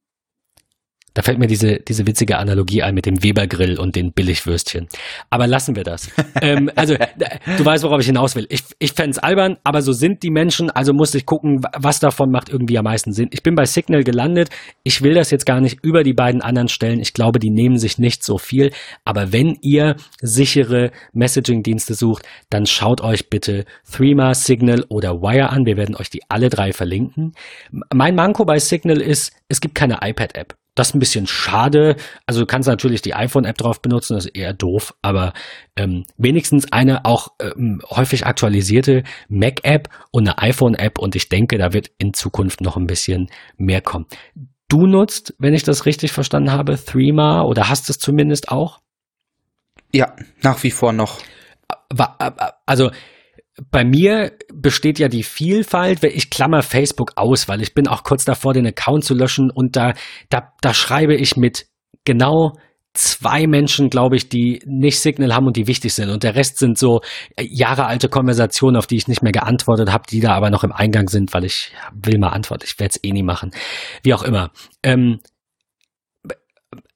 [1.16, 4.86] da fällt mir diese, diese witzige Analogie ein mit dem Weber-Grill und den Billigwürstchen.
[5.30, 6.10] Aber lassen wir das.
[6.42, 6.94] ähm, also,
[7.56, 8.44] du weißt, worauf ich hinaus will.
[8.50, 12.00] Ich, ich fänd's albern, aber so sind die Menschen, also musste ich gucken, wa- was
[12.00, 13.30] davon macht irgendwie am meisten Sinn.
[13.32, 14.50] Ich bin bei Signal gelandet.
[14.82, 17.00] Ich will das jetzt gar nicht über die beiden anderen stellen.
[17.00, 18.70] Ich glaube, die nehmen sich nicht so viel.
[19.06, 25.64] Aber wenn ihr sichere Messaging-Dienste sucht, dann schaut euch bitte Threema, Signal oder Wire an.
[25.64, 27.32] Wir werden euch die alle drei verlinken.
[27.94, 30.54] Mein Manko bei Signal ist, es gibt keine iPad-App.
[30.76, 31.96] Das ist ein bisschen schade.
[32.26, 35.32] Also du kannst natürlich die iPhone-App drauf benutzen, das ist eher doof, aber
[35.74, 41.72] ähm, wenigstens eine auch ähm, häufig aktualisierte Mac-App und eine iPhone-App und ich denke, da
[41.72, 44.06] wird in Zukunft noch ein bisschen mehr kommen.
[44.68, 48.80] Du nutzt, wenn ich das richtig verstanden habe, Threema oder hast es zumindest auch?
[49.92, 51.20] Ja, nach wie vor noch.
[52.66, 52.90] Also
[53.70, 58.24] bei mir besteht ja die Vielfalt, ich klammer Facebook aus, weil ich bin auch kurz
[58.24, 59.94] davor, den Account zu löschen und da,
[60.28, 61.66] da, da schreibe ich mit
[62.04, 62.52] genau
[62.96, 66.10] zwei Menschen, glaube ich, die nicht Signal haben und die wichtig sind.
[66.10, 67.00] Und der Rest sind so
[67.36, 70.72] äh, jahrealte Konversationen, auf die ich nicht mehr geantwortet habe, die da aber noch im
[70.72, 72.64] Eingang sind, weil ich will mal antworten.
[72.66, 73.50] Ich werde es eh nie machen.
[74.02, 74.50] Wie auch immer.
[74.82, 75.20] Ähm,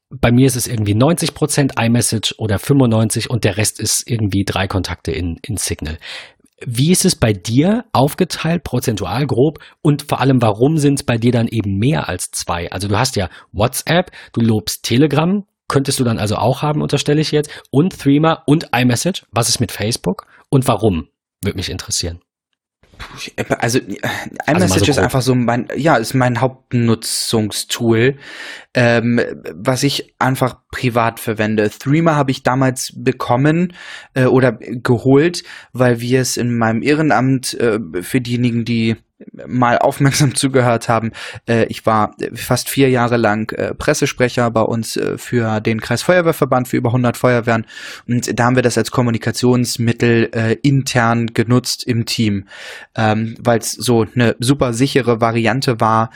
[0.08, 4.66] bei mir ist es irgendwie 90% iMessage oder 95 und der Rest ist irgendwie drei
[4.66, 5.98] Kontakte in, in Signal.
[6.66, 9.58] Wie ist es bei dir aufgeteilt, prozentual grob?
[9.82, 12.70] Und vor allem, warum sind es bei dir dann eben mehr als zwei?
[12.70, 17.20] Also du hast ja WhatsApp, du lobst Telegram, könntest du dann also auch haben, unterstelle
[17.20, 19.24] ich jetzt, und Threema und iMessage.
[19.30, 20.26] Was ist mit Facebook?
[20.50, 21.08] Und warum?
[21.42, 22.20] Würde mich interessieren.
[23.58, 23.98] Also äh,
[24.46, 28.16] iMessage mal so ist einfach so mein, ja, ist mein Hauptnutzungstool,
[28.74, 29.20] ähm,
[29.54, 31.70] was ich einfach privat verwende.
[31.70, 33.74] Threema habe ich damals bekommen
[34.14, 38.96] äh, oder geholt, weil wir es in meinem Ehrenamt äh, für diejenigen, die
[39.46, 41.12] mal aufmerksam zugehört haben,
[41.48, 46.68] äh, ich war fast vier Jahre lang äh, Pressesprecher bei uns äh, für den Kreisfeuerwehrverband
[46.68, 47.66] für über 100 Feuerwehren
[48.06, 52.46] und da haben wir das als Kommunikationsmittel intern genutzt im Team,
[52.96, 56.10] ähm, weil es so eine super sichere Variante war.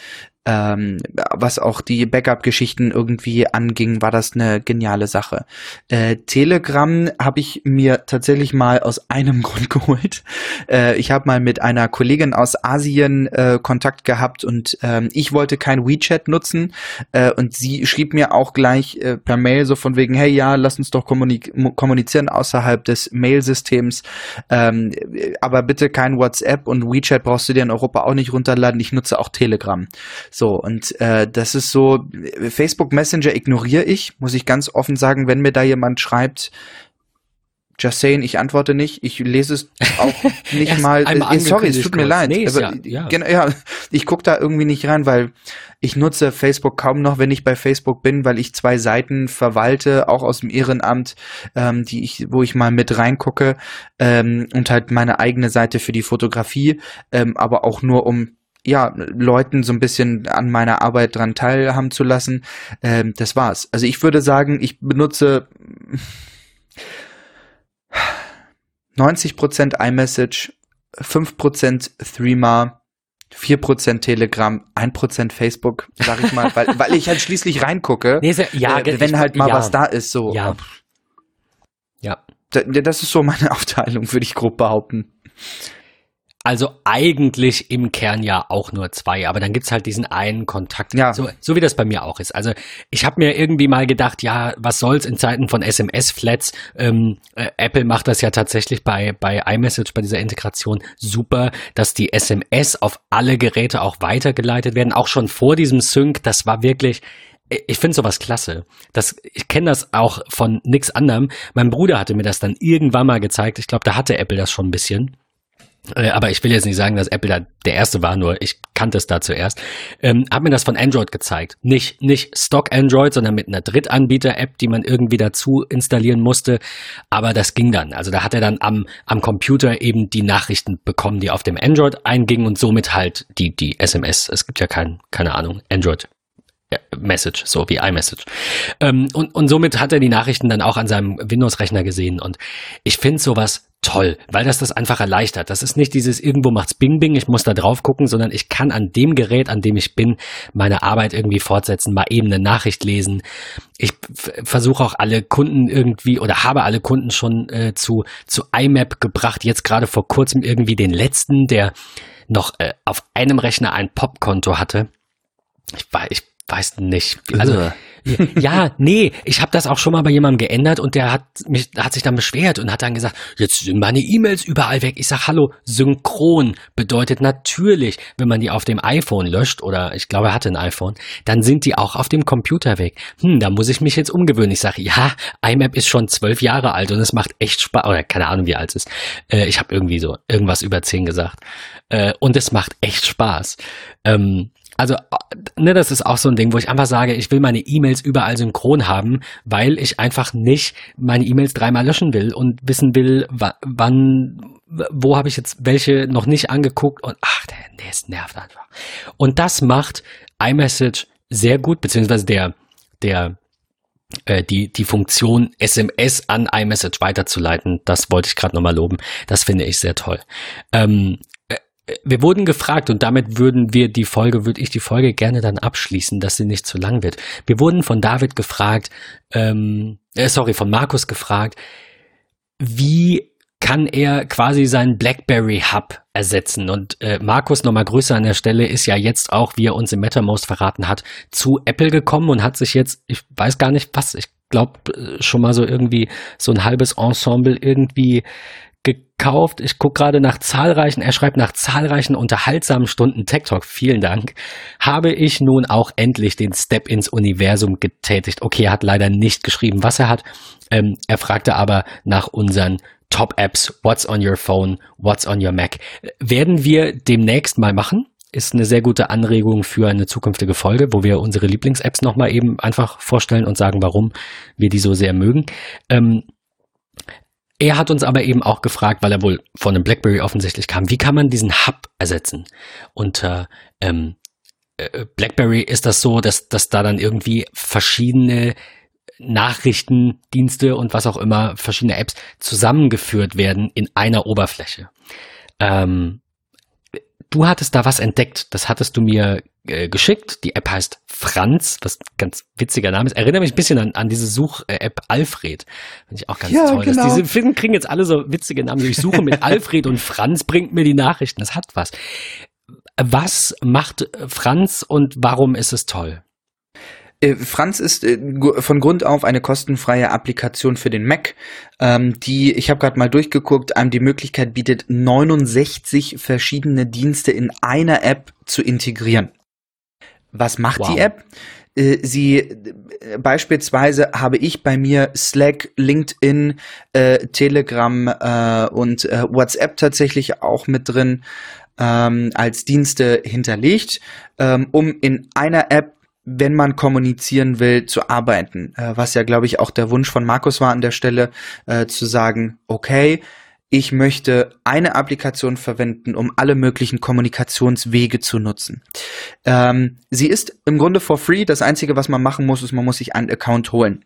[0.47, 0.99] Ähm,
[1.33, 5.47] was auch die Backup-Geschichten irgendwie anging, war das eine geniale Sache.
[5.89, 10.23] Äh, Telegram habe ich mir tatsächlich mal aus einem Grund geholt.
[10.71, 15.33] Äh, ich habe mal mit einer Kollegin aus Asien äh, Kontakt gehabt und ähm, ich
[15.33, 16.75] wollte kein WeChat nutzen
[17.13, 20.57] äh, und sie schrieb mir auch gleich äh, per Mail so von wegen, hey ja,
[20.57, 24.03] lass uns doch kommunik kommunizieren außerhalb des Mail-Systems,
[24.51, 24.93] ähm,
[25.41, 28.81] aber bitte kein WhatsApp und WeChat brauchst du dir in Europa auch nicht runterladen.
[28.81, 29.87] Ich nutze auch Telegram.
[30.37, 32.07] So, und äh, das ist so,
[32.51, 36.51] Facebook Messenger ignoriere ich, muss ich ganz offen sagen, wenn mir da jemand schreibt,
[37.79, 40.13] just saying, ich antworte nicht, ich lese es auch
[40.53, 41.05] nicht mal.
[41.37, 42.31] Äh, sorry, es tut mir leid.
[42.31, 43.07] Nee, aber, ja- ja.
[43.09, 43.49] Genau, ja,
[43.93, 45.31] ich gucke da irgendwie nicht rein, weil
[45.79, 50.09] ich nutze Facebook kaum noch, wenn ich bei Facebook bin, weil ich zwei Seiten verwalte,
[50.09, 51.15] auch aus dem Ehrenamt,
[51.55, 53.57] ähm, die ich, wo ich mal mit reingucke
[54.01, 56.81] ähm, und halt meine eigene Seite für die Fotografie,
[57.13, 58.31] ähm, aber auch nur um
[58.67, 62.45] ja, Leuten so ein bisschen an meiner Arbeit dran teilhaben zu lassen.
[62.83, 63.69] Ähm, das war's.
[63.73, 65.49] Also ich würde sagen, ich benutze
[68.97, 70.53] 90% iMessage,
[70.97, 72.81] 5% Threema,
[73.35, 78.53] 4% Telegram, 1% Facebook, sag ich mal, weil, weil ich halt schließlich reingucke, Nee, ist
[78.53, 80.33] ja, äh, wenn halt mal ja, was da ist, so.
[80.35, 80.55] Ja.
[82.01, 82.25] Ja.
[82.51, 85.13] Da- Das ist so meine Aufteilung, würde ich grob behaupten.
[86.47, 90.93] Also eigentlich im Kern ja auch nur zwei, aber dann gibt's halt diesen einen Kontakt,
[90.93, 91.15] Ja.
[91.15, 92.35] so, so wie das bei mir auch ist.
[92.35, 92.53] Also
[92.91, 96.53] ich habe mir irgendwie mal gedacht, ja, was soll's in Zeiten von SMS-Flats?
[96.77, 101.95] Ähm, äh, Apple macht das ja tatsächlich bei, bei iMessage, bei dieser Integration super, dass
[101.95, 106.23] die SMS auf alle Geräte auch weitergeleitet werden, auch schon vor diesem Sync.
[106.25, 107.01] Das war wirklich,
[107.49, 108.67] ich finde sowas klasse.
[108.93, 111.31] Das, ich kenne das auch von nix anderem.
[111.55, 113.59] Mein Bruder hatte mir das dann irgendwann mal gezeigt.
[113.59, 115.17] Ich glaube, da hatte Apple das schon ein bisschen.
[115.95, 118.61] Äh, Aber ich will jetzt nicht sagen, dass Apple da der erste war, nur ich
[118.75, 119.61] kannte es da zuerst.
[120.03, 121.57] Ähm, hab mir das von Android gezeigt.
[121.63, 126.59] Nicht, nicht Stock Android, sondern mit einer Drittanbieter-App, die man irgendwie dazu installieren musste.
[127.11, 127.93] Aber das ging dann.
[127.93, 131.57] Also da hat er dann am, am Computer eben die Nachrichten bekommen, die auf dem
[131.61, 134.29] Android eingingen und somit halt die, die SMS.
[134.29, 136.09] Es gibt ja kein, keine Ahnung, Android
[136.97, 138.25] Message, so wie iMessage.
[138.81, 142.21] Ähm, und, und somit hat er die Nachrichten dann auch an seinem Windows-Rechner gesehen.
[142.21, 142.39] Und
[142.83, 145.51] ich finde sowas toll, weil das das einfach erleichtert.
[145.51, 148.49] Das ist nicht dieses irgendwo macht's Bing Bing, ich muss da drauf gucken, sondern ich
[148.49, 150.17] kann an dem Gerät, an dem ich bin,
[150.53, 153.23] meine Arbeit irgendwie fortsetzen, mal eben eine Nachricht lesen.
[153.77, 153.93] Ich
[154.43, 159.45] versuche auch alle Kunden irgendwie oder habe alle Kunden schon äh, zu zu IMAP gebracht.
[159.45, 161.73] Jetzt gerade vor kurzem irgendwie den letzten, der
[162.29, 164.89] noch äh, auf einem Rechner ein Popkonto hatte.
[165.77, 166.23] Ich, ich
[166.55, 167.19] weiß nicht.
[167.39, 167.71] Also
[168.39, 171.71] ja, nee, ich habe das auch schon mal bei jemandem geändert und der hat mich
[171.77, 174.97] hat sich dann beschwert und hat dann gesagt, jetzt sind meine E-Mails überall weg.
[174.99, 180.09] Ich sag, hallo, synchron bedeutet natürlich, wenn man die auf dem iPhone löscht oder ich
[180.09, 180.95] glaube, er hatte ein iPhone,
[181.25, 183.01] dann sind die auch auf dem Computer weg.
[183.21, 184.51] Hm, da muss ich mich jetzt umgewöhnen.
[184.51, 185.13] Ich sage, ja,
[185.47, 187.87] IMAP ist schon zwölf Jahre alt und es macht echt Spaß.
[187.87, 188.91] Oder keine Ahnung, wie alt es ist.
[189.29, 191.41] Äh, ich habe irgendwie so irgendwas über zehn gesagt.
[191.89, 193.57] Äh, und es macht echt Spaß.
[194.05, 194.97] Ähm, also,
[195.57, 198.01] ne, das ist auch so ein Ding, wo ich einfach sage, ich will meine E-Mails
[198.01, 203.27] überall synchron haben, weil ich einfach nicht meine E-Mails dreimal löschen will und wissen will,
[203.31, 204.59] wann,
[204.91, 208.67] wo habe ich jetzt welche noch nicht angeguckt und ach, der, der ist nervt einfach.
[209.17, 210.03] Und das macht
[210.43, 212.55] iMessage sehr gut, beziehungsweise der,
[213.03, 213.37] der,
[214.25, 218.99] äh, die, die Funktion SMS an iMessage weiterzuleiten, das wollte ich gerade nochmal loben.
[219.27, 220.21] Das finde ich sehr toll.
[220.73, 221.19] Ähm,
[222.05, 225.59] wir wurden gefragt und damit würden wir die Folge, würde ich die Folge gerne dann
[225.59, 227.17] abschließen, dass sie nicht zu lang wird.
[227.47, 228.91] Wir wurden von David gefragt,
[229.33, 231.57] ähm, äh, sorry, von Markus gefragt,
[232.59, 233.31] wie
[233.61, 236.69] kann er quasi seinen BlackBerry Hub ersetzen.
[236.69, 239.93] Und äh, Markus, nochmal Grüße an der Stelle, ist ja jetzt auch, wie er uns
[239.93, 243.91] im MetaMost verraten hat, zu Apple gekommen und hat sich jetzt, ich weiß gar nicht
[243.95, 246.09] was, ich glaube äh, schon mal so irgendwie
[246.39, 248.23] so ein halbes Ensemble irgendwie
[248.85, 249.61] gekauft.
[249.61, 253.65] Ich gucke gerade nach zahlreichen, er schreibt nach zahlreichen unterhaltsamen Stunden Tech Talk.
[253.65, 254.35] Vielen Dank.
[254.79, 258.43] Habe ich nun auch endlich den Step ins Universum getätigt.
[258.43, 260.23] Okay, er hat leider nicht geschrieben, was er hat.
[260.71, 262.79] Ähm, er fragte aber nach unseren
[263.11, 265.79] Top-Apps, What's on your phone, What's on your Mac.
[266.21, 268.07] Werden wir demnächst mal machen.
[268.33, 272.59] Ist eine sehr gute Anregung für eine zukünftige Folge, wo wir unsere Lieblings-Apps nochmal eben
[272.59, 274.13] einfach vorstellen und sagen, warum
[274.57, 275.47] wir die so sehr mögen.
[275.89, 276.25] Ähm,
[277.65, 280.91] er hat uns aber eben auch gefragt, weil er wohl von einem BlackBerry offensichtlich kam,
[280.91, 282.45] wie kann man diesen Hub ersetzen?
[282.93, 283.49] Unter
[283.81, 284.17] ähm,
[284.77, 288.55] äh, BlackBerry ist das so, dass, dass da dann irgendwie verschiedene
[289.19, 294.91] Nachrichtendienste und was auch immer, verschiedene Apps zusammengeführt werden in einer Oberfläche.
[295.59, 296.21] Ähm,
[297.31, 300.45] du hattest da was entdeckt, das hattest du mir äh, geschickt.
[300.45, 303.17] Die App heißt Franz, was ein ganz witziger Name ist.
[303.17, 305.65] Erinnere mich ein bisschen an, an diese Such-App Alfred.
[306.09, 306.85] Finde ich auch ganz ja, toll.
[306.85, 307.05] Genau.
[307.05, 308.85] diese Filme kriegen jetzt alle so witzige Namen.
[308.85, 311.41] ich suche mit Alfred und Franz bringt mir die Nachrichten.
[311.41, 311.93] Das hat was.
[313.01, 316.23] Was macht Franz und warum ist es toll?
[317.21, 318.19] Äh, Franz ist äh,
[318.59, 321.35] von Grund auf eine kostenfreie Applikation für den Mac,
[321.81, 327.51] ähm, die, ich habe gerade mal durchgeguckt, einem die Möglichkeit bietet, 69 verschiedene Dienste in
[327.63, 329.31] einer App zu integrieren.
[330.35, 330.93] Was macht wow.
[330.93, 331.25] die App?
[331.75, 332.57] Äh, sie
[333.19, 336.61] beispielsweise habe ich bei mir Slack, LinkedIn,
[336.93, 341.25] äh, Telegram äh, und äh, WhatsApp tatsächlich auch mit drin
[341.79, 344.01] ähm, als Dienste hinterlegt,
[344.39, 345.95] ähm, um in einer App
[346.27, 348.73] wenn man kommunizieren will, zu arbeiten.
[348.77, 351.31] Äh, was ja, glaube ich, auch der Wunsch von Markus war an der Stelle,
[351.67, 353.21] äh, zu sagen, okay,
[353.75, 358.85] ich möchte eine Applikation verwenden, um alle möglichen Kommunikationswege zu nutzen.
[359.45, 361.45] Ähm, sie ist im Grunde for free.
[361.45, 364.05] Das Einzige, was man machen muss, ist, man muss sich einen Account holen.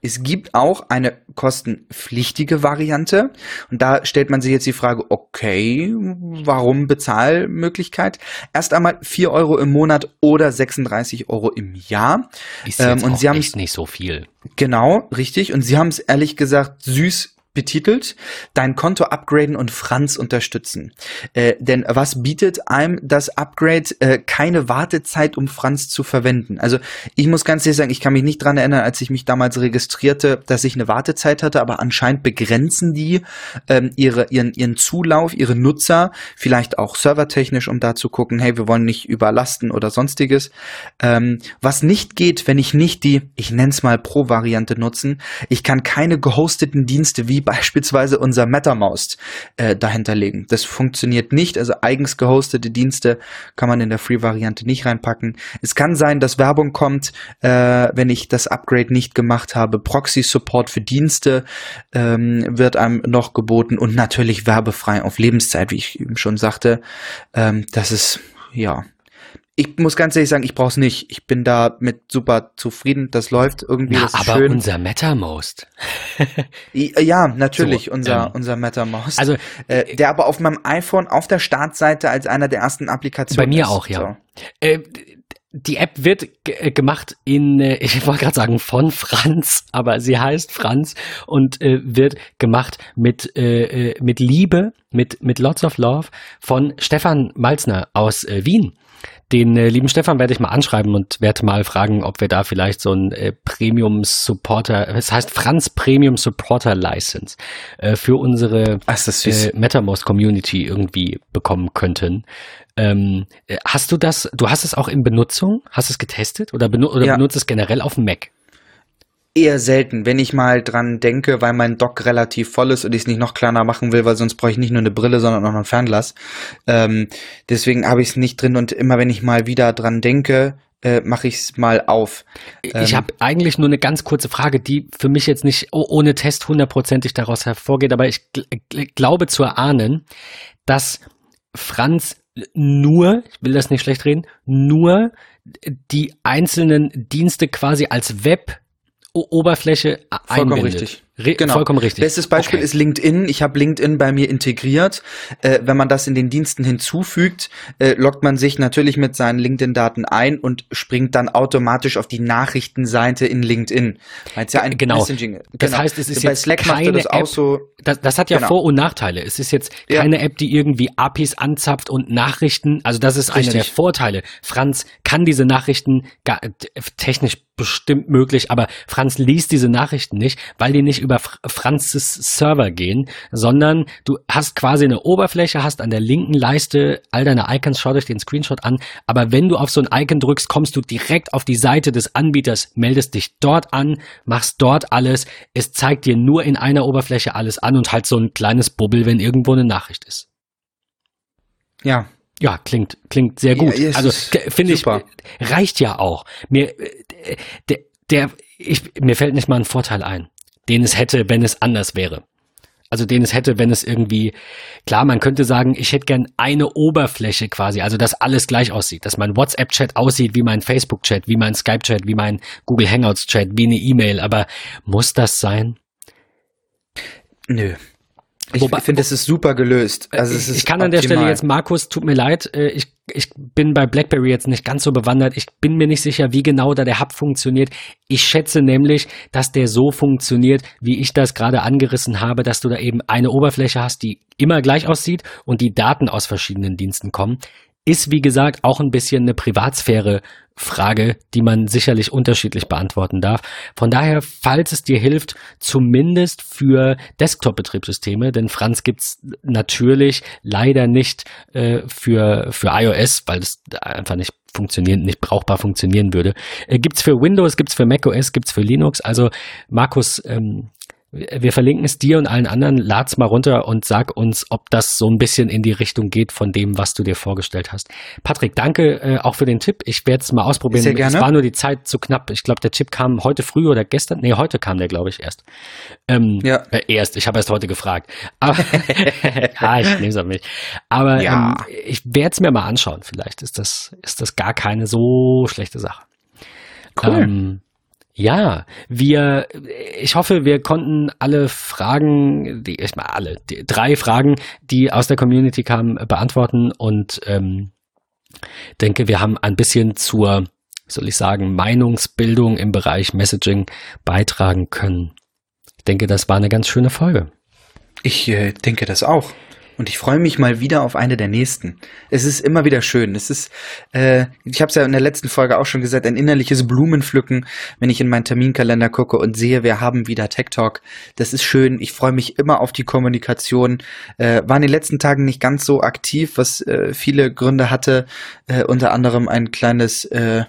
[0.00, 3.32] Es gibt auch eine kostenpflichtige Variante.
[3.68, 8.20] Und da stellt man sich jetzt die Frage, okay, warum Bezahlmöglichkeit?
[8.52, 12.30] Erst einmal vier Euro im Monat oder 36 Euro im Jahr.
[12.64, 14.28] Ist ähm, und sie echt nicht so viel.
[14.54, 15.52] Genau, richtig.
[15.52, 18.16] Und sie haben es ehrlich gesagt süß betitelt,
[18.52, 20.92] dein Konto upgraden und Franz unterstützen.
[21.32, 23.84] Äh, denn was bietet einem das Upgrade?
[24.00, 26.58] Äh, keine Wartezeit, um Franz zu verwenden.
[26.58, 26.78] Also
[27.14, 29.60] ich muss ganz ehrlich sagen, ich kann mich nicht dran erinnern, als ich mich damals
[29.60, 33.22] registrierte, dass ich eine Wartezeit hatte, aber anscheinend begrenzen die
[33.68, 38.56] ähm, ihre, ihren, ihren Zulauf, ihre Nutzer, vielleicht auch servertechnisch, um da zu gucken, hey,
[38.56, 40.50] wir wollen nicht überlasten oder sonstiges.
[41.00, 45.62] Ähm, was nicht geht, wenn ich nicht die, ich nenne es mal Pro-Variante nutzen, ich
[45.62, 49.16] kann keine gehosteten Dienste wie beispielsweise unser MetaMouse
[49.56, 50.46] äh, dahinter legen.
[50.48, 53.18] Das funktioniert nicht, also eigens gehostete Dienste
[53.56, 55.36] kann man in der Free-Variante nicht reinpacken.
[55.62, 59.78] Es kann sein, dass Werbung kommt, äh, wenn ich das Upgrade nicht gemacht habe.
[59.78, 61.44] Proxy-Support für Dienste
[61.92, 66.80] ähm, wird einem noch geboten und natürlich werbefrei auf Lebenszeit, wie ich eben schon sagte.
[67.34, 68.20] Ähm, das ist,
[68.52, 68.84] ja,
[69.56, 71.06] ich muss ganz ehrlich sagen, ich brauche es nicht.
[71.10, 73.08] Ich bin da mit super zufrieden.
[73.12, 73.94] Das läuft irgendwie.
[73.94, 74.52] Na, aber schön.
[74.52, 75.68] unser MetaMost.
[76.72, 79.18] ja, natürlich, So, unser, ähm, unser MetaMouse.
[79.18, 79.36] Also
[79.68, 83.56] äh, der aber auf meinem iPhone auf der Startseite als einer der ersten Applikationen Bei
[83.56, 83.70] mir ist.
[83.70, 84.18] auch, ja.
[84.36, 84.42] So.
[84.58, 84.80] Äh,
[85.52, 90.18] die App wird äh, gemacht in, äh, ich wollte gerade sagen von Franz, aber sie
[90.18, 90.96] heißt Franz
[91.28, 96.08] und äh, wird gemacht mit, äh, äh, mit Liebe, mit, mit Lots of Love
[96.40, 98.76] von Stefan Malzner aus äh, Wien.
[99.34, 102.44] Den äh, lieben Stefan werde ich mal anschreiben und werde mal fragen, ob wir da
[102.44, 107.36] vielleicht so ein äh, Premium Supporter, es heißt Franz Premium Supporter License
[107.78, 112.22] äh, für unsere Ach, äh, MetaMost Community irgendwie bekommen könnten.
[112.76, 115.62] Ähm, äh, hast du das, du hast es auch in Benutzung?
[115.68, 117.16] Hast es getestet oder, benu oder Ja.
[117.16, 118.30] benutzt es generell auf dem Mac?
[119.36, 123.02] Eher selten, wenn ich mal dran denke, weil mein Dock relativ voll ist und ich
[123.02, 125.44] es nicht noch kleiner machen will, weil sonst brauche ich nicht nur eine Brille, sondern
[125.44, 126.14] auch noch ein Fernglas.
[126.68, 127.08] Ähm,
[127.48, 131.00] deswegen habe ich es nicht drin und immer wenn ich mal wieder dran denke, äh,
[131.00, 132.24] mache ich es mal auf.
[132.62, 135.86] ich Ähm, habe eigentlich nur eine ganz kurze Frage, die für mich jetzt nicht oh-
[135.88, 140.04] ohne Test hundertprozentig daraus hervorgeht, aber ich gl gl glaube zu erahnen,
[140.66, 141.00] dass
[141.56, 142.16] Franz
[142.52, 145.12] nur, ich will das nicht schlecht reden, nur
[145.90, 148.58] die einzelnen Dienste quasi als Web
[149.14, 150.80] Oberfläche Vollkommen einbindet.
[150.82, 151.04] richtig.
[151.16, 151.52] Re Genau.
[151.54, 152.02] Vollkommen richtig.
[152.02, 152.64] Bestes Beispiel Okay.
[152.64, 153.28] ist LinkedIn.
[153.28, 155.02] Ich habe LinkedIn bei mir integriert.
[155.42, 159.38] Äh, wenn man das in den Diensten hinzufügt, äh, loggt man sich natürlich mit seinen
[159.38, 163.98] LinkedIn-Daten ein und springt dann automatisch auf die Nachrichtenseite in LinkedIn.
[164.34, 164.98] Weil ja ein Genau.
[164.98, 165.40] Messaging.
[165.52, 167.60] Das heißt, es ist bei jetzt Slack keine das App, so.
[167.82, 168.48] Das, das hat ja Genau.
[168.48, 169.22] Vor- und Nachteile.
[169.22, 170.00] Es ist jetzt Ja.
[170.00, 172.80] keine App, die irgendwie APIs anzapft und Nachrichten.
[172.82, 173.64] Also das ist einer der.
[173.64, 174.22] Vorteile.
[174.42, 176.40] Franz kann diese Nachrichten gar,
[176.96, 182.14] technisch bestimmt möglich, aber Franz liest diese Nachrichten nicht, weil die nicht über Fr- Franzes
[182.14, 187.46] Server gehen, sondern du hast quasi eine Oberfläche, hast an der linken Leiste all deine
[187.48, 190.74] Icons, schau euch den Screenshot an, aber wenn du auf so ein Icon drückst, kommst
[190.74, 195.72] du direkt auf die Seite des Anbieters, meldest dich dort an, machst dort alles, es
[195.72, 199.20] zeigt dir nur in einer Oberfläche alles an und halt so ein kleines Bubbel, wenn
[199.20, 200.28] irgendwo eine Nachricht ist.
[201.82, 202.06] Ja,
[202.40, 203.74] Ja, klingt, klingt sehr Ja, gut.
[203.78, 204.84] es also finde ich,
[205.40, 206.24] reicht ja auch.
[206.48, 207.36] Mir, äh,
[207.68, 207.78] der,
[208.10, 210.28] der, ich, mir fällt nicht mal ein Vorteil ein,
[210.68, 212.24] den es hätte, wenn es anders wäre.
[212.90, 214.34] Also den es hätte, wenn es irgendwie,
[214.86, 219.04] klar, man könnte sagen, ich hätte gern eine Oberfläche quasi, also dass alles gleich aussieht,
[219.04, 223.66] dass mein WhatsApp-Chat aussieht wie mein Facebook-Chat, wie mein Skype-Chat, wie mein Google Hangouts-Chat, wie
[223.66, 224.46] eine E-Mail, aber
[224.84, 225.76] muss das sein?
[227.48, 227.74] nö.
[228.54, 230.08] Ich finde, es ist super gelöst.
[230.12, 231.30] Also es ich, ich kann an der Stelle optimal.
[231.30, 234.92] jetzt, Markus, tut mir leid, äh, ich, ich bin bei BlackBerry jetzt nicht ganz so
[234.92, 235.36] bewandert.
[235.36, 237.70] Ich bin mir nicht sicher, wie genau da der Hub funktioniert.
[238.08, 242.68] Ich schätze nämlich, dass der so funktioniert, wie ich das gerade angerissen habe, dass du
[242.68, 247.12] da eben eine Oberfläche hast, die immer gleich aussieht und die Daten aus verschiedenen Diensten
[247.12, 247.38] kommen.
[247.84, 249.34] Ist, wie gesagt, auch ein bisschen eine
[250.54, 253.40] Privatsphäre-Frage, die man sicherlich unterschiedlich beantworten darf.
[253.76, 261.24] Von daher, falls es dir hilft, zumindest für Desktop-Betriebssysteme, denn Franz gibt's natürlich leider nicht
[261.52, 266.34] äh, für, für iOS, weil es einfach nicht funktionieren, nicht brauchbar funktionieren würde.
[266.68, 269.00] Äh, gibt's für Windows, gibt's für macOS, gibt's für Linux.
[269.00, 269.30] Also
[269.68, 270.70] Markus, ähm,
[271.14, 272.76] wir verlinken es dir und allen anderen.
[272.76, 276.32] Lad's mal runter und sag uns, ob das so ein bisschen in die Richtung geht
[276.32, 277.88] von dem, was du dir vorgestellt hast.
[278.22, 279.82] Patrick, danke äh, auch für den Tipp.
[279.84, 280.82] Ich werde es mal ausprobieren.
[280.82, 281.16] Sehr gerne.
[281.16, 282.30] Es war nur die Zeit zu knapp.
[282.30, 284.20] Ich glaube, der Tipp kam heute früh oder gestern.
[284.20, 285.44] Nee, heute kam der, glaube ich, erst.
[286.08, 286.62] Ähm, Ja.
[286.70, 287.16] äh, erst.
[287.16, 288.10] Ich habe erst heute gefragt.
[288.40, 288.56] Aber
[289.60, 290.42] ja, ich nehme es auf mich.
[290.88, 291.50] Aber Ja.
[291.68, 293.00] ähm, ich werde es mir mal anschauen.
[293.02, 296.02] Vielleicht ist das, ist das gar keine so schlechte Sache.
[297.02, 297.22] Cool.
[297.22, 297.60] Ähm,
[298.14, 299.48] ja, wir,
[300.00, 305.08] ich hoffe, wir konnten alle Fragen, die, ich meine alle, die drei Fragen, die aus
[305.08, 307.72] der Community kamen, beantworten und ähm,
[308.80, 310.44] denke, wir haben ein bisschen zur,
[310.86, 313.66] soll ich sagen, Meinungsbildung im Bereich Messaging
[314.04, 315.12] beitragen können.
[315.76, 317.32] Ich denke, das war eine ganz schöne Folge.
[318.04, 319.32] Ich äh, denke das auch.
[319.76, 321.78] Und ich freue mich mal wieder auf eine der nächsten.
[322.10, 323.14] Es ist immer wieder schön.
[323.14, 323.50] Es ist,
[323.92, 327.46] äh, ich habe es ja in der letzten Folge auch schon gesagt, ein innerliches Blumenpflücken,
[327.80, 330.80] wenn ich in meinen Terminkalender gucke und sehe, wir haben wieder Tech Talk.
[331.16, 331.80] Das ist schön.
[331.80, 333.78] Ich freue mich immer auf die Kommunikation.
[334.18, 338.06] Äh, war in den letzten Tagen nicht ganz so aktiv, was äh, viele Gründe hatte.
[338.46, 340.44] Äh, unter anderem ein kleines äh,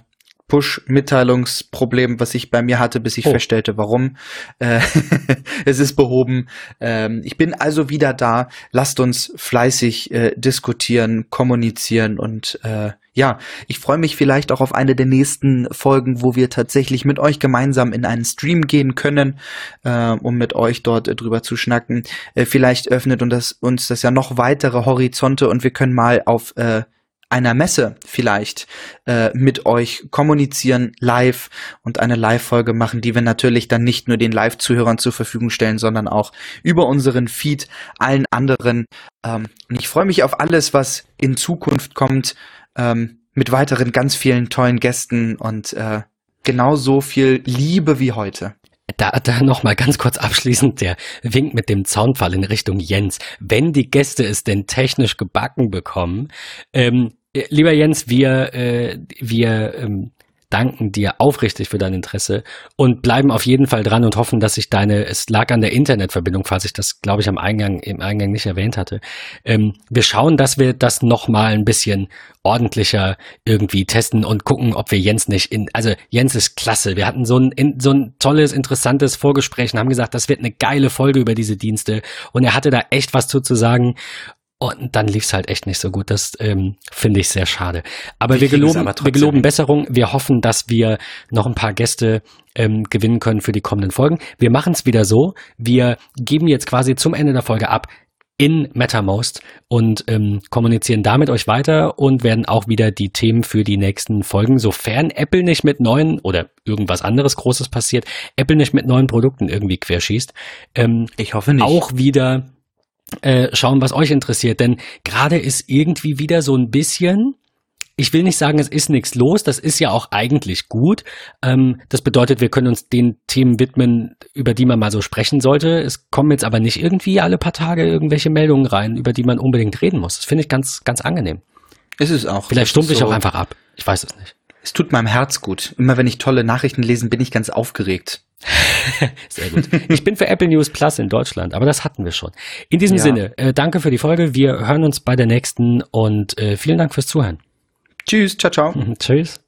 [0.48, 3.32] Push-Mitteilungsproblem, was ich bei mir hatte, bis ich Oh.
[3.32, 4.18] feststellte, warum.
[4.60, 4.80] Äh,
[5.66, 6.48] es ist behoben.
[6.80, 8.50] Ähm, ich bin also wieder da.
[8.72, 14.76] Lasst uns fleißig äh, diskutieren, kommunizieren und äh, ja, ich freue mich vielleicht auch auf
[14.76, 19.40] eine der nächsten Folgen, wo wir tatsächlich mit euch gemeinsam in einen Stream gehen können,
[19.84, 22.04] äh, um mit euch dort äh, drüber zu schnacken.
[22.36, 26.24] Äh, vielleicht öffnet und das, uns das ja noch weitere Horizonte und wir können mal
[26.26, 26.84] auf äh,
[27.30, 28.68] einer Messe vielleicht
[29.06, 31.50] äh, mit euch kommunizieren live
[31.82, 35.78] und eine Live-Folge machen, die wir natürlich dann nicht nur den Live-Zuhörern zur Verfügung stellen,
[35.78, 36.32] sondern auch
[36.64, 38.86] über unseren Feed allen anderen.
[39.26, 42.36] Ähm, und ich freue mich auf alles, was in Zukunft kommt,
[42.78, 46.02] ähm, mit weiteren ganz vielen tollen Gästen und äh,
[46.44, 48.56] genauso viel Liebe wie heute.
[48.98, 53.20] Da, da nochmal ganz kurz abschließend der Wink mit dem Zaunfall in Richtung Jens.
[53.40, 56.30] Wenn die Gäste es denn technisch gebacken bekommen,
[56.74, 57.14] ähm,
[57.50, 60.12] lieber Jens, wir, äh, wir ähm,
[60.50, 62.44] danken dir aufrichtig für dein Interesse
[62.76, 65.72] und bleiben auf jeden Fall dran und hoffen, dass sich deine, es lag an der
[65.72, 69.02] Internetverbindung, falls ich das, glaube ich, am Eingang, im Eingang nicht erwähnt hatte.
[69.44, 72.08] Ähm, wir schauen, dass wir das nochmal ein bisschen
[72.44, 76.96] ordentlicher irgendwie testen und gucken, ob wir Jens nicht in, also Jens ist klasse.
[76.96, 80.52] Wir hatten so ein, so ein tolles, interessantes Vorgespräch und haben gesagt, das wird eine
[80.52, 82.04] geile Folge über diese Dienste
[82.34, 83.96] und er hatte da echt was zu, zu sagen
[84.58, 86.10] und dann lief es halt echt nicht so gut.
[86.10, 87.84] Das ähm, finde ich sehr schade.
[88.20, 89.86] Aber wir, wir geloben, aber wir geloben Besserung.
[89.90, 90.98] Wir hoffen, dass wir
[91.30, 92.22] noch ein paar Gäste
[92.56, 94.20] ähm, gewinnen können für die kommenden Folgen.
[94.38, 95.34] Wir machen es wieder so.
[95.58, 97.88] Wir geben jetzt quasi zum Ende der Folge ab
[98.38, 103.64] in MetaMost und ähm, kommunizieren damit euch weiter und werden auch wieder die Themen für
[103.64, 108.06] die nächsten Folgen, sofern Apple nicht mit neuen oder irgendwas anderes Großes passiert,
[108.36, 110.34] Apple nicht mit neuen Produkten irgendwie querschießt.
[110.76, 111.64] Ähm, ich hoffe nicht.
[111.64, 112.46] Auch wieder
[113.22, 114.60] äh, schauen, was euch interessiert.
[114.60, 117.36] Denn gerade ist irgendwie wieder so ein bisschen,
[117.98, 121.04] ich will nicht sagen, es ist nichts los, das ist ja auch eigentlich gut.
[121.42, 125.40] Ähm, das bedeutet, wir können uns den Themen widmen, über die man mal so sprechen
[125.40, 125.80] sollte.
[125.82, 129.40] Es kommen jetzt aber nicht irgendwie alle paar Tage irgendwelche Meldungen rein, über die man
[129.40, 130.18] unbedingt reden muss.
[130.18, 131.42] Das finde ich ganz, ganz angenehm.
[132.00, 132.46] Ist es auch.
[132.46, 133.06] Vielleicht stumpfe ich so.
[133.06, 133.56] auch einfach ab.
[133.78, 134.36] Ich weiß es nicht.
[134.66, 135.76] Es tut meinem Herz gut.
[135.78, 138.24] Immer wenn ich tolle Nachrichten lese, bin ich ganz aufgeregt.
[139.30, 139.70] Sehr gut.
[139.90, 142.32] Ich bin für Apple News Plus in Deutschland, aber das hatten wir schon.
[142.70, 143.04] In diesem ja.
[143.04, 144.34] Sinne, äh, danke für die Folge.
[144.34, 147.38] Wir hören uns bei der nächsten und äh, vielen Dank fürs Zuhören.
[148.08, 148.74] Tschüss, ciao, ciao.
[149.00, 149.45] Tschüss.